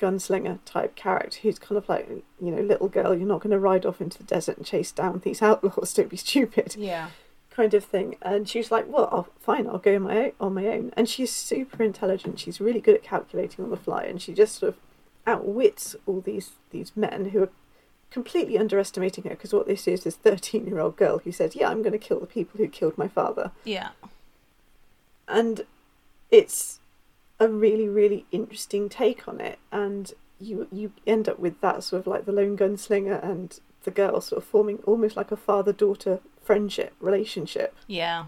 gunslinger 0.00 0.58
type 0.64 0.94
character 0.94 1.38
who's 1.42 1.58
kind 1.58 1.76
of 1.78 1.88
like, 1.88 2.08
you 2.40 2.50
know, 2.50 2.60
little 2.62 2.88
girl, 2.88 3.14
you're 3.14 3.26
not 3.26 3.40
going 3.40 3.50
to 3.52 3.58
ride 3.58 3.86
off 3.86 4.00
into 4.00 4.18
the 4.18 4.24
desert 4.24 4.56
and 4.58 4.66
chase 4.66 4.92
down 4.92 5.20
these 5.24 5.40
outlaws. 5.48 5.94
Don't 5.94 6.08
be 6.10 6.16
stupid, 6.16 6.76
Yeah. 6.78 7.10
kind 7.50 7.72
of 7.74 7.84
thing. 7.84 8.16
And 8.22 8.48
she's 8.48 8.70
like, 8.70 8.86
well, 8.88 9.08
I'll, 9.10 9.28
fine, 9.40 9.66
I'll 9.66 9.78
go 9.78 9.94
on 9.96 10.02
my 10.02 10.16
own, 10.18 10.32
on 10.40 10.54
my 10.54 10.66
own. 10.66 10.92
And 10.96 11.08
she's 11.08 11.32
super 11.32 11.82
intelligent. 11.82 12.38
She's 12.40 12.60
really 12.60 12.80
good 12.80 12.94
at 12.96 13.02
calculating 13.02 13.64
on 13.64 13.70
the 13.70 13.76
fly, 13.76 14.04
and 14.04 14.20
she 14.20 14.34
just 14.34 14.58
sort 14.58 14.74
of 14.74 14.80
outwits 15.28 15.96
all 16.06 16.20
these 16.20 16.50
these 16.70 16.92
men 16.94 17.30
who 17.30 17.42
are 17.42 17.48
completely 18.12 18.56
underestimating 18.56 19.24
her 19.24 19.30
because 19.30 19.52
what 19.52 19.66
this 19.66 19.88
is 19.88 20.04
this 20.04 20.14
13 20.14 20.64
year 20.68 20.78
old 20.78 20.96
girl 20.96 21.18
who 21.18 21.32
says 21.32 21.56
yeah 21.56 21.68
i'm 21.68 21.82
going 21.82 21.90
to 21.90 21.98
kill 21.98 22.20
the 22.20 22.26
people 22.26 22.56
who 22.58 22.68
killed 22.68 22.96
my 22.96 23.08
father 23.08 23.50
Yeah. 23.64 23.88
and 25.26 25.62
it's 26.30 26.78
a 27.38 27.48
really 27.48 27.88
really 27.88 28.24
interesting 28.32 28.88
take 28.88 29.28
on 29.28 29.40
it 29.40 29.58
and 29.70 30.12
you 30.38 30.66
you 30.72 30.92
end 31.06 31.28
up 31.28 31.38
with 31.38 31.60
that 31.60 31.82
sort 31.82 32.00
of 32.00 32.06
like 32.06 32.24
the 32.24 32.32
lone 32.32 32.56
gunslinger 32.56 33.22
and 33.22 33.60
the 33.84 33.90
girl 33.90 34.20
sort 34.20 34.42
of 34.42 34.48
forming 34.48 34.78
almost 34.84 35.16
like 35.16 35.30
a 35.30 35.36
father 35.36 35.72
daughter 35.72 36.20
friendship 36.42 36.94
relationship 37.00 37.76
Yeah. 37.86 38.26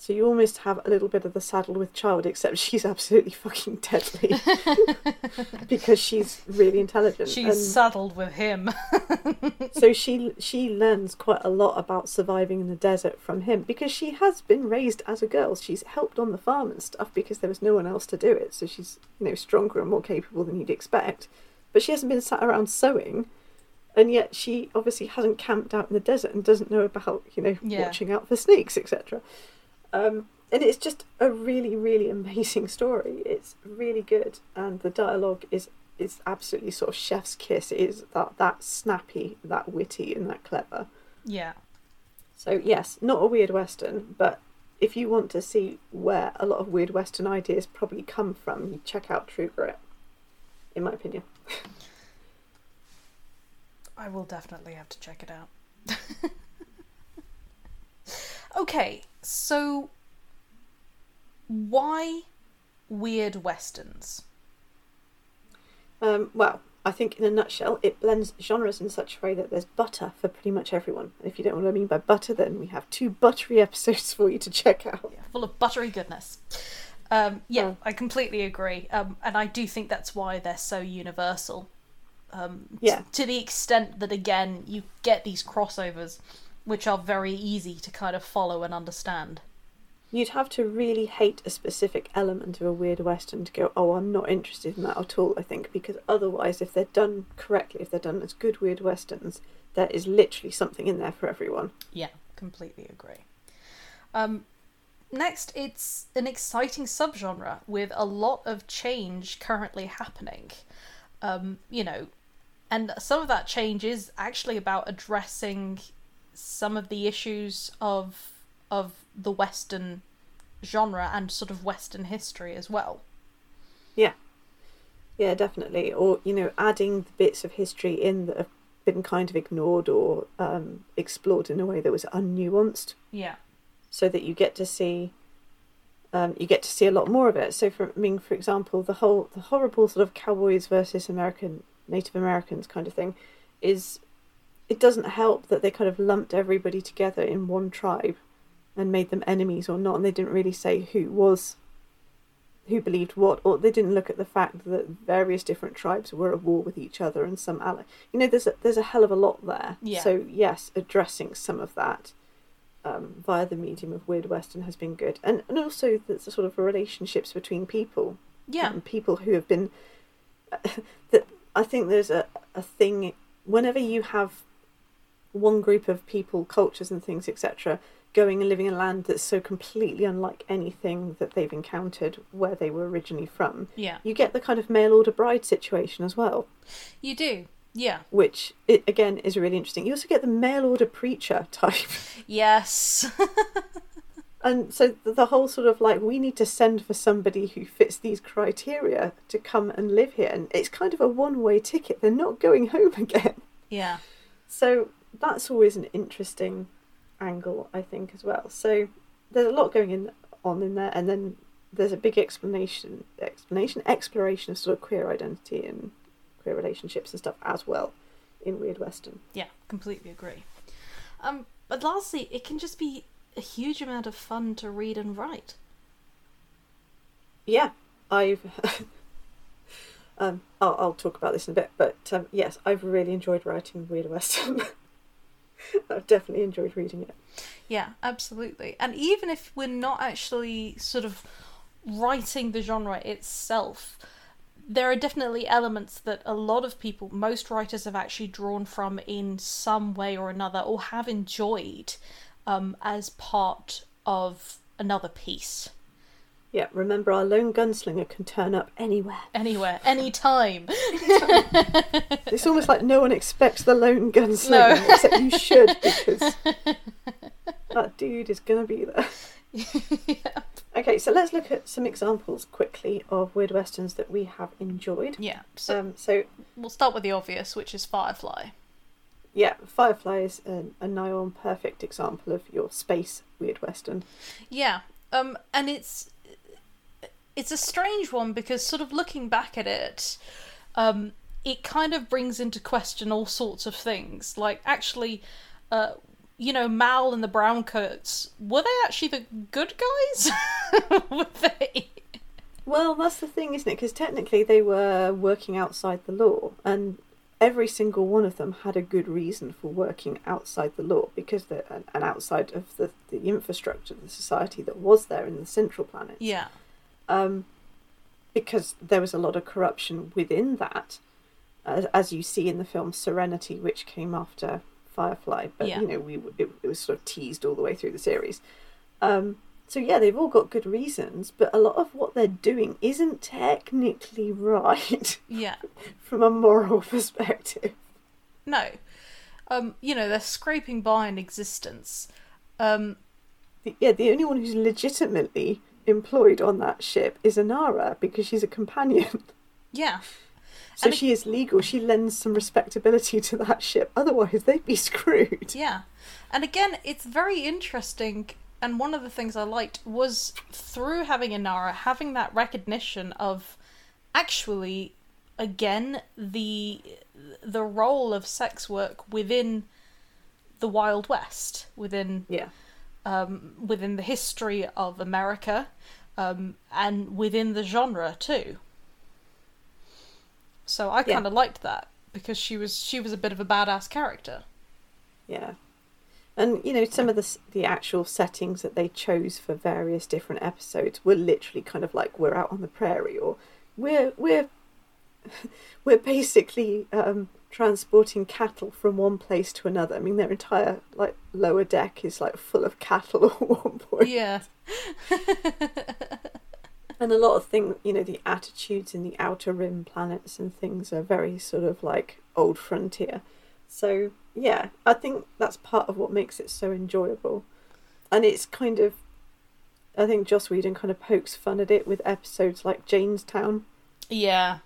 So 0.00 0.12
you 0.12 0.24
almost 0.26 0.58
have 0.58 0.80
a 0.84 0.88
little 0.88 1.08
bit 1.08 1.24
of 1.24 1.32
the 1.34 1.40
saddle 1.40 1.74
with 1.74 1.92
child 1.92 2.24
except 2.24 2.56
she's 2.66 2.84
absolutely 2.84 3.32
fucking 3.32 3.76
deadly 3.76 4.34
because 5.68 5.98
she's 5.98 6.42
really 6.46 6.80
intelligent 6.80 7.28
She's 7.28 7.46
and 7.46 7.56
saddled 7.56 8.16
with 8.16 8.32
him. 8.34 8.70
so 9.72 9.92
she 9.92 10.32
she 10.38 10.70
learns 10.70 11.14
quite 11.14 11.40
a 11.44 11.48
lot 11.50 11.76
about 11.78 12.08
surviving 12.08 12.60
in 12.60 12.68
the 12.68 12.76
desert 12.76 13.20
from 13.20 13.42
him 13.42 13.62
because 13.62 13.90
she 13.90 14.12
has 14.12 14.40
been 14.40 14.68
raised 14.68 15.02
as 15.06 15.22
a 15.22 15.26
girl. 15.26 15.54
She's 15.56 15.82
helped 15.82 16.18
on 16.18 16.32
the 16.32 16.38
farm 16.38 16.70
and 16.70 16.82
stuff 16.82 17.12
because 17.12 17.38
there 17.38 17.48
was 17.48 17.62
no 17.62 17.74
one 17.74 17.86
else 17.86 18.06
to 18.06 18.16
do 18.16 18.32
it. 18.32 18.54
So 18.54 18.66
she's 18.66 18.98
you 19.20 19.26
know 19.28 19.34
stronger 19.34 19.80
and 19.80 19.90
more 19.90 20.02
capable 20.02 20.44
than 20.44 20.58
you'd 20.60 20.70
expect. 20.70 21.28
But 21.72 21.82
she 21.82 21.92
hasn't 21.92 22.10
been 22.10 22.20
sat 22.22 22.42
around 22.42 22.70
sewing, 22.70 23.26
and 23.94 24.10
yet 24.12 24.34
she 24.34 24.70
obviously 24.74 25.06
hasn't 25.06 25.38
camped 25.38 25.74
out 25.74 25.90
in 25.90 25.94
the 25.94 26.00
desert 26.00 26.34
and 26.34 26.42
doesn't 26.42 26.70
know 26.70 26.80
about 26.82 27.24
you 27.34 27.42
know 27.42 27.56
Yeah. 27.62 27.82
watching 27.82 28.10
out 28.12 28.26
for 28.28 28.36
snakes 28.36 28.76
etc. 28.78 29.20
Um, 29.92 30.28
and 30.50 30.62
it's 30.62 30.78
just 30.78 31.04
a 31.20 31.30
really 31.30 31.76
really 31.76 32.08
amazing 32.10 32.68
story. 32.68 33.22
It's 33.26 33.56
really 33.64 34.02
good, 34.02 34.38
and 34.56 34.80
the 34.80 34.90
dialogue 34.90 35.44
is 35.50 35.68
is 35.98 36.20
absolutely 36.26 36.70
sort 36.70 36.90
of 36.90 36.94
chef's 36.94 37.34
kiss. 37.34 37.72
It 37.72 37.80
is 37.80 38.04
that 38.14 38.34
that 38.38 38.62
snappy, 38.62 39.36
that 39.44 39.72
witty, 39.72 40.14
and 40.14 40.28
that 40.30 40.44
clever. 40.44 40.86
yeah. 41.24 41.52
So 42.36 42.52
yes, 42.52 42.98
not 43.00 43.20
a 43.20 43.26
weird 43.26 43.50
western, 43.50 44.14
but 44.16 44.40
if 44.80 44.96
you 44.96 45.08
want 45.08 45.28
to 45.32 45.42
see 45.42 45.80
where 45.90 46.30
a 46.36 46.46
lot 46.46 46.60
of 46.60 46.68
weird 46.68 46.90
western 46.90 47.26
ideas 47.26 47.66
probably 47.66 48.02
come 48.02 48.32
from, 48.32 48.72
you 48.72 48.80
check 48.84 49.10
out 49.10 49.26
True 49.26 49.50
Grit. 49.54 49.76
In 50.76 50.84
my 50.84 50.92
opinion, 50.92 51.24
I 53.98 54.08
will 54.08 54.22
definitely 54.24 54.74
have 54.74 54.88
to 54.90 55.00
check 55.00 55.24
it 55.24 55.30
out. 55.32 55.48
okay, 58.56 59.02
so 59.22 59.90
why 61.48 62.22
weird 62.88 63.36
westerns? 63.44 64.22
um, 66.00 66.30
well, 66.34 66.60
I 66.84 66.92
think 66.92 67.18
in 67.18 67.24
a 67.24 67.30
nutshell, 67.30 67.80
it 67.82 67.98
blends 68.00 68.32
genres 68.40 68.80
in 68.80 68.88
such 68.88 69.18
a 69.20 69.26
way 69.26 69.34
that 69.34 69.50
there's 69.50 69.64
butter 69.64 70.12
for 70.16 70.28
pretty 70.28 70.50
much 70.52 70.72
everyone. 70.72 71.10
And 71.18 71.30
if 71.30 71.38
you 71.38 71.44
don't 71.44 71.56
know 71.58 71.64
what 71.64 71.68
I 71.68 71.72
mean 71.72 71.86
by 71.88 71.98
butter, 71.98 72.32
then 72.32 72.58
we 72.60 72.66
have 72.66 72.88
two 72.88 73.10
buttery 73.10 73.60
episodes 73.60 74.12
for 74.14 74.30
you 74.30 74.38
to 74.38 74.48
check 74.50 74.86
out. 74.86 75.10
Yeah, 75.12 75.20
full 75.32 75.44
of 75.44 75.58
buttery 75.58 75.90
goodness. 75.90 76.38
Um, 77.10 77.42
yeah, 77.48 77.62
Oh. 77.64 77.76
I 77.82 77.92
completely 77.92 78.42
agree, 78.42 78.86
um, 78.90 79.16
and 79.22 79.36
I 79.36 79.46
do 79.46 79.66
think 79.66 79.88
that's 79.88 80.14
why 80.14 80.38
they're 80.38 80.56
so 80.56 80.78
universal. 80.80 81.68
Um, 82.32 82.66
t- 82.80 82.86
Yeah. 82.86 83.02
to 83.12 83.24
the 83.26 83.38
extent 83.38 83.98
that 84.00 84.12
again 84.12 84.62
you 84.66 84.82
get 85.02 85.24
these 85.24 85.42
crossovers, 85.42 86.20
which 86.68 86.86
are 86.86 86.98
very 86.98 87.32
easy 87.32 87.76
to 87.76 87.90
kind 87.90 88.14
of 88.14 88.22
follow 88.22 88.62
and 88.62 88.74
understand. 88.74 89.40
You'd 90.12 90.28
have 90.30 90.50
to 90.50 90.66
really 90.66 91.06
hate 91.06 91.40
a 91.46 91.50
specific 91.50 92.10
element 92.14 92.60
of 92.60 92.66
a 92.66 92.72
weird 92.72 93.00
western 93.00 93.46
to 93.46 93.52
go, 93.52 93.72
oh, 93.74 93.92
I'm 93.94 94.12
not 94.12 94.28
interested 94.28 94.76
in 94.76 94.82
that 94.82 94.98
at 94.98 95.18
all, 95.18 95.32
I 95.38 95.42
think, 95.42 95.72
because 95.72 95.96
otherwise, 96.06 96.60
if 96.60 96.74
they're 96.74 96.84
done 96.84 97.24
correctly, 97.36 97.80
if 97.80 97.90
they're 97.90 97.98
done 97.98 98.20
as 98.20 98.34
good 98.34 98.60
weird 98.60 98.80
westerns, 98.80 99.40
there 99.72 99.86
is 99.90 100.06
literally 100.06 100.50
something 100.50 100.86
in 100.86 100.98
there 100.98 101.12
for 101.12 101.26
everyone. 101.26 101.70
Yeah, 101.90 102.10
completely 102.36 102.86
agree. 102.90 103.24
Um, 104.12 104.44
next, 105.10 105.52
it's 105.54 106.08
an 106.14 106.26
exciting 106.26 106.84
subgenre 106.84 107.60
with 107.66 107.92
a 107.94 108.04
lot 108.04 108.42
of 108.44 108.66
change 108.66 109.40
currently 109.40 109.86
happening. 109.86 110.50
Um, 111.22 111.60
you 111.70 111.82
know, 111.82 112.08
and 112.70 112.92
some 112.98 113.22
of 113.22 113.28
that 113.28 113.46
change 113.46 113.84
is 113.84 114.12
actually 114.18 114.58
about 114.58 114.86
addressing 114.86 115.78
some 116.38 116.76
of 116.76 116.88
the 116.88 117.06
issues 117.06 117.70
of 117.80 118.32
of 118.70 118.92
the 119.14 119.32
Western 119.32 120.02
genre 120.64 121.10
and 121.12 121.30
sort 121.30 121.50
of 121.50 121.64
Western 121.64 122.04
history 122.04 122.54
as 122.54 122.70
well. 122.70 123.00
Yeah, 123.96 124.12
Yeah, 125.16 125.34
definitely. 125.34 125.92
Or, 125.92 126.20
you 126.22 126.32
know, 126.32 126.52
adding 126.56 127.02
the 127.02 127.12
bits 127.16 127.44
of 127.44 127.52
history 127.52 127.94
in 127.94 128.26
that 128.26 128.36
have 128.36 128.48
been 128.84 129.02
kind 129.02 129.30
of 129.30 129.36
ignored 129.36 129.88
or 129.88 130.26
um, 130.38 130.84
explored 130.96 131.50
in 131.50 131.60
a 131.60 131.66
way 131.66 131.80
that 131.80 131.90
was 131.92 132.04
unnuanced 132.12 132.94
Yeah, 133.10 133.36
so 133.90 134.08
that 134.08 134.22
you 134.22 134.34
get 134.34 134.54
to 134.56 134.66
see 134.66 135.12
um, 136.12 136.34
you 136.38 136.46
get 136.46 136.62
to 136.62 136.70
see 136.70 136.86
a 136.86 136.90
lot 136.90 137.08
more 137.08 137.28
of 137.28 137.36
it. 137.36 137.52
So, 137.52 137.68
for 137.68 137.92
I 137.94 137.98
mean, 137.98 138.18
for 138.18 138.34
example, 138.34 138.82
the 138.82 138.94
whole 138.94 139.28
the 139.34 139.40
horrible 139.40 139.88
sort 139.88 140.02
of 140.02 140.14
cowboys 140.14 140.66
versus 140.66 141.08
American 141.08 141.64
Native 141.86 142.14
Americans 142.16 142.66
kind 142.66 142.86
of 142.86 142.94
thing 142.94 143.14
is 143.60 143.98
it 144.68 144.78
doesn't 144.78 145.04
help 145.04 145.48
that 145.48 145.62
they 145.62 145.70
kind 145.70 145.88
of 145.88 145.98
lumped 145.98 146.34
everybody 146.34 146.80
together 146.80 147.22
in 147.22 147.48
one 147.48 147.70
tribe 147.70 148.16
and 148.76 148.92
made 148.92 149.10
them 149.10 149.24
enemies 149.26 149.68
or 149.68 149.78
not, 149.78 149.96
and 149.96 150.04
they 150.04 150.10
didn't 150.10 150.32
really 150.32 150.52
say 150.52 150.88
who 150.92 151.10
was 151.10 151.56
who 152.68 152.80
believed 152.82 153.12
what, 153.12 153.40
or 153.44 153.56
they 153.56 153.70
didn't 153.70 153.94
look 153.94 154.10
at 154.10 154.18
the 154.18 154.26
fact 154.26 154.66
that 154.66 154.86
various 155.06 155.42
different 155.42 155.74
tribes 155.74 156.12
were 156.12 156.32
at 156.32 156.42
war 156.42 156.62
with 156.62 156.76
each 156.76 157.00
other 157.00 157.24
and 157.24 157.38
some 157.38 157.62
ally. 157.62 157.82
You 158.12 158.20
know, 158.20 158.26
there's 158.26 158.46
a, 158.46 158.52
there's 158.62 158.76
a 158.76 158.82
hell 158.82 159.04
of 159.04 159.10
a 159.10 159.16
lot 159.16 159.44
there. 159.46 159.78
Yeah. 159.80 160.02
So 160.02 160.26
yes, 160.28 160.70
addressing 160.76 161.34
some 161.34 161.60
of 161.60 161.74
that 161.76 162.12
um, 162.84 163.24
via 163.26 163.46
the 163.46 163.56
medium 163.56 163.92
of 163.92 164.06
weird 164.06 164.26
western 164.26 164.62
has 164.62 164.76
been 164.76 164.94
good, 164.94 165.18
and 165.24 165.42
and 165.48 165.58
also 165.58 166.00
the 166.06 166.18
sort 166.18 166.44
of 166.46 166.58
relationships 166.58 167.32
between 167.32 167.66
people 167.66 168.18
yeah, 168.46 168.70
and 168.70 168.84
people 168.84 169.16
who 169.16 169.32
have 169.32 169.48
been. 169.48 169.70
that 171.10 171.26
I 171.56 171.62
think 171.62 171.88
there's 171.88 172.10
a 172.10 172.26
a 172.54 172.62
thing 172.62 173.14
whenever 173.44 173.78
you 173.78 174.02
have 174.02 174.42
one 175.32 175.60
group 175.60 175.88
of 175.88 176.06
people, 176.06 176.44
cultures, 176.44 176.90
and 176.90 177.02
things, 177.04 177.28
etc., 177.28 177.78
going 178.14 178.40
and 178.40 178.48
living 178.48 178.66
in 178.66 178.74
a 178.74 178.76
land 178.76 179.04
that's 179.04 179.22
so 179.22 179.38
completely 179.40 180.04
unlike 180.04 180.42
anything 180.48 181.14
that 181.18 181.34
they've 181.34 181.52
encountered 181.52 182.18
where 182.32 182.54
they 182.54 182.70
were 182.70 182.88
originally 182.88 183.26
from, 183.26 183.68
yeah. 183.76 183.98
you 184.02 184.14
get 184.14 184.32
the 184.32 184.40
kind 184.40 184.58
of 184.58 184.70
mail 184.70 184.92
order 184.94 185.12
bride 185.12 185.44
situation 185.44 186.04
as 186.04 186.16
well, 186.16 186.46
You 187.02 187.14
do. 187.14 187.46
Yeah. 187.74 188.00
which 188.10 188.54
it, 188.66 188.82
again 188.88 189.18
is 189.18 189.36
really 189.36 189.56
interesting. 189.58 189.86
You 189.86 189.92
also 189.92 190.08
get 190.08 190.22
the 190.22 190.26
mail 190.26 190.64
order 190.64 190.86
preacher 190.86 191.46
type. 191.52 191.86
Yes. 192.26 193.10
And 194.40 194.72
so 194.72 194.94
the- 195.04 195.26
whole 195.26 195.48
sort 195.48 195.66
of 195.66 195.80
like 195.80 196.00
we 196.00 196.18
need 196.20 196.36
to 196.36 196.46
send 196.46 196.84
for 196.86 196.94
somebody 196.94 197.48
who 197.48 197.64
fits 197.64 197.96
these 197.96 198.20
criteria 198.20 199.12
to 199.28 199.36
come 199.38 199.70
and 199.70 199.90
live 199.94 200.12
here, 200.14 200.30
and 200.32 200.46
it's 200.52 200.68
kind 200.68 200.94
of 200.94 201.00
a 201.00 201.08
one-way 201.08 201.58
ticket. 201.58 202.00
They're 202.00 202.10
not 202.12 202.38
going 202.38 202.68
home 202.68 202.92
again. 202.96 203.34
yeah. 203.68 203.98
So 204.46 204.88
that's 205.18 205.50
always 205.50 205.76
an 205.76 205.84
interesting 205.92 206.66
angle, 207.20 207.68
I 207.72 207.82
think, 207.82 208.12
as 208.14 208.24
well. 208.24 208.48
So 208.48 208.88
there's 209.30 209.46
a 209.46 209.52
lot 209.52 209.72
going 209.72 209.90
in 209.90 210.10
on 210.44 210.62
in 210.62 210.74
there, 210.74 210.90
and 210.94 211.08
then 211.08 211.36
there's 211.72 211.92
a 211.92 211.96
big 211.96 212.18
explanation, 212.18 213.04
explanation, 213.20 213.82
exploration 213.86 214.52
of 214.52 214.58
sort 214.58 214.74
of 214.74 214.80
queer 214.80 215.10
identity 215.10 215.66
and 215.66 215.90
queer 216.42 216.54
relationships 216.54 217.12
and 217.12 217.18
stuff 217.18 217.34
as 217.42 217.66
well 217.66 217.92
in 218.44 218.60
Weird 218.60 218.78
Western. 218.78 219.18
Yeah, 219.34 219.46
completely 219.68 220.10
agree. 220.10 220.44
Um, 221.20 221.46
but 221.68 221.82
lastly, 221.82 222.28
it 222.30 222.44
can 222.44 222.58
just 222.58 222.78
be 222.78 223.04
a 223.36 223.40
huge 223.40 223.82
amount 223.82 224.06
of 224.06 224.14
fun 224.14 224.54
to 224.56 224.70
read 224.70 224.96
and 224.96 225.16
write. 225.16 225.54
Yeah, 227.46 227.70
I've. 228.10 228.40
um, 230.18 230.42
I'll, 230.60 230.76
I'll 230.78 230.92
talk 230.94 231.16
about 231.16 231.32
this 231.32 231.48
in 231.48 231.52
a 231.52 231.54
bit, 231.54 231.70
but 231.76 231.96
um, 232.12 232.26
yes, 232.32 232.58
I've 232.64 232.84
really 232.84 233.12
enjoyed 233.12 233.44
writing 233.44 233.86
Weird 233.88 234.10
Western. 234.10 234.62
I've 235.90 236.06
definitely 236.06 236.44
enjoyed 236.44 236.76
reading 236.76 237.02
it. 237.02 237.14
Yeah, 237.68 237.90
absolutely. 238.02 238.76
And 238.80 238.94
even 238.94 239.30
if 239.30 239.52
we're 239.54 239.68
not 239.68 240.00
actually 240.00 240.76
sort 240.78 241.04
of 241.04 241.22
writing 241.86 242.52
the 242.52 242.62
genre 242.62 242.98
itself, 243.04 243.98
there 244.68 244.90
are 244.90 244.96
definitely 244.96 245.46
elements 245.48 245.98
that 246.00 246.22
a 246.26 246.34
lot 246.34 246.64
of 246.64 246.78
people, 246.78 247.08
most 247.12 247.50
writers, 247.50 247.84
have 247.84 247.96
actually 247.96 248.28
drawn 248.28 248.64
from 248.64 248.98
in 249.06 249.38
some 249.38 249.94
way 249.94 250.16
or 250.16 250.28
another, 250.30 250.60
or 250.60 250.80
have 250.80 251.08
enjoyed 251.08 251.96
um, 252.46 252.76
as 252.82 253.10
part 253.10 253.84
of 254.04 254.58
another 254.78 255.08
piece. 255.08 255.70
Yeah, 256.50 256.68
remember 256.72 257.12
our 257.12 257.24
lone 257.24 257.52
gunslinger 257.52 258.08
can 258.08 258.24
turn 258.24 258.54
up 258.54 258.70
anywhere. 258.78 259.20
Anywhere, 259.34 259.80
anytime. 259.84 260.66
It's 262.30 262.46
almost 262.46 262.68
like 262.68 262.82
no 262.82 263.00
one 263.00 263.10
expects 263.12 263.62
the 263.62 263.74
lone 263.74 264.12
gunslinger, 264.12 264.50
No. 264.50 264.92
except 264.92 265.18
you 265.18 265.30
should 265.30 265.68
because 265.82 266.34
that 267.70 267.96
dude 267.96 268.30
is 268.30 268.40
gonna 268.40 268.64
be 268.66 268.84
there. 268.84 269.06
yeah. 269.52 270.14
Okay, 270.76 270.96
so 270.98 271.10
let's 271.10 271.32
look 271.32 271.50
at 271.50 271.66
some 271.68 271.86
examples 271.86 272.44
quickly 272.44 273.02
of 273.10 273.34
weird 273.34 273.50
westerns 273.50 273.94
that 273.94 274.08
we 274.10 274.24
have 274.24 274.50
enjoyed. 274.60 275.16
yeah. 275.18 275.40
So 275.56 275.80
Um, 275.80 275.94
so 275.96 276.22
we'll 276.56 276.70
start 276.70 276.94
with 276.94 277.02
the 277.02 277.10
obvious, 277.10 277.56
which 277.56 277.74
is 277.74 277.84
Firefly. 277.84 278.50
yeah, 279.34 279.54
Firefly 279.66 280.18
is 280.20 280.40
a, 280.46 280.66
a 280.80 280.86
nigh 280.86 281.10
on 281.10 281.32
perfect 281.32 281.82
example 281.82 282.32
of 282.32 282.42
your 282.52 282.70
space 282.70 283.22
weird 283.40 283.60
western. 283.60 284.04
Yeah, 284.48 284.80
um, 285.10 285.36
and 285.52 285.68
it's 285.68 286.10
it's 287.38 287.52
a 287.52 287.56
strange 287.56 288.12
one 288.12 288.32
because 288.32 288.66
sort 288.66 288.82
of 288.82 288.92
looking 288.92 289.28
back 289.28 289.56
at 289.56 289.68
it, 289.68 290.18
um, 290.74 291.12
it 291.44 291.62
kind 291.62 291.94
of 291.94 292.08
brings 292.08 292.40
into 292.40 292.58
question 292.58 293.12
all 293.12 293.26
sorts 293.26 293.64
of 293.64 293.76
things. 293.76 294.36
Like 294.36 294.60
actually, 294.66 295.22
uh, 295.70 295.92
you 296.36 296.52
know, 296.52 296.66
Mal 296.68 297.14
and 297.14 297.22
the 297.22 297.28
Browncoats 297.28 298.30
were 298.40 298.62
they 298.62 298.76
actually 298.84 299.08
the 299.08 299.24
good 299.52 299.74
guys? 299.78 300.30
were 301.10 301.28
they? 301.40 301.90
Well, 302.66 302.96
that's 302.96 303.20
the 303.20 303.28
thing, 303.28 303.54
isn't 303.54 303.70
it? 303.70 303.76
Because 303.76 303.92
technically 303.92 304.42
they 304.42 304.60
were 304.60 305.12
working 305.12 305.56
outside 305.56 306.04
the 306.06 306.12
law, 306.12 306.50
and 306.64 306.98
every 307.40 307.68
single 307.68 308.08
one 308.08 308.24
of 308.24 308.36
them 308.36 308.56
had 308.64 308.76
a 308.76 308.82
good 308.82 309.06
reason 309.06 309.52
for 309.52 309.68
working 309.68 310.18
outside 310.26 310.72
the 310.76 310.82
law 310.82 311.08
because 311.14 311.44
they're 311.44 311.64
and 311.70 311.84
and 311.94 312.02
outside 312.02 312.52
of 312.52 312.76
the, 312.78 312.90
the 313.10 313.22
infrastructure 313.22 313.94
of 313.94 314.02
the 314.02 314.08
society 314.08 314.60
that 314.60 314.78
was 314.78 315.06
there 315.06 315.24
in 315.24 315.36
the 315.38 315.46
central 315.46 315.86
planet. 315.86 316.16
Yeah, 316.18 316.48
um, 317.08 317.44
because 318.34 318.74
there 318.80 319.00
was 319.00 319.14
a 319.14 319.18
lot 319.18 319.36
of 319.36 319.44
corruption 319.44 320.12
within 320.14 320.56
that, 320.56 320.98
as, 321.64 321.86
as 321.94 322.12
you 322.12 322.22
see 322.22 322.48
in 322.48 322.58
the 322.58 322.64
film 322.64 322.92
Serenity, 322.92 323.56
which 323.56 323.86
came 323.86 324.14
after 324.14 324.62
Firefly. 324.86 325.48
But 325.58 325.68
Yeah. 325.68 325.80
you 325.80 325.88
know, 325.88 325.98
we 326.00 326.14
it, 326.38 326.50
it 326.62 326.68
was 326.68 326.78
sort 326.78 326.98
of 326.98 327.04
teased 327.04 327.44
all 327.44 327.54
the 327.54 327.62
way 327.62 327.74
through 327.74 327.92
the 327.92 327.98
series. 327.98 328.40
Um, 329.00 329.36
so 329.66 329.80
yeah, 329.80 329.98
they've 329.98 330.16
all 330.16 330.28
got 330.28 330.50
good 330.50 330.64
reasons, 330.66 331.30
but 331.30 331.50
a 331.52 331.58
lot 331.58 331.76
of 331.76 331.94
what 331.94 332.14
they're 332.14 332.26
doing 332.26 332.76
isn't 332.80 333.20
technically 333.20 334.32
right 334.54 335.18
yeah. 335.28 335.56
from 336.02 336.22
a 336.22 336.30
moral 336.30 336.80
perspective. 336.94 337.72
No, 338.46 338.70
um, 339.48 339.74
you 339.80 339.94
know 339.94 340.08
they're 340.08 340.20
scraping 340.20 340.80
by 340.82 341.08
in 341.08 341.18
existence. 341.18 342.08
Um, 342.58 342.96
The, 343.64 343.76
yeah, 343.78 343.92
the 343.92 344.10
only 344.10 344.24
one 344.24 344.38
who's 344.38 344.54
legitimately 344.54 345.60
employed 345.88 346.40
on 346.40 346.58
that 346.58 346.82
ship 346.82 347.18
is 347.22 347.36
Inara 347.36 347.98
because 348.00 348.26
she's 348.26 348.42
a 348.42 348.48
companion. 348.48 349.24
yeah, 349.72 350.00
So 350.76 350.86
And 350.86 350.94
she 350.94 351.12
is 351.12 351.26
legal. 351.26 351.60
She 351.60 351.80
lends 351.80 352.16
some 352.16 352.34
respectability 352.34 353.20
to 353.20 353.36
that 353.38 353.62
ship. 353.62 353.90
Otherwise, 353.96 354.44
they'd 354.44 354.64
be 354.64 354.76
screwed. 354.88 355.54
Yeah. 355.54 355.82
And 356.30 356.44
again, 356.44 356.78
it's 356.84 357.04
very 357.04 357.40
interesting. 357.40 358.30
And 358.60 358.78
one 358.78 358.94
of 358.94 359.02
the 359.02 359.10
things 359.10 359.36
I 359.36 359.44
liked 359.44 359.80
was 359.84 360.32
through 360.52 361.04
having 361.04 361.30
Inara, 361.30 361.72
having 361.72 362.12
that 362.14 362.34
recognition 362.34 363.12
of 363.12 363.56
actually, 364.14 364.94
again, 365.38 366.02
the 366.16 366.80
the 367.42 367.62
role 367.62 368.14
of 368.14 368.26
sex 368.26 368.68
work 368.68 369.12
within 369.12 369.64
the 370.60 370.68
Wild 370.68 371.08
West, 371.08 371.66
within 371.76 372.26
Yeah. 372.28 372.48
Um, 373.04 373.54
within 373.64 373.96
the 373.96 374.02
history 374.02 374.66
of 374.76 375.00
America, 375.00 375.68
um, 376.16 376.56
and 376.72 377.16
within 377.16 377.54
the 377.54 377.62
genre 377.64 378.16
too. 378.18 378.58
So 380.66 380.90
I 380.90 381.02
Yeah. 381.04 381.14
kind 381.14 381.26
of 381.26 381.32
liked 381.32 381.62
that 381.62 381.88
because 382.12 382.38
she 382.38 382.56
was 382.56 382.78
she 382.78 383.00
was 383.00 383.12
a 383.12 383.16
bit 383.16 383.32
of 383.32 383.40
a 383.40 383.44
badass 383.44 383.88
character. 383.90 384.44
Yeah. 385.26 385.54
And 386.36 386.64
you 386.64 386.72
know, 386.72 386.84
some 386.84 387.08
of 387.08 387.16
the 387.16 387.38
the 387.52 387.64
actual 387.64 388.04
settings 388.04 388.62
that 388.62 388.74
they 388.76 388.88
chose 388.88 389.38
for 389.38 389.54
various 389.54 390.06
different 390.06 390.42
episodes 390.42 391.04
were 391.04 391.14
literally 391.16 391.62
kind 391.62 391.84
of 391.84 391.94
like 391.94 392.18
we're 392.18 392.34
out 392.34 392.52
on 392.52 392.60
the 392.62 392.68
prairie, 392.68 393.18
or 393.18 393.36
we're 393.76 394.12
we're 394.16 394.48
we're 395.84 395.98
basically 395.98 396.86
um, 396.92 397.28
transporting 397.50 398.26
cattle 398.26 398.70
from 398.70 398.96
one 398.96 399.18
place 399.18 399.52
to 399.54 399.68
another. 399.68 399.96
I 399.96 400.00
mean, 400.00 400.16
their 400.16 400.30
entire 400.30 400.80
like 400.94 401.16
lower 401.32 401.64
deck 401.64 402.04
is 402.04 402.20
like 402.20 402.36
full 402.36 402.64
of 402.64 402.78
cattle 402.78 403.26
at 403.30 403.40
one 403.40 403.78
point. 403.78 404.08
Yeah. 404.08 404.40
And 407.00 407.12
a 407.12 407.18
lot 407.18 407.36
of 407.36 407.44
things, 407.44 407.76
you 407.84 407.92
know, 407.92 408.02
the 408.02 408.20
attitudes 408.26 408.92
in 408.92 409.04
the 409.04 409.14
outer 409.20 409.52
rim 409.52 409.84
planets 409.84 410.40
and 410.40 410.52
things 410.52 410.92
are 410.92 411.00
very 411.02 411.38
sort 411.38 411.62
of 411.62 411.82
like 411.84 412.20
old 412.34 412.58
frontier. 412.58 413.20
So, 413.68 414.10
yeah, 414.34 414.70
I 414.84 414.94
think 414.94 415.24
that's 415.38 415.58
part 415.58 415.88
of 415.88 415.96
what 415.96 416.12
makes 416.12 416.40
it 416.40 416.50
so 416.50 416.72
enjoyable. 416.72 417.44
And 418.10 418.24
it's 418.24 418.46
kind 418.46 418.80
of, 418.80 418.94
I 419.96 420.06
think 420.06 420.26
Joss 420.26 420.50
Whedon 420.50 420.74
kind 420.74 420.90
of 420.90 420.98
pokes 420.98 421.36
fun 421.36 421.60
at 421.60 421.70
it 421.70 421.86
with 421.86 422.02
episodes 422.04 422.64
like 422.64 422.84
Jaynestown, 422.84 423.62
Yeah. 424.08 424.58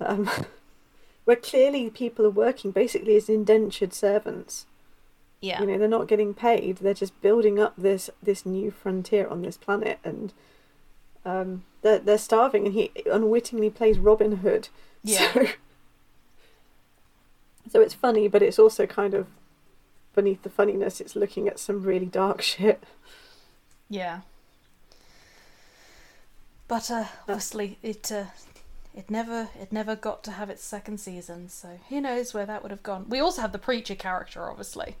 um, 0.00 0.28
where 1.24 1.36
clearly 1.36 1.90
people 1.90 2.26
are 2.26 2.30
working 2.30 2.70
basically 2.70 3.16
as 3.16 3.28
indentured 3.28 3.94
servants. 3.94 4.66
Yeah. 5.40 5.60
You 5.60 5.66
know, 5.66 5.78
they're 5.78 5.88
not 5.88 6.08
getting 6.08 6.34
paid. 6.34 6.78
They're 6.78 6.94
just 6.94 7.20
building 7.20 7.58
up 7.58 7.74
this 7.76 8.10
this 8.22 8.46
new 8.46 8.70
frontier 8.70 9.26
on 9.26 9.42
this 9.42 9.56
planet, 9.56 9.98
and 10.04 10.32
um, 11.24 11.64
they're 11.82 11.98
they're 11.98 12.18
starving. 12.18 12.66
And 12.66 12.74
he 12.74 12.92
unwittingly 13.10 13.70
plays 13.70 13.98
Robin 13.98 14.36
Hood. 14.36 14.68
Yeah. 15.02 15.32
So, 15.32 15.46
so 17.70 17.80
it's 17.80 17.94
funny, 17.94 18.28
but 18.28 18.42
it's 18.42 18.58
also 18.58 18.86
kind 18.86 19.14
of 19.14 19.26
beneath 20.14 20.42
the 20.42 20.50
funniness. 20.50 21.00
It's 21.00 21.16
looking 21.16 21.48
at 21.48 21.58
some 21.58 21.82
really 21.82 22.06
dark 22.06 22.42
shit. 22.42 22.84
Yeah. 23.88 24.20
But 26.68 26.90
uh, 26.90 27.04
obviously 27.28 27.78
it 27.82 28.10
uh, 28.10 28.26
it 28.94 29.10
never 29.10 29.48
it 29.58 29.72
never 29.72 29.96
got 29.96 30.22
to 30.24 30.32
have 30.32 30.50
its 30.50 30.62
second 30.62 30.98
season, 30.98 31.48
so 31.48 31.78
who 31.88 32.00
knows 32.00 32.34
where 32.34 32.46
that 32.46 32.62
would 32.62 32.70
have 32.70 32.82
gone. 32.82 33.06
We 33.08 33.20
also 33.20 33.40
have 33.42 33.52
the 33.52 33.58
preacher 33.58 33.94
character, 33.94 34.48
obviously, 34.50 34.96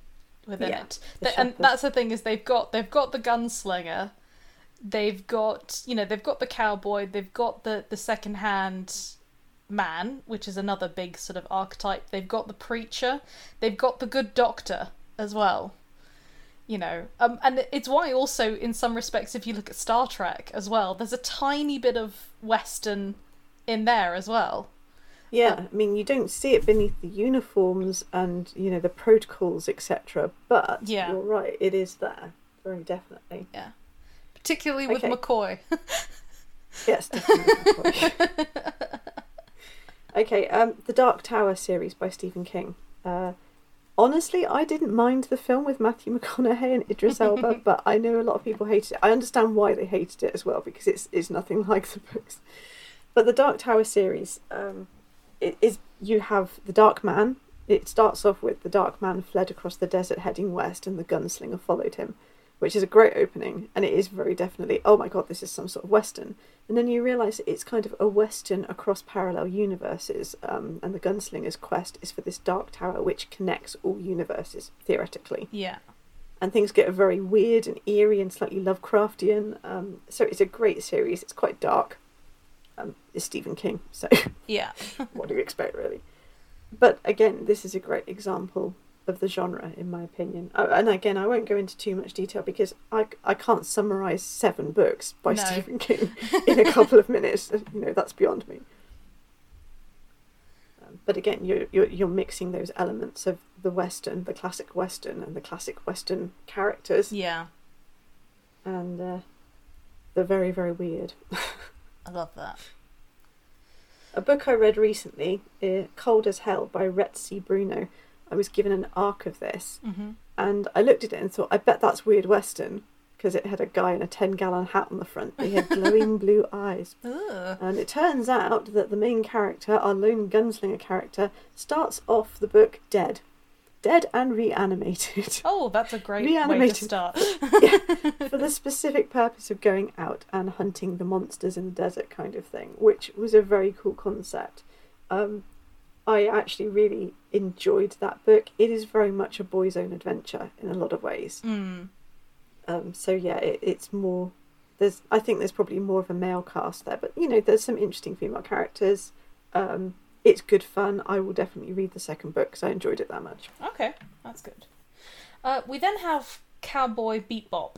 within 0.46 0.70
Yeah, 0.70 0.82
it, 0.82 0.98
and 1.36 1.54
that's 1.58 1.82
the 1.82 1.90
thing 1.90 2.10
is 2.10 2.22
they've 2.22 2.44
got 2.44 2.72
they've 2.72 2.90
got 2.90 3.12
the 3.12 3.18
gunslinger, 3.18 4.10
they've 4.82 5.26
got 5.26 5.82
you 5.84 5.94
know 5.94 6.04
they've 6.04 6.22
got 6.22 6.40
the 6.40 6.46
cowboy, 6.46 7.06
they've 7.06 7.32
got 7.34 7.64
the 7.64 7.84
the 7.88 7.96
second 7.96 8.36
hand 8.36 8.96
man, 9.68 10.22
which 10.26 10.48
is 10.48 10.56
another 10.56 10.88
big 10.88 11.18
sort 11.18 11.36
of 11.36 11.46
archetype. 11.50 12.10
They've 12.10 12.26
got 12.26 12.48
the 12.48 12.54
preacher, 12.54 13.20
they've 13.60 13.76
got 13.76 14.00
the 14.00 14.06
good 14.06 14.34
doctor 14.34 14.88
as 15.18 15.34
well 15.34 15.74
you 16.68 16.78
know. 16.78 17.06
Um 17.18 17.40
and 17.42 17.66
it's 17.72 17.88
why 17.88 18.12
also 18.12 18.54
in 18.54 18.72
some 18.72 18.94
respects 18.94 19.34
if 19.34 19.48
you 19.48 19.52
look 19.52 19.68
at 19.68 19.74
star 19.74 20.06
trek 20.06 20.50
as 20.54 20.70
well 20.70 20.94
there's 20.94 21.12
a 21.12 21.18
tiny 21.18 21.76
bit 21.76 21.96
of 21.96 22.28
western 22.40 23.16
in 23.66 23.84
there 23.84 24.14
as 24.14 24.28
well 24.28 24.68
Yeah, 25.30 25.66
I 25.72 25.74
mean, 25.74 25.96
you 25.96 26.04
don't 26.04 26.30
see 26.30 26.52
it 26.54 26.66
beneath 26.66 27.00
the 27.00 27.08
uniforms 27.08 28.04
and 28.12 28.50
you 28.54 28.70
know 28.70 28.80
the 28.80 28.90
protocols, 28.90 29.68
etc. 29.68 30.30
But 30.48 30.80
Yeah. 30.84 31.10
you're 31.10 31.20
right, 31.20 31.56
it 31.60 31.72
is 31.74 31.94
there 31.96 32.32
very 32.64 32.82
definitely. 32.84 33.46
Yeah, 33.54 33.70
particularly 34.34 34.86
with 34.86 34.98
Okay. 35.04 35.10
mccoy 35.10 35.58
Yes, 36.86 37.08
definitely. 37.08 38.12
okay, 40.16 40.48
um, 40.48 40.74
the 40.86 40.92
Dark 40.92 41.22
Tower 41.22 41.54
series 41.54 41.94
by 41.94 42.08
Stephen 42.08 42.44
King. 42.44 42.74
Uh, 43.04 43.32
honestly, 43.96 44.46
I 44.46 44.64
didn't 44.64 44.94
mind 44.94 45.24
the 45.24 45.36
film 45.36 45.64
with 45.64 45.80
Matthew 45.80 46.18
McConaughey 46.18 46.74
and 46.74 46.84
Idris 46.90 47.20
Elba, 47.20 47.60
but 47.64 47.82
I 47.86 47.98
know 47.98 48.20
a 48.20 48.22
lot 48.22 48.36
of 48.36 48.44
people 48.44 48.66
hated 48.66 48.92
it. 48.92 48.98
I 49.02 49.10
understand 49.10 49.54
why 49.56 49.74
they 49.74 49.86
hated 49.86 50.22
it 50.22 50.34
as 50.34 50.44
well 50.46 50.60
because 50.60 50.86
it's 50.86 51.08
it's 51.12 51.30
nothing 51.30 51.64
like 51.66 51.86
the 51.88 52.00
books. 52.00 52.38
But 53.14 53.26
the 53.26 53.32
Dark 53.32 53.58
Tower 53.58 53.84
series, 53.84 54.40
um, 54.50 54.88
it 55.40 55.56
is 55.60 55.78
you 56.00 56.20
have 56.20 56.60
the 56.64 56.72
Dark 56.72 57.04
Man. 57.04 57.36
It 57.68 57.88
starts 57.88 58.24
off 58.24 58.42
with 58.42 58.62
the 58.62 58.68
Dark 58.68 59.00
Man 59.02 59.22
fled 59.22 59.50
across 59.50 59.76
the 59.76 59.86
desert 59.86 60.20
heading 60.20 60.52
west, 60.52 60.86
and 60.86 60.98
the 60.98 61.04
gunslinger 61.04 61.60
followed 61.60 61.96
him. 61.96 62.14
which 62.62 62.76
is 62.76 62.82
a 62.84 62.86
great 62.86 63.14
opening, 63.16 63.68
and 63.74 63.84
it 63.84 63.92
is 63.92 64.06
very 64.06 64.36
definitely, 64.36 64.80
oh 64.84 64.96
my 64.96 65.08
god, 65.08 65.26
this 65.26 65.42
is 65.42 65.50
some 65.50 65.66
sort 65.66 65.84
of 65.84 65.90
western. 65.90 66.36
And 66.68 66.78
then 66.78 66.86
you 66.86 67.02
realise 67.02 67.40
it's 67.44 67.64
kind 67.64 67.84
of 67.84 67.92
a 67.98 68.06
western 68.06 68.66
across 68.68 69.02
parallel 69.02 69.48
universes, 69.48 70.36
um, 70.44 70.78
and 70.80 70.94
the 70.94 71.00
gunslinger's 71.00 71.56
quest 71.56 71.98
is 72.00 72.12
for 72.12 72.20
this 72.20 72.38
dark 72.38 72.70
tower 72.70 73.02
which 73.02 73.30
connects 73.30 73.74
all 73.82 73.98
universes 73.98 74.70
theoretically. 74.84 75.48
Yeah. 75.50 75.78
And 76.40 76.52
things 76.52 76.70
get 76.70 76.88
very 76.92 77.20
weird 77.20 77.66
and 77.66 77.80
eerie 77.84 78.20
and 78.20 78.32
slightly 78.32 78.60
Lovecraftian. 78.60 79.58
Um, 79.64 80.00
so 80.08 80.26
it's 80.26 80.40
a 80.40 80.46
great 80.46 80.84
series. 80.84 81.24
It's 81.24 81.32
quite 81.32 81.58
dark. 81.58 81.98
Um, 82.78 82.94
it's 83.14 83.24
Stephen 83.24 83.54
King, 83.54 83.80
so 83.90 84.08
Yeah. 84.46 84.72
what 85.12 85.28
do 85.28 85.34
you 85.34 85.40
expect, 85.40 85.74
really? 85.74 86.00
But 86.76 86.98
again, 87.04 87.44
this 87.44 87.64
is 87.64 87.74
a 87.74 87.78
great 87.80 88.04
example 88.06 88.74
of 89.06 89.20
the 89.20 89.28
genre, 89.28 89.72
in 89.76 89.90
my 89.90 90.02
opinion. 90.02 90.50
Oh, 90.54 90.66
and 90.66 90.88
again, 90.88 91.16
I 91.18 91.26
won't 91.26 91.44
go 91.48 91.56
into 91.56 91.76
too 91.76 91.94
much 91.96 92.12
detail 92.14 92.40
because 92.42 92.74
I, 92.90 93.08
I 93.24 93.34
can't 93.34 93.66
summarize 93.66 94.22
seven 94.22 94.70
books 94.72 95.14
by 95.22 95.34
No. 95.34 95.44
Stephen 95.44 95.78
King 95.78 96.12
in 96.46 96.58
a 96.60 96.72
couple 96.72 96.98
of 96.98 97.08
minutes. 97.08 97.52
You 97.74 97.80
know, 97.80 97.92
that's 97.92 98.12
beyond 98.12 98.48
me. 98.48 98.60
Um, 100.86 101.00
but 101.04 101.16
again, 101.16 101.44
you're, 101.44 101.66
you're 101.72 101.86
you're 101.88 102.08
mixing 102.08 102.52
those 102.52 102.70
elements 102.76 103.26
of 103.26 103.38
the 103.62 103.70
western, 103.70 104.24
the 104.24 104.32
classic 104.34 104.74
western, 104.74 105.22
and 105.22 105.34
the 105.34 105.40
classic 105.40 105.86
western 105.86 106.32
characters, 106.46 107.12
Yeah. 107.12 107.46
and 108.64 109.00
uh, 109.00 109.18
they're 110.14 110.24
very 110.24 110.50
very 110.52 110.72
weird. 110.72 111.14
I 112.06 112.10
love 112.10 112.30
that. 112.36 112.58
A 114.14 114.20
book 114.20 114.46
I 114.46 114.52
read 114.52 114.76
recently, 114.76 115.40
uh, 115.62 115.84
Cold 115.96 116.26
as 116.26 116.40
Hell 116.40 116.66
by 116.66 116.86
Retzi 116.88 117.42
Bruno. 117.44 117.88
I 118.30 118.34
was 118.34 118.48
given 118.48 118.72
an 118.72 118.86
arc 118.94 119.24
of 119.26 119.38
this, 119.40 119.80
Mm-hmm. 119.86 120.10
and 120.36 120.68
I 120.74 120.82
looked 120.82 121.04
at 121.04 121.12
it 121.12 121.20
and 121.20 121.32
thought, 121.32 121.48
I 121.50 121.56
bet 121.58 121.80
that's 121.80 122.04
weird 122.06 122.26
Western, 122.26 122.82
because 123.16 123.34
it 123.34 123.46
had 123.46 123.60
a 123.60 123.66
guy 123.66 123.92
in 123.92 124.02
a 124.02 124.06
10 124.06 124.32
gallon 124.32 124.66
hat 124.66 124.88
on 124.90 124.98
the 124.98 125.04
front. 125.04 125.34
He 125.40 125.52
had 125.54 125.68
glowing 125.68 126.18
blue 126.18 126.44
eyes. 126.52 126.96
Ugh. 127.04 127.58
And 127.60 127.78
it 127.78 127.88
turns 127.88 128.28
out 128.28 128.72
that 128.74 128.90
the 128.90 128.96
main 128.96 129.22
character, 129.22 129.76
our 129.76 129.94
lone 129.94 130.28
gunslinger 130.28 130.78
character, 130.78 131.30
starts 131.54 132.02
off 132.08 132.38
the 132.40 132.46
book 132.48 132.80
dead. 132.90 133.20
Dead 133.82 134.06
and 134.14 134.32
reanimated. 134.36 135.40
Oh, 135.44 135.68
that's 135.68 135.92
a 135.92 135.98
great 135.98 136.24
way 136.24 136.32
to 136.32 136.38
Reanimated. 136.38 136.76
start. 136.76 137.18
for 138.30 138.38
the 138.38 138.48
specific 138.48 139.10
purpose 139.10 139.50
of 139.50 139.60
going 139.60 139.92
out 139.98 140.24
and 140.32 140.50
hunting 140.50 140.96
the 140.96 141.04
monsters 141.04 141.56
in 141.56 141.66
the 141.66 141.70
desert 141.72 142.08
kind 142.08 142.36
of 142.36 142.46
thing, 142.46 142.70
which 142.78 143.10
was 143.16 143.34
a 143.34 143.42
very 143.42 143.74
cool 143.76 143.94
concept. 143.94 144.62
Um, 145.10 145.42
I 146.06 146.26
actually 146.26 146.68
really 146.68 147.14
enjoyed 147.32 147.96
that 148.00 148.24
book. 148.24 148.50
It 148.58 148.70
is 148.70 148.84
very 148.84 149.10
much 149.12 149.40
a 149.40 149.44
boy's 149.44 149.76
own 149.76 149.92
adventure 149.92 150.50
in 150.60 150.68
a 150.68 150.74
lot 150.74 150.92
of 150.92 151.02
ways. 151.02 151.42
Mm. 151.44 151.88
Um, 152.68 152.94
so 152.94 153.12
yeah, 153.12 153.38
it, 153.38 153.58
it's 153.62 153.92
more. 153.92 154.30
There's, 154.78 155.02
I 155.10 155.18
think 155.18 155.38
there's 155.38 155.52
probably 155.52 155.78
more 155.78 156.00
of 156.00 156.10
a 156.10 156.14
male 156.14 156.42
cast 156.42 156.84
there, 156.84 156.96
but 156.96 157.12
you 157.16 157.28
know, 157.28 157.40
there's 157.40 157.62
some 157.64 157.78
interesting 157.78 158.16
female 158.16 158.42
characters. 158.42 159.12
Um, 159.54 159.94
it's 160.24 160.40
good 160.40 160.62
fun. 160.62 161.02
I 161.06 161.20
will 161.20 161.32
definitely 161.32 161.72
read 161.72 161.92
the 161.92 162.00
second 162.00 162.34
book 162.34 162.50
because 162.50 162.62
I 162.62 162.70
enjoyed 162.70 163.00
it 163.00 163.08
that 163.08 163.22
much. 163.22 163.48
Okay, 163.64 163.94
that's 164.24 164.40
good. 164.42 164.66
Uh, 165.44 165.62
we 165.66 165.78
then 165.78 165.98
have 165.98 166.40
Cowboy 166.60 167.20
Bebop. 167.28 167.74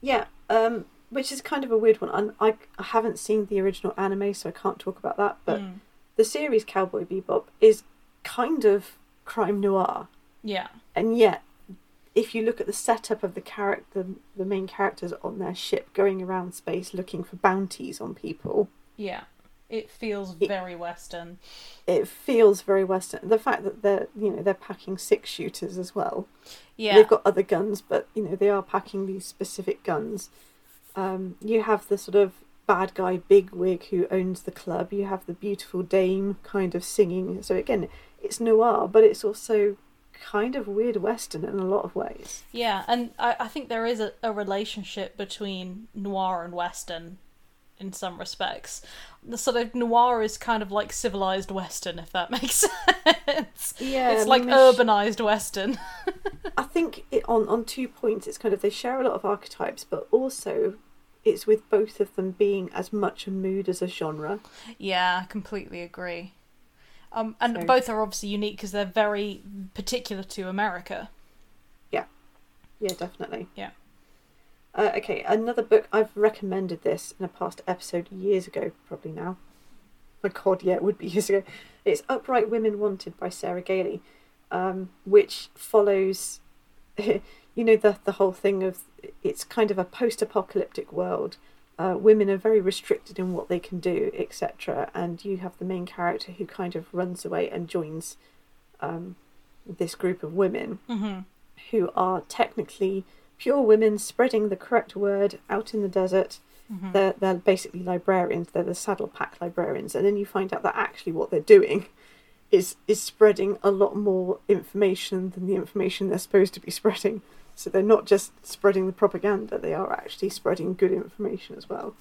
Yeah, 0.00 0.24
um, 0.48 0.86
which 1.10 1.30
is 1.30 1.42
kind 1.42 1.64
of 1.64 1.70
a 1.70 1.76
weird 1.78 2.00
one. 2.00 2.10
And 2.10 2.32
I, 2.40 2.54
I 2.78 2.84
haven't 2.84 3.18
seen 3.18 3.46
the 3.46 3.60
original 3.60 3.92
anime, 3.96 4.32
so 4.34 4.48
I 4.48 4.52
can't 4.52 4.78
talk 4.78 4.98
about 4.98 5.16
that. 5.18 5.38
But 5.44 5.60
Mm. 5.60 5.74
the 6.16 6.24
series 6.24 6.64
Cowboy 6.64 7.04
Bebop 7.04 7.44
is 7.60 7.82
kind 8.24 8.64
of 8.64 8.96
crime 9.24 9.60
noir, 9.60 10.08
Yeah. 10.42 10.68
and 10.94 11.16
yet, 11.18 11.42
if 12.14 12.34
you 12.34 12.42
look 12.44 12.60
at 12.60 12.66
the 12.66 12.72
setup 12.72 13.22
of 13.22 13.34
the 13.34 13.40
character, 13.40 14.04
the 14.36 14.44
main 14.44 14.66
characters 14.66 15.12
on 15.22 15.38
their 15.38 15.54
ship 15.54 15.92
going 15.94 16.20
around 16.22 16.52
space 16.54 16.92
looking 16.94 17.22
for 17.22 17.36
bounties 17.36 18.00
on 18.00 18.14
people, 18.14 18.68
Yeah. 18.96 19.24
It 19.70 19.88
feels 19.90 20.34
It- 20.40 20.48
very 20.48 20.74
Western. 20.76 21.38
it 21.86 22.06
feels 22.08 22.60
very 22.62 22.84
Western. 22.84 23.26
The 23.28 23.38
fact 23.38 23.62
that 23.64 23.82
they're 23.82 24.08
you 24.14 24.30
know 24.30 24.42
they're 24.42 24.52
packing 24.54 24.98
six 24.98 25.30
shooters 25.30 25.78
as 25.78 25.94
well. 25.94 26.26
Yeah. 26.76 26.96
They've 26.96 27.08
got 27.08 27.22
other 27.24 27.42
guns, 27.42 27.80
but 27.80 28.08
you 28.14 28.22
know 28.24 28.36
they 28.36 28.50
are 28.50 28.62
packing 28.62 29.06
these 29.06 29.24
specific 29.24 29.82
guns. 29.84 30.28
Um, 30.96 31.36
you 31.40 31.62
have 31.62 31.88
the 31.88 31.96
sort 31.96 32.16
of 32.16 32.32
bad 32.66 32.94
guy 32.94 33.16
bigwig 33.18 33.84
who 33.86 34.06
owns 34.10 34.42
the 34.42 34.50
club. 34.52 34.92
You 34.92 35.06
have 35.06 35.24
the 35.26 35.32
beautiful 35.32 35.82
dame 35.82 36.36
kind 36.42 36.74
of 36.74 36.84
singing. 36.84 37.42
So 37.42 37.54
again, 37.56 37.88
it's 38.22 38.40
noir, 38.40 38.88
but 38.88 39.04
it's 39.04 39.24
also 39.24 39.76
kind 40.12 40.54
of 40.54 40.68
weird 40.68 40.96
western 40.96 41.44
in 41.44 41.58
a 41.58 41.64
lot 41.64 41.84
of 41.84 41.94
ways. 41.96 42.42
Yeah, 42.52 42.84
and 42.86 43.10
I, 43.18 43.36
I 43.40 43.48
think 43.48 43.68
there 43.68 43.86
is 43.86 44.00
a, 44.00 44.12
a 44.22 44.32
relationship 44.32 45.16
between 45.16 45.88
noir 45.94 46.44
and 46.44 46.52
western 46.54 47.18
in 47.80 47.92
some 47.92 48.18
respects. 48.18 48.82
The 49.22 49.38
sort 49.38 49.56
of 49.56 49.74
noir 49.74 50.22
is 50.22 50.36
kind 50.38 50.62
of 50.62 50.70
like 50.70 50.92
civilized 50.92 51.50
western, 51.50 51.98
if 51.98 52.10
that 52.12 52.30
makes 52.36 52.66
sense. 53.06 53.74
Yeah, 53.78 54.12
it's 54.12 54.26
like 54.26 54.42
urbanized 54.42 55.22
western. 55.24 55.78
I 56.56 56.62
think 56.64 57.04
it, 57.10 57.24
on 57.28 57.48
on 57.48 57.64
two 57.64 57.88
points, 57.88 58.26
it's 58.26 58.38
kind 58.38 58.52
of 58.54 58.60
they 58.62 58.70
share 58.70 59.00
a 59.00 59.04
lot 59.04 59.14
of 59.14 59.24
archetypes, 59.24 59.84
but 59.84 60.06
also 60.10 60.74
it's 61.24 61.46
with 61.46 61.68
both 61.68 62.00
of 62.00 62.14
them 62.16 62.30
being 62.32 62.70
as 62.72 62.92
much 62.92 63.26
a 63.26 63.30
mood 63.30 63.68
as 63.68 63.82
a 63.82 63.86
genre. 63.86 64.40
yeah, 64.78 65.20
I 65.22 65.26
completely 65.26 65.82
agree. 65.82 66.34
Um, 67.12 67.36
and 67.40 67.56
So- 67.56 67.64
both 67.64 67.88
are 67.88 68.00
obviously 68.02 68.28
unique 68.30 68.56
because 68.56 68.72
they're 68.72 68.84
very 68.84 69.42
particular 69.74 70.22
to 70.22 70.48
America. 70.48 71.10
Yeah, 71.90 72.04
yeah, 72.80 72.94
definitely. 72.94 73.48
Yeah. 73.56 73.70
Uh, 74.74 74.90
okay, 74.96 75.22
another 75.26 75.62
book. 75.62 75.88
I've 75.92 76.16
recommended 76.16 76.82
this 76.82 77.14
in 77.18 77.24
a 77.24 77.28
past 77.28 77.62
episode 77.66 78.10
years 78.12 78.46
ago, 78.46 78.70
probably 78.86 79.12
now. 79.12 79.36
My 80.22 80.30
God, 80.30 80.62
yeah, 80.62 80.74
it 80.74 80.82
would 80.82 80.98
be 80.98 81.06
years 81.08 81.28
ago. 81.28 81.42
It's 81.84 82.02
Upright 82.08 82.50
Women 82.50 82.78
Wanted 82.78 83.18
by 83.18 83.30
Sarah 83.30 83.62
Gailey, 83.62 84.00
um, 84.50 84.90
which 85.04 85.48
follows, 85.54 86.40
you 86.98 87.20
know, 87.56 87.76
the 87.76 87.98
the 88.04 88.12
whole 88.12 88.32
thing 88.32 88.62
of 88.62 88.78
it's 89.22 89.44
kind 89.44 89.70
of 89.70 89.78
a 89.78 89.84
post-apocalyptic 89.84 90.92
world. 90.92 91.36
Uh, 91.78 91.96
women 91.96 92.28
are 92.28 92.36
very 92.36 92.60
restricted 92.60 93.18
in 93.18 93.32
what 93.32 93.48
they 93.48 93.58
can 93.58 93.80
do, 93.80 94.10
etc. 94.14 94.90
And 94.94 95.24
you 95.24 95.38
have 95.38 95.56
the 95.58 95.64
main 95.64 95.86
character 95.86 96.32
who 96.32 96.44
kind 96.44 96.76
of 96.76 96.92
runs 96.92 97.24
away 97.24 97.48
and 97.48 97.66
joins 97.68 98.18
um, 98.80 99.16
this 99.66 99.94
group 99.94 100.22
of 100.22 100.34
women 100.34 100.78
Mm-hmm. 100.88 101.20
who 101.70 101.90
are 101.96 102.20
technically 102.28 103.04
pure 103.40 103.62
women 103.62 103.98
spreading 103.98 104.50
the 104.50 104.56
correct 104.56 104.94
word 104.94 105.38
out 105.48 105.72
in 105.72 105.80
the 105.80 105.88
desert. 105.88 106.38
Mm-hmm. 106.70 106.92
They're, 106.92 107.14
they're 107.18 107.34
basically 107.34 107.82
librarians, 107.82 108.50
they're 108.50 108.62
the 108.62 108.74
saddle 108.74 109.08
pack 109.08 109.36
librarians, 109.40 109.94
and 109.94 110.04
then 110.04 110.16
you 110.16 110.26
find 110.26 110.52
out 110.54 110.62
that 110.62 110.76
actually 110.76 111.12
what 111.12 111.30
they're 111.30 111.40
doing 111.40 111.86
is 112.50 112.76
is 112.86 113.00
spreading 113.00 113.58
a 113.62 113.70
lot 113.70 113.96
more 113.96 114.38
information 114.48 115.30
than 115.30 115.46
the 115.46 115.54
information 115.54 116.08
they're 116.08 116.18
supposed 116.18 116.52
to 116.54 116.60
be 116.60 116.70
spreading. 116.70 117.22
So 117.56 117.70
they're 117.70 117.82
not 117.82 118.06
just 118.06 118.46
spreading 118.46 118.86
the 118.86 118.92
propaganda, 118.92 119.58
they 119.58 119.74
are 119.74 119.92
actually 119.92 120.30
spreading 120.30 120.74
good 120.74 120.92
information 120.92 121.56
as 121.56 121.68
well. 121.68 121.94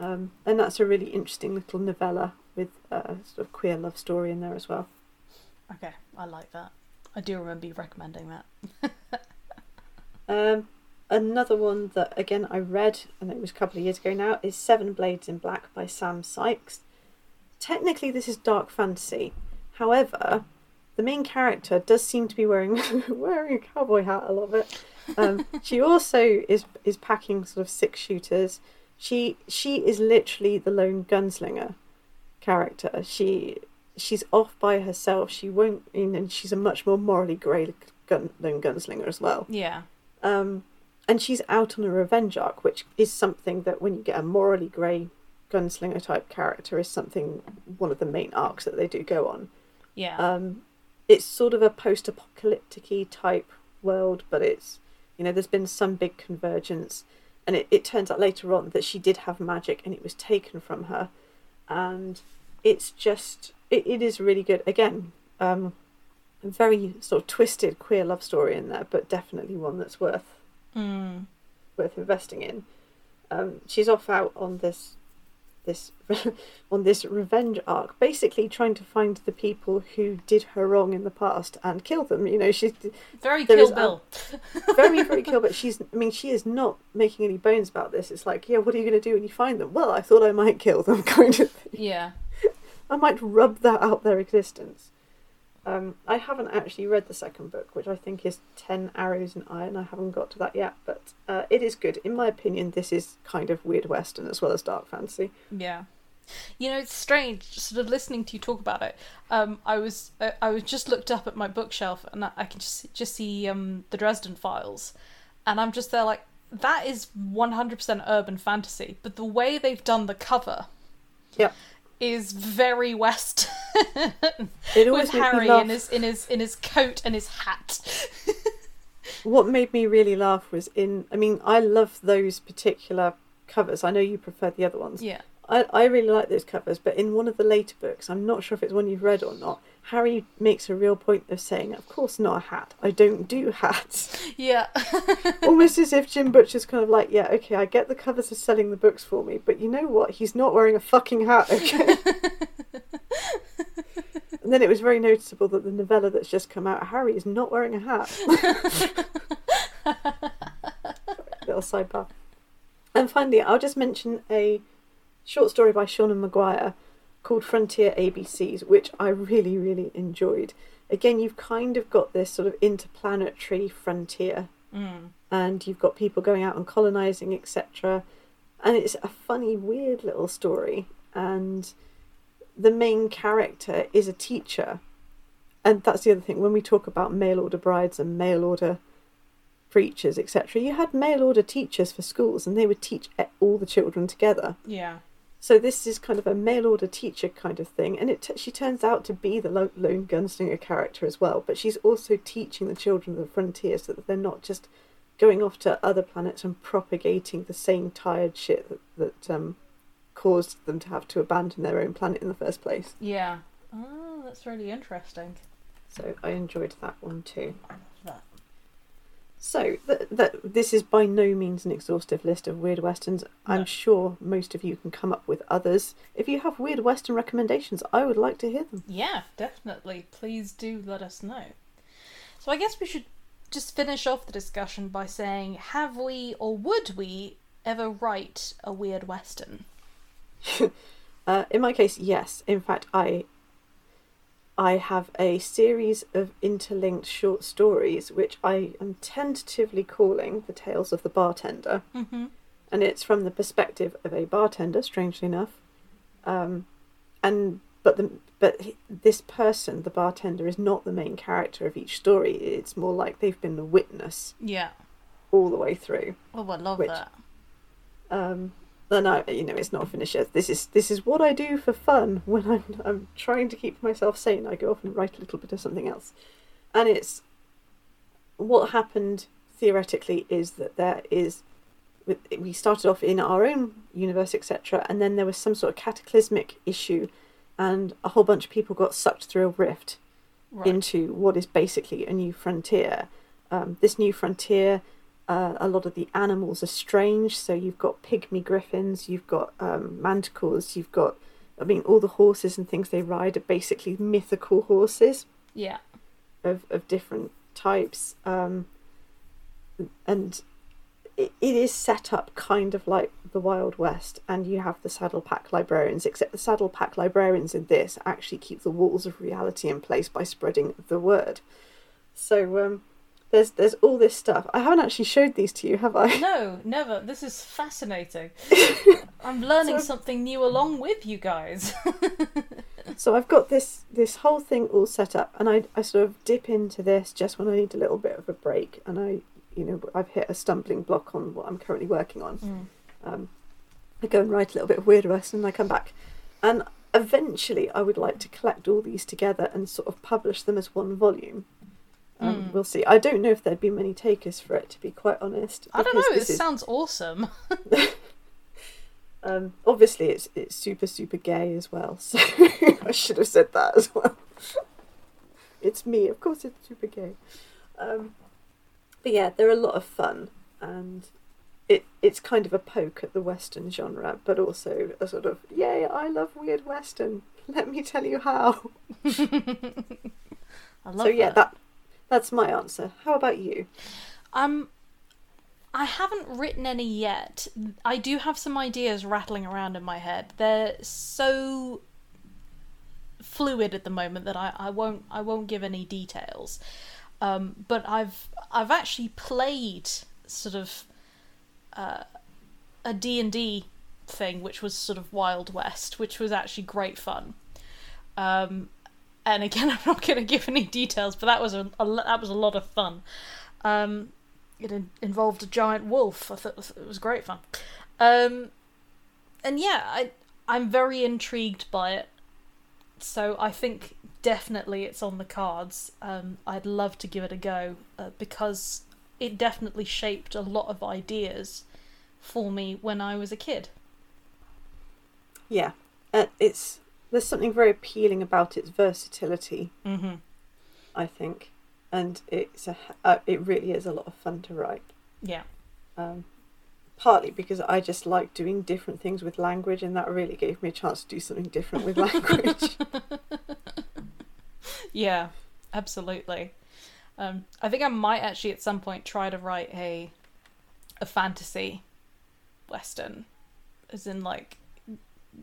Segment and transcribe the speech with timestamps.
[0.00, 4.30] Um, and that's a really interesting little novella with a sort of queer love story
[4.30, 4.88] in there as well.
[5.72, 6.72] Okay, I like that.
[7.16, 8.92] I do remember you recommending that.
[10.28, 10.68] Um,
[11.10, 14.40] another one that again I read, and it was a couple of years ago now,
[14.42, 16.80] is Seven Blades in Black by Sam Sykes.
[17.60, 19.32] Technically, this is dark fantasy.
[19.74, 20.44] However,
[20.96, 24.24] the main character does seem to be wearing wearing a cowboy hat.
[24.28, 24.84] I love it.
[25.16, 28.60] Um, she also is is packing sort of six shooters.
[28.96, 31.74] She she is literally the lone gunslinger
[32.40, 33.02] character.
[33.02, 33.58] She
[33.96, 35.30] she's off by herself.
[35.30, 37.74] She won't, and she's a much more morally grey
[38.06, 39.46] gun, lone gunslinger as well.
[39.48, 39.82] Yeah.
[40.24, 40.64] Um,
[41.06, 44.22] and she's out on a revenge arc, which is something that when you get a
[44.22, 45.08] morally grey
[45.52, 47.42] gunslinger type character, is something
[47.78, 49.50] one of the main arcs that they do go on.
[49.94, 50.16] Yeah.
[50.16, 50.62] Um,
[51.06, 53.52] it's sort of a post apocalyptic type
[53.82, 54.80] world, but it's,
[55.18, 57.04] you know, there's been some big convergence.
[57.46, 60.14] And it, it turns out later on that she did have magic and it was
[60.14, 61.10] taken from her.
[61.68, 62.22] And
[62.62, 64.62] it's just, it, it is really good.
[64.66, 65.74] Again, um,
[66.44, 70.24] very sort of twisted queer love story in there, but definitely one that's worth
[70.76, 71.26] Mm.
[71.76, 72.64] worth investing in.
[73.30, 74.96] Um, she's off out on this
[75.64, 75.92] this
[76.70, 81.04] on this revenge arc, basically trying to find the people who did her wrong in
[81.04, 82.26] the past and kill them.
[82.26, 82.72] You know, she's
[83.22, 84.02] Very Kill Bill.
[84.76, 88.10] very very kill, but she's I mean she is not making any bones about this.
[88.10, 89.72] It's like, yeah, what are you going to do when you find them?
[89.72, 91.50] Well, I thought I might kill them, kind of.
[91.50, 91.72] Thing.
[91.82, 92.10] yeah.
[92.90, 94.90] I might rub that out their existence.
[95.66, 99.44] Um, I haven't actually read the second book, which I think is Ten Arrows in
[99.48, 99.76] Iron.
[99.76, 101.98] I haven't got to that yet, but uh, it is good.
[102.04, 105.30] In my opinion, this is kind of weird western as well as dark fantasy.
[105.50, 105.84] Yeah.
[106.58, 107.44] You know, it's strange.
[107.58, 108.96] Sort of listening to you talk about it.
[109.30, 112.44] Um, I was uh, I was just looked up at my bookshelf, and I, I
[112.44, 114.94] can just just see um the Dresden Files,
[115.46, 120.06] and I'm just there like that is 100% urban fantasy, but the way they've done
[120.06, 120.66] the cover
[121.38, 121.54] Yep.
[122.12, 123.50] Is very western.
[124.76, 127.80] Always with Harry in his in his in his coat and his hat.
[129.22, 131.06] What made me really laugh was in.
[131.10, 133.14] I mean, I love those particular
[133.46, 133.82] covers.
[133.82, 135.02] I know you prefer the other ones.
[135.02, 135.22] yeah.
[135.48, 138.42] I, I really like those covers, but in one of the later books, I'm not
[138.42, 139.60] sure if it's one you've read or not.
[139.88, 142.72] Harry makes a real point of saying, "Of course not a hat.
[142.82, 144.68] I don't do hats." Yeah.
[145.42, 148.36] Almost as if Jim Butcher's kind of like, "Yeah, okay, I get the covers are
[148.36, 150.12] selling the books for me, but you know what?
[150.12, 151.96] He's not wearing a fucking hat." Okay.
[154.42, 157.26] and then it was very noticeable that the novella that's just come out, Harry is
[157.26, 158.10] not wearing a hat.
[161.46, 162.08] Little sidebar.
[162.94, 164.62] And finally, I'll just mention a
[165.24, 166.74] short story by Seanan McGuire
[167.22, 170.52] called Frontier ABCs, which I really, really enjoyed.
[170.90, 175.10] Again, you've kind of got this sort of interplanetary frontier, Mm.
[175.30, 178.02] and you've got people going out and colonizing, etc.
[178.62, 180.86] And it's a funny, weird little story.
[181.14, 181.72] And
[182.56, 184.80] the main character is a teacher.
[185.64, 186.40] And that's the other thing.
[186.40, 188.78] When we talk about mail order brides and mail order
[189.70, 193.08] preachers, etc., you had mail order teachers for schools, and they would teach
[193.40, 194.56] all the children together.
[194.66, 194.98] Yeah.
[195.44, 198.32] So this is kind of a mail order teacher kind of thing, and it t-
[198.38, 201.44] she turns out to be the lo- lone gunslinger character as well.
[201.46, 204.68] But she's also teaching the children of the frontier so that they're not just
[205.18, 209.56] going off to other planets and propagating the same tired shit that, that um,
[210.14, 212.96] caused them to have to abandon their own planet in the first place.
[212.98, 213.40] Yeah.
[213.70, 215.36] Oh, that's really interesting.
[215.90, 217.52] So I enjoyed that one too.
[219.44, 219.50] That.
[219.50, 223.24] So th- th- this is by no means an exhaustive list of weird westerns.
[223.46, 225.94] I'm sure most of you can come up with others.
[226.14, 228.82] If you have weird western recommendations, I would like to hear them.
[228.88, 230.06] Yeah, definitely.
[230.10, 231.44] Please do let us know.
[232.38, 233.04] So I guess we should
[233.50, 238.72] just finish off the discussion by saying have we or would we ever write a
[238.72, 239.64] weird western?
[241.26, 242.42] Uh, in my case, yes.
[242.46, 243.24] In fact, I
[244.56, 250.92] I have a series of interlinked short stories which I am tentatively calling "The Tales
[250.92, 252.26] of the Bartender," Mm-hmm.
[252.70, 254.80] and it's from the perspective of a bartender.
[254.82, 255.52] Strangely enough,
[256.24, 256.66] um,
[257.22, 261.96] and but the but this person, the bartender, is not the main character of each
[261.96, 262.36] story.
[262.36, 264.70] It's more like they've been the witness Yeah.
[265.32, 266.14] all the way through.
[266.34, 267.12] Oh, I love Which- that.
[268.10, 268.52] Um,
[268.94, 270.32] and I, you know, it's not finished yet.
[270.32, 273.82] This is this is what I do for fun when I'm I'm trying to keep
[273.82, 274.46] myself sane.
[274.46, 276.12] I go off and write a little bit of something else,
[276.74, 277.22] and it's
[278.36, 279.26] what happened
[279.56, 281.42] theoretically is that there is
[282.38, 285.76] we started off in our own universe, etc., and then there was some sort of
[285.76, 287.08] cataclysmic issue,
[287.58, 289.96] and a whole bunch of people got sucked through a rift
[290.52, 290.68] Right.
[290.68, 293.08] into what is basically a new frontier.
[293.50, 294.82] Um, this new frontier,
[295.28, 297.36] uh, a lot of the animals are strange.
[297.36, 301.16] So you've got pygmy griffins, you've got um, manticores, you've got,
[301.60, 305.78] I mean, all the horses and things they ride are basically mythical horses yeah.
[306.42, 308.16] of, of different types.
[308.24, 308.66] Um,
[310.06, 310.40] and
[311.16, 314.88] it, it is set up kind of like the Wild West, and you have the
[314.88, 319.20] Saddle Pack librarians, except the Saddle Pack librarians in this actually keep the walls of
[319.20, 321.40] reality in place by spreading the word.
[322.14, 322.82] So um,
[323.34, 324.46] there's there's all this stuff.
[324.54, 326.18] I haven't actually showed these to you, have I?
[326.18, 327.00] No, never.
[327.00, 328.30] This is fascinating.
[329.24, 331.74] I'm learning So- something new along with you guys.
[332.96, 336.22] So I've got this this whole thing all set up, and I I sort of
[336.24, 339.22] dip into this just when I need a little bit of a break, and I
[339.56, 342.38] you know I've hit a stumbling block on what I'm currently working on.
[342.38, 342.66] Mm.
[343.10, 343.28] Um,
[344.02, 345.92] I go and write a little bit of weird west, and I come back,
[346.42, 346.62] and
[346.92, 350.74] eventually I would like to collect all these together and sort of publish them as
[350.74, 351.46] one volume.
[352.28, 352.52] Um, Mm.
[352.52, 352.84] We'll see.
[352.86, 355.68] I don't know if there'd be many takers for it, to be quite honest.
[355.72, 356.00] I don't know.
[356.12, 357.28] It this is- sounds awesome.
[359.26, 361.96] Um, obviously, it's it's super super gay as well.
[361.98, 362.18] So
[362.86, 364.16] I should have said that as well.
[365.62, 366.44] it's me, of course.
[366.44, 367.12] It's super gay.
[367.78, 368.14] Um,
[369.02, 370.28] but yeah, they're a lot of fun,
[370.60, 371.06] and
[371.70, 375.38] it it's kind of a poke at the western genre, but also a sort of
[375.54, 377.22] yay, I love weird western.
[377.48, 378.70] Let me tell you how.
[379.06, 381.34] I love so yeah, that.
[381.34, 381.56] that
[382.08, 382.92] that's my answer.
[383.04, 383.66] How about you?
[384.32, 384.68] Um,
[385.72, 387.48] I haven't written any yet.
[387.84, 390.32] I do have some ideas rattling around in my head.
[390.36, 391.80] They're so
[393.20, 396.60] fluid at the moment that I, I won't I won't give any details.
[397.20, 399.90] Um, but I've I've actually played
[400.26, 400.84] sort of
[401.72, 402.04] uh,
[402.84, 403.64] a D and D
[404.06, 407.34] thing, which was sort of Wild West, which was actually great fun.
[408.16, 408.68] Um,
[409.26, 412.20] and again, I'm not going to give any details, but that was a, a that
[412.20, 413.02] was a lot of fun.
[413.62, 414.10] Um,
[414.58, 416.30] it in- involved a giant wolf.
[416.30, 417.38] I thought it was great fun.
[417.98, 418.50] Um,
[419.42, 420.10] and yeah, I
[420.48, 422.08] I'm very intrigued by it.
[422.98, 425.92] So I think definitely it's on the cards.
[426.00, 428.82] Um, I'd love to give it a go uh, because
[429.20, 431.64] it definitely shaped a lot of ideas
[432.20, 433.68] for me when I was a kid.
[435.48, 435.72] Yeah,
[436.12, 436.80] uh, it's
[437.14, 439.70] there's something very appealing about its versatility.
[439.86, 440.14] Mm-hmm.
[440.96, 441.52] I think,
[441.92, 444.82] and it's a uh, it really is a lot of fun to write.
[445.22, 445.42] Yeah.
[445.96, 446.24] Um,
[446.96, 450.70] partly because I just like doing different things with language, and that really gave me
[450.70, 452.76] a chance to do something different with language.
[454.92, 455.30] Yeah,
[455.72, 456.52] absolutely.
[457.18, 460.10] Um, I think I might actually at some point try to write a
[461.00, 461.82] a fantasy
[462.68, 463.24] western,
[463.90, 464.58] as in like,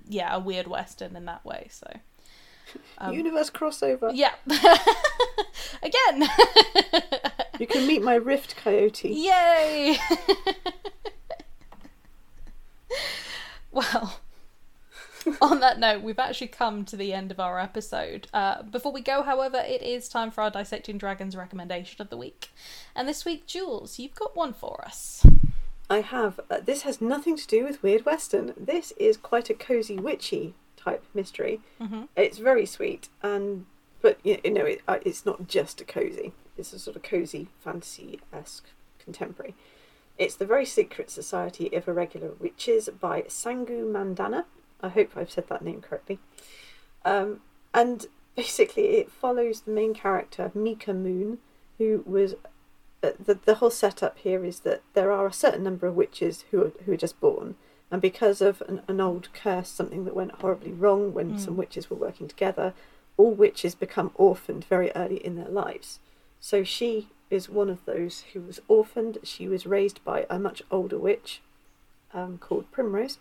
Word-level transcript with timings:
yeah, 0.08 0.36
a 0.36 0.39
weird 0.39 0.68
western 0.68 1.16
in 1.16 1.26
that 1.26 1.44
way. 1.46 1.68
So, 1.70 1.88
um, 2.98 3.14
Universe 3.14 3.50
crossover. 3.50 4.12
yeah, 4.14 4.34
again, 5.84 6.30
You 7.60 7.68
can 7.68 7.86
meet 7.88 8.02
my 8.02 8.16
Rift 8.16 8.56
Coyote. 8.56 9.10
yay! 9.10 9.98
well. 13.72 14.20
on 15.39 15.60
that 15.60 15.80
note, 15.80 16.02
we've 16.02 16.18
actually 16.18 16.48
come 16.48 16.84
to 16.86 16.98
the 16.98 17.14
end 17.14 17.30
of 17.32 17.39
our 17.39 17.60
episode. 17.60 18.28
Uh, 18.34 18.64
before 18.64 18.92
we 18.92 19.02
go, 19.02 19.22
however, 19.22 19.58
it 19.64 19.84
is 19.84 20.10
time 20.10 20.32
for 20.32 20.42
our 20.42 20.50
Dissecting 20.50 20.98
Dragons 20.98 21.36
recommendation 21.36 22.02
of 22.02 22.10
the 22.10 22.18
week. 22.18 22.50
And 22.96 23.08
this 23.08 23.24
week, 23.24 23.46
Jules, 23.46 24.00
you've 24.00 24.16
got 24.16 24.36
one 24.36 24.54
for 24.54 24.84
us. 24.84 25.24
I 25.92 26.00
have. 26.00 26.39
Uh, 26.50 26.62
this 26.64 26.84
has 26.84 27.02
nothing 27.02 27.36
to 27.36 27.46
do 27.46 27.66
with 27.66 27.84
Weird 27.84 28.06
Western. 28.06 28.54
This 28.56 28.94
is 28.94 29.18
quite 29.18 29.50
a 29.50 29.54
cozy, 29.54 29.98
witchy 29.98 30.54
type 30.78 31.04
mystery. 31.14 31.60
Mhm. 31.82 32.08
It's 32.16 32.38
very 32.38 32.66
sweet, 32.66 33.10
and 33.22 33.66
but 34.02 34.18
you 34.24 34.39
know, 34.50 34.66
it, 34.66 34.82
uh, 34.88 35.00
it's 35.06 35.26
not 35.26 35.50
just 35.50 35.82
a 35.82 35.86
cozy. 35.86 36.32
It's 36.58 36.72
a 36.72 36.80
sort 36.80 36.96
of 36.96 37.04
cozy, 37.04 37.50
fantasy-esque 37.60 38.68
contemporary. 39.04 39.54
It's 40.18 40.36
the 40.36 40.46
Very 40.46 40.66
Secret 40.66 41.10
Society 41.10 41.76
of 41.76 41.88
Irregular 41.89 42.32
Witches 42.39 42.88
by 42.88 43.24
Sangu 43.24 43.84
Mandanna. 43.92 44.46
I 44.82 44.89
hope 44.89 45.18
I've 45.18 45.32
said 45.32 45.50
that 45.50 45.62
name 45.62 45.82
correctly. 45.82 46.20
Um, 47.04 47.42
and 47.74 48.06
basically, 48.36 48.98
it 49.00 49.12
follows 49.12 49.62
the 49.62 49.72
main 49.72 49.94
character, 49.94 50.52
Mika 50.54 50.94
Moon, 50.94 51.39
who 51.78 52.04
was 52.06 52.36
the 53.02 53.39
the 53.45 53.56
whole 53.56 53.70
setup 53.72 54.18
here 54.20 54.45
is 54.45 54.60
that 54.62 54.82
there 54.93 55.12
are 55.12 55.28
a 55.28 55.34
certain 55.34 55.64
number 55.64 55.88
of 55.88 55.95
witches 55.95 56.45
who 56.52 56.62
are, 56.64 56.72
who 56.86 56.93
are 56.93 56.97
just 56.97 57.20
born, 57.20 57.56
and 57.89 58.02
because 58.02 58.41
of 58.41 58.62
an, 58.68 58.82
an 58.88 59.02
old 59.02 59.30
curse, 59.34 59.70
something 59.70 60.06
that 60.06 60.16
went 60.16 60.32
horribly 60.34 60.72
wrong 60.72 61.14
when 61.14 61.34
Mm. 61.34 61.39
some 61.39 61.58
witches 61.58 61.89
were 61.89 61.97
working 61.97 62.28
together, 62.28 62.74
all 63.18 63.32
witches 63.32 63.76
become 63.76 64.12
orphaned 64.16 64.66
very 64.66 64.91
early 64.95 65.18
in 65.18 65.36
their 65.36 65.49
lives. 65.49 65.99
So 66.39 66.64
she 66.64 67.10
is 67.30 67.49
one 67.49 67.70
of 67.70 67.84
those 67.86 68.22
who 68.34 68.41
was 68.41 68.60
orphaned. 68.68 69.18
She 69.24 69.47
was 69.47 69.66
raised 69.66 70.04
by 70.04 70.26
a 70.30 70.39
much 70.39 70.62
older 70.72 70.97
witch 70.97 71.41
um, 72.14 72.38
called 72.38 72.72
Primrose, 72.72 73.20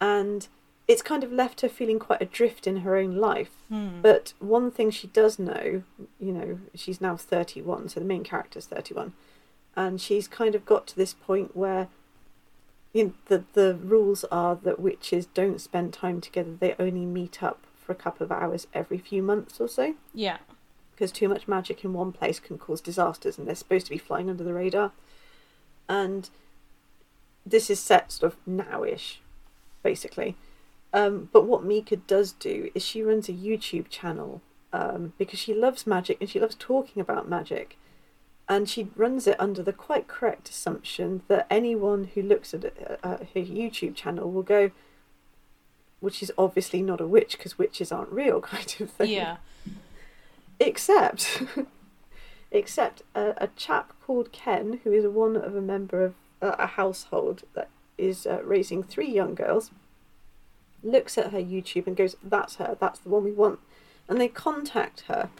and 0.00 0.48
it's 0.88 1.02
kind 1.02 1.22
of 1.22 1.30
left 1.30 1.60
her 1.60 1.68
feeling 1.68 1.98
quite 1.98 2.22
adrift 2.22 2.66
in 2.66 2.78
her 2.78 2.96
own 2.96 3.16
life. 3.16 3.50
Hmm. 3.68 4.00
But 4.00 4.32
one 4.40 4.70
thing 4.70 4.90
she 4.90 5.06
does 5.08 5.38
know, 5.38 5.82
you 6.18 6.32
know, 6.32 6.58
she's 6.74 7.00
now 7.00 7.16
31, 7.16 7.90
so 7.90 8.00
the 8.00 8.06
main 8.06 8.24
character's 8.24 8.66
31, 8.66 9.12
and 9.76 10.00
she's 10.00 10.26
kind 10.26 10.54
of 10.54 10.64
got 10.64 10.86
to 10.88 10.96
this 10.96 11.12
point 11.14 11.54
where 11.56 11.88
you 12.94 13.04
know, 13.04 13.12
the, 13.26 13.44
the 13.52 13.74
rules 13.74 14.24
are 14.32 14.56
that 14.56 14.80
witches 14.80 15.26
don't 15.26 15.60
spend 15.60 15.92
time 15.92 16.22
together, 16.22 16.52
they 16.58 16.74
only 16.78 17.04
meet 17.04 17.42
up 17.42 17.66
for 17.76 17.92
a 17.92 17.94
couple 17.94 18.24
of 18.24 18.32
hours 18.32 18.66
every 18.72 18.96
few 18.98 19.22
months 19.22 19.60
or 19.60 19.68
so, 19.68 19.94
Yeah. 20.14 20.38
because 20.92 21.12
too 21.12 21.28
much 21.28 21.46
magic 21.46 21.84
in 21.84 21.92
one 21.92 22.12
place 22.12 22.40
can 22.40 22.56
cause 22.56 22.80
disasters, 22.80 23.36
and 23.36 23.46
they're 23.46 23.54
supposed 23.54 23.84
to 23.86 23.92
be 23.92 23.98
flying 23.98 24.30
under 24.30 24.42
the 24.42 24.54
radar. 24.54 24.92
And 25.86 26.30
this 27.44 27.68
is 27.68 27.78
set 27.78 28.10
sort 28.10 28.32
of 28.32 28.38
nowish, 28.46 29.16
basically. 29.82 30.34
Um, 30.92 31.28
but 31.32 31.46
what 31.46 31.64
Mika 31.64 31.96
does 31.96 32.32
do 32.32 32.70
is 32.74 32.84
she 32.84 33.02
runs 33.02 33.28
a 33.28 33.32
YouTube 33.32 33.88
channel 33.88 34.40
um, 34.72 35.12
because 35.18 35.38
she 35.38 35.54
loves 35.54 35.86
magic 35.86 36.18
and 36.20 36.28
she 36.28 36.40
loves 36.40 36.56
talking 36.58 37.00
about 37.00 37.28
magic. 37.28 37.76
And 38.48 38.68
she 38.68 38.88
runs 38.96 39.26
it 39.26 39.38
under 39.38 39.62
the 39.62 39.74
quite 39.74 40.08
correct 40.08 40.48
assumption 40.48 41.22
that 41.28 41.46
anyone 41.50 42.10
who 42.14 42.22
looks 42.22 42.54
at 42.54 42.64
uh, 43.02 43.18
her 43.18 43.26
YouTube 43.34 43.94
channel 43.94 44.30
will 44.30 44.42
go, 44.42 44.70
which 46.00 46.22
is 46.22 46.32
obviously 46.38 46.80
not 46.80 47.00
a 47.00 47.06
witch 47.06 47.36
because 47.36 47.58
witches 47.58 47.92
aren't 47.92 48.10
real, 48.10 48.40
kind 48.42 48.74
of 48.80 48.90
thing. 48.90 49.10
Yeah. 49.10 49.36
Except, 50.58 51.42
except 52.50 53.02
a, 53.14 53.34
a 53.36 53.48
chap 53.48 53.92
called 54.02 54.32
Ken, 54.32 54.80
who 54.82 54.92
is 54.92 55.06
one 55.06 55.36
of 55.36 55.54
a 55.54 55.60
member 55.60 56.02
of 56.02 56.14
uh, 56.40 56.56
a 56.58 56.66
household 56.66 57.42
that 57.52 57.68
is 57.98 58.26
uh, 58.26 58.40
raising 58.44 58.82
three 58.82 59.10
young 59.10 59.34
girls, 59.34 59.70
looks 60.82 61.18
at 61.18 61.32
her 61.32 61.40
YouTube 61.40 61.86
and 61.86 61.96
goes, 61.96 62.16
"That's 62.22 62.56
her. 62.56 62.76
That's 62.80 63.00
the 63.00 63.08
one 63.08 63.24
we 63.24 63.32
want." 63.32 63.60
And 64.08 64.20
they 64.20 64.28
contact 64.28 65.02
her 65.02 65.30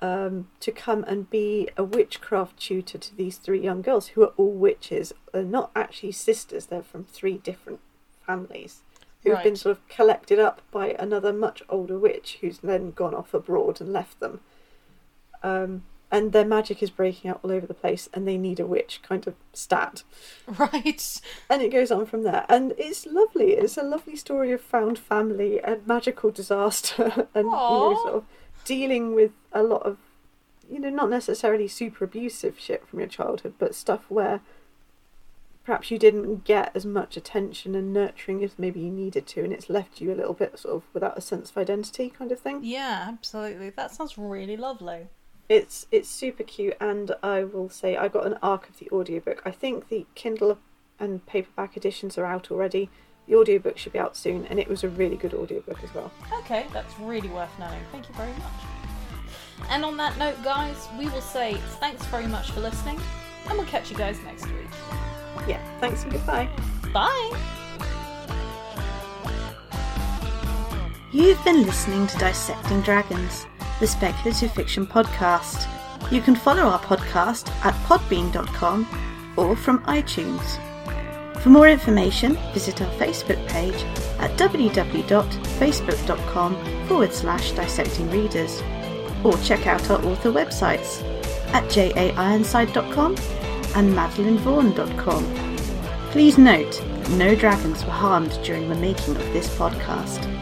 um, 0.00 0.48
to 0.60 0.70
come 0.70 1.04
and 1.04 1.28
be 1.30 1.68
a 1.76 1.84
witchcraft 1.84 2.58
tutor 2.58 2.98
to 2.98 3.16
these 3.16 3.38
three 3.38 3.60
young 3.60 3.82
girls, 3.82 4.08
who 4.08 4.22
are 4.22 4.32
all 4.36 4.52
witches. 4.52 5.12
They're 5.32 5.44
not 5.44 5.70
actually 5.74 6.12
sisters. 6.12 6.66
They're 6.66 6.82
from 6.82 7.04
three 7.04 7.38
different 7.38 7.80
families 8.26 8.82
who've 9.26 9.42
been 9.42 9.56
sort 9.56 9.76
of 9.76 9.88
collected 9.88 10.38
up 10.38 10.62
by 10.70 10.94
another 10.98 11.32
much 11.32 11.62
older 11.68 11.98
witch 11.98 12.38
who's 12.40 12.58
then 12.58 12.92
gone 12.92 13.14
off 13.14 13.34
abroad 13.34 13.80
and 13.80 13.92
left 13.92 14.20
them. 14.20 14.40
Um, 15.42 15.82
and 16.10 16.32
their 16.32 16.44
magic 16.44 16.82
is 16.82 16.90
breaking 16.90 17.30
out 17.30 17.40
all 17.42 17.50
over 17.50 17.66
the 17.66 17.74
place, 17.74 18.08
and 18.14 18.26
they 18.26 18.38
need 18.38 18.60
a 18.60 18.66
witch 18.66 19.00
kind 19.02 19.26
of 19.26 19.34
stat. 19.52 20.02
Right. 20.58 21.20
And 21.50 21.62
it 21.62 21.72
goes 21.72 21.90
on 21.90 22.06
from 22.06 22.22
there. 22.22 22.46
And 22.48 22.72
it's 22.78 23.06
lovely. 23.06 23.52
It's 23.52 23.76
a 23.76 23.82
lovely 23.82 24.14
story 24.14 24.52
of 24.52 24.60
found 24.60 24.98
family 24.98 25.60
and 25.60 25.84
magical 25.86 26.30
disaster 26.30 27.28
and, 27.34 27.46
you 27.46 27.50
know, 27.50 28.00
sort 28.02 28.14
of 28.14 28.24
dealing 28.64 29.14
with 29.14 29.32
a 29.52 29.62
lot 29.62 29.82
of, 29.82 29.98
you 30.70 30.78
know, 30.78 30.90
not 30.90 31.10
necessarily 31.10 31.66
super 31.66 32.04
abusive 32.04 32.58
shit 32.58 32.86
from 32.86 33.00
your 33.00 33.08
childhood, 33.08 33.54
but 33.58 33.74
stuff 33.74 34.04
where 34.08 34.40
perhaps 35.64 35.90
you 35.90 35.98
didn't 35.98 36.44
get 36.44 36.70
as 36.76 36.86
much 36.86 37.16
attention 37.16 37.74
and 37.74 37.92
nurturing 37.92 38.44
as 38.44 38.52
maybe 38.56 38.78
you 38.78 38.90
needed 38.90 39.26
to, 39.26 39.42
and 39.42 39.52
it's 39.52 39.68
left 39.68 40.00
you 40.00 40.12
a 40.12 40.14
little 40.14 40.32
bit 40.32 40.56
sort 40.60 40.76
of 40.76 40.82
without 40.94 41.18
a 41.18 41.20
sense 41.20 41.50
of 41.50 41.58
identity 41.58 42.08
kind 42.08 42.30
of 42.30 42.38
thing. 42.38 42.60
Yeah, 42.62 43.06
absolutely. 43.08 43.70
That 43.70 43.90
sounds 43.90 44.16
really 44.16 44.56
lovely. 44.56 45.08
It's 45.48 45.86
it's 45.92 46.08
super 46.08 46.42
cute, 46.42 46.76
and 46.80 47.12
I 47.22 47.44
will 47.44 47.68
say 47.68 47.96
I 47.96 48.08
got 48.08 48.26
an 48.26 48.38
arc 48.42 48.68
of 48.68 48.78
the 48.78 48.88
audiobook. 48.90 49.42
I 49.44 49.50
think 49.52 49.88
the 49.88 50.06
Kindle 50.14 50.58
and 50.98 51.24
paperback 51.26 51.76
editions 51.76 52.18
are 52.18 52.24
out 52.24 52.50
already. 52.50 52.90
The 53.28 53.36
audiobook 53.36 53.76
should 53.78 53.92
be 53.92 53.98
out 53.98 54.16
soon, 54.16 54.46
and 54.46 54.58
it 54.58 54.68
was 54.68 54.82
a 54.84 54.88
really 54.88 55.16
good 55.16 55.34
audiobook 55.34 55.82
as 55.84 55.92
well. 55.94 56.10
Okay, 56.40 56.66
that's 56.72 56.98
really 56.98 57.28
worth 57.28 57.50
knowing. 57.58 57.80
Thank 57.92 58.08
you 58.08 58.14
very 58.14 58.32
much. 58.32 59.68
And 59.70 59.84
on 59.84 59.96
that 59.96 60.18
note, 60.18 60.42
guys, 60.44 60.88
we 60.98 61.08
will 61.08 61.20
say 61.20 61.54
thanks 61.80 62.04
very 62.06 62.26
much 62.26 62.50
for 62.50 62.60
listening. 62.60 63.00
and 63.48 63.56
we'll 63.58 63.66
catch 63.68 63.90
you 63.90 63.96
guys 63.96 64.18
next 64.24 64.46
week. 64.46 64.66
Yeah, 65.46 65.60
thanks 65.80 66.02
and 66.02 66.12
goodbye. 66.12 66.48
Bye! 66.92 67.30
You've 71.12 71.42
been 71.44 71.62
listening 71.62 72.06
to 72.08 72.18
Dissecting 72.18 72.80
Dragons, 72.82 73.46
the 73.80 73.86
speculative 73.86 74.52
fiction 74.52 74.86
podcast. 74.86 75.66
You 76.10 76.20
can 76.20 76.36
follow 76.36 76.62
our 76.62 76.78
podcast 76.78 77.48
at 77.64 77.74
podbean.com 77.86 78.86
or 79.36 79.56
from 79.56 79.82
iTunes. 79.84 80.60
For 81.40 81.48
more 81.50 81.68
information, 81.68 82.36
visit 82.52 82.82
our 82.82 82.90
Facebook 82.94 83.46
page 83.48 83.82
at 84.18 84.36
www.facebook.com 84.38 86.86
forward 86.86 87.12
slash 87.12 87.52
dissecting 87.52 88.10
readers 88.10 88.62
or 89.22 89.36
check 89.38 89.66
out 89.66 89.90
our 89.90 90.02
author 90.04 90.32
websites 90.32 91.02
at 91.52 91.64
jaironside.com 91.64 93.16
and 93.76 93.94
madeleinevaughan.com. 93.94 95.24
Please 96.10 96.38
note, 96.38 96.82
no 97.10 97.34
dragons 97.34 97.84
were 97.84 97.90
harmed 97.90 98.38
during 98.42 98.68
the 98.68 98.74
making 98.76 99.16
of 99.16 99.32
this 99.32 99.48
podcast. 99.56 100.35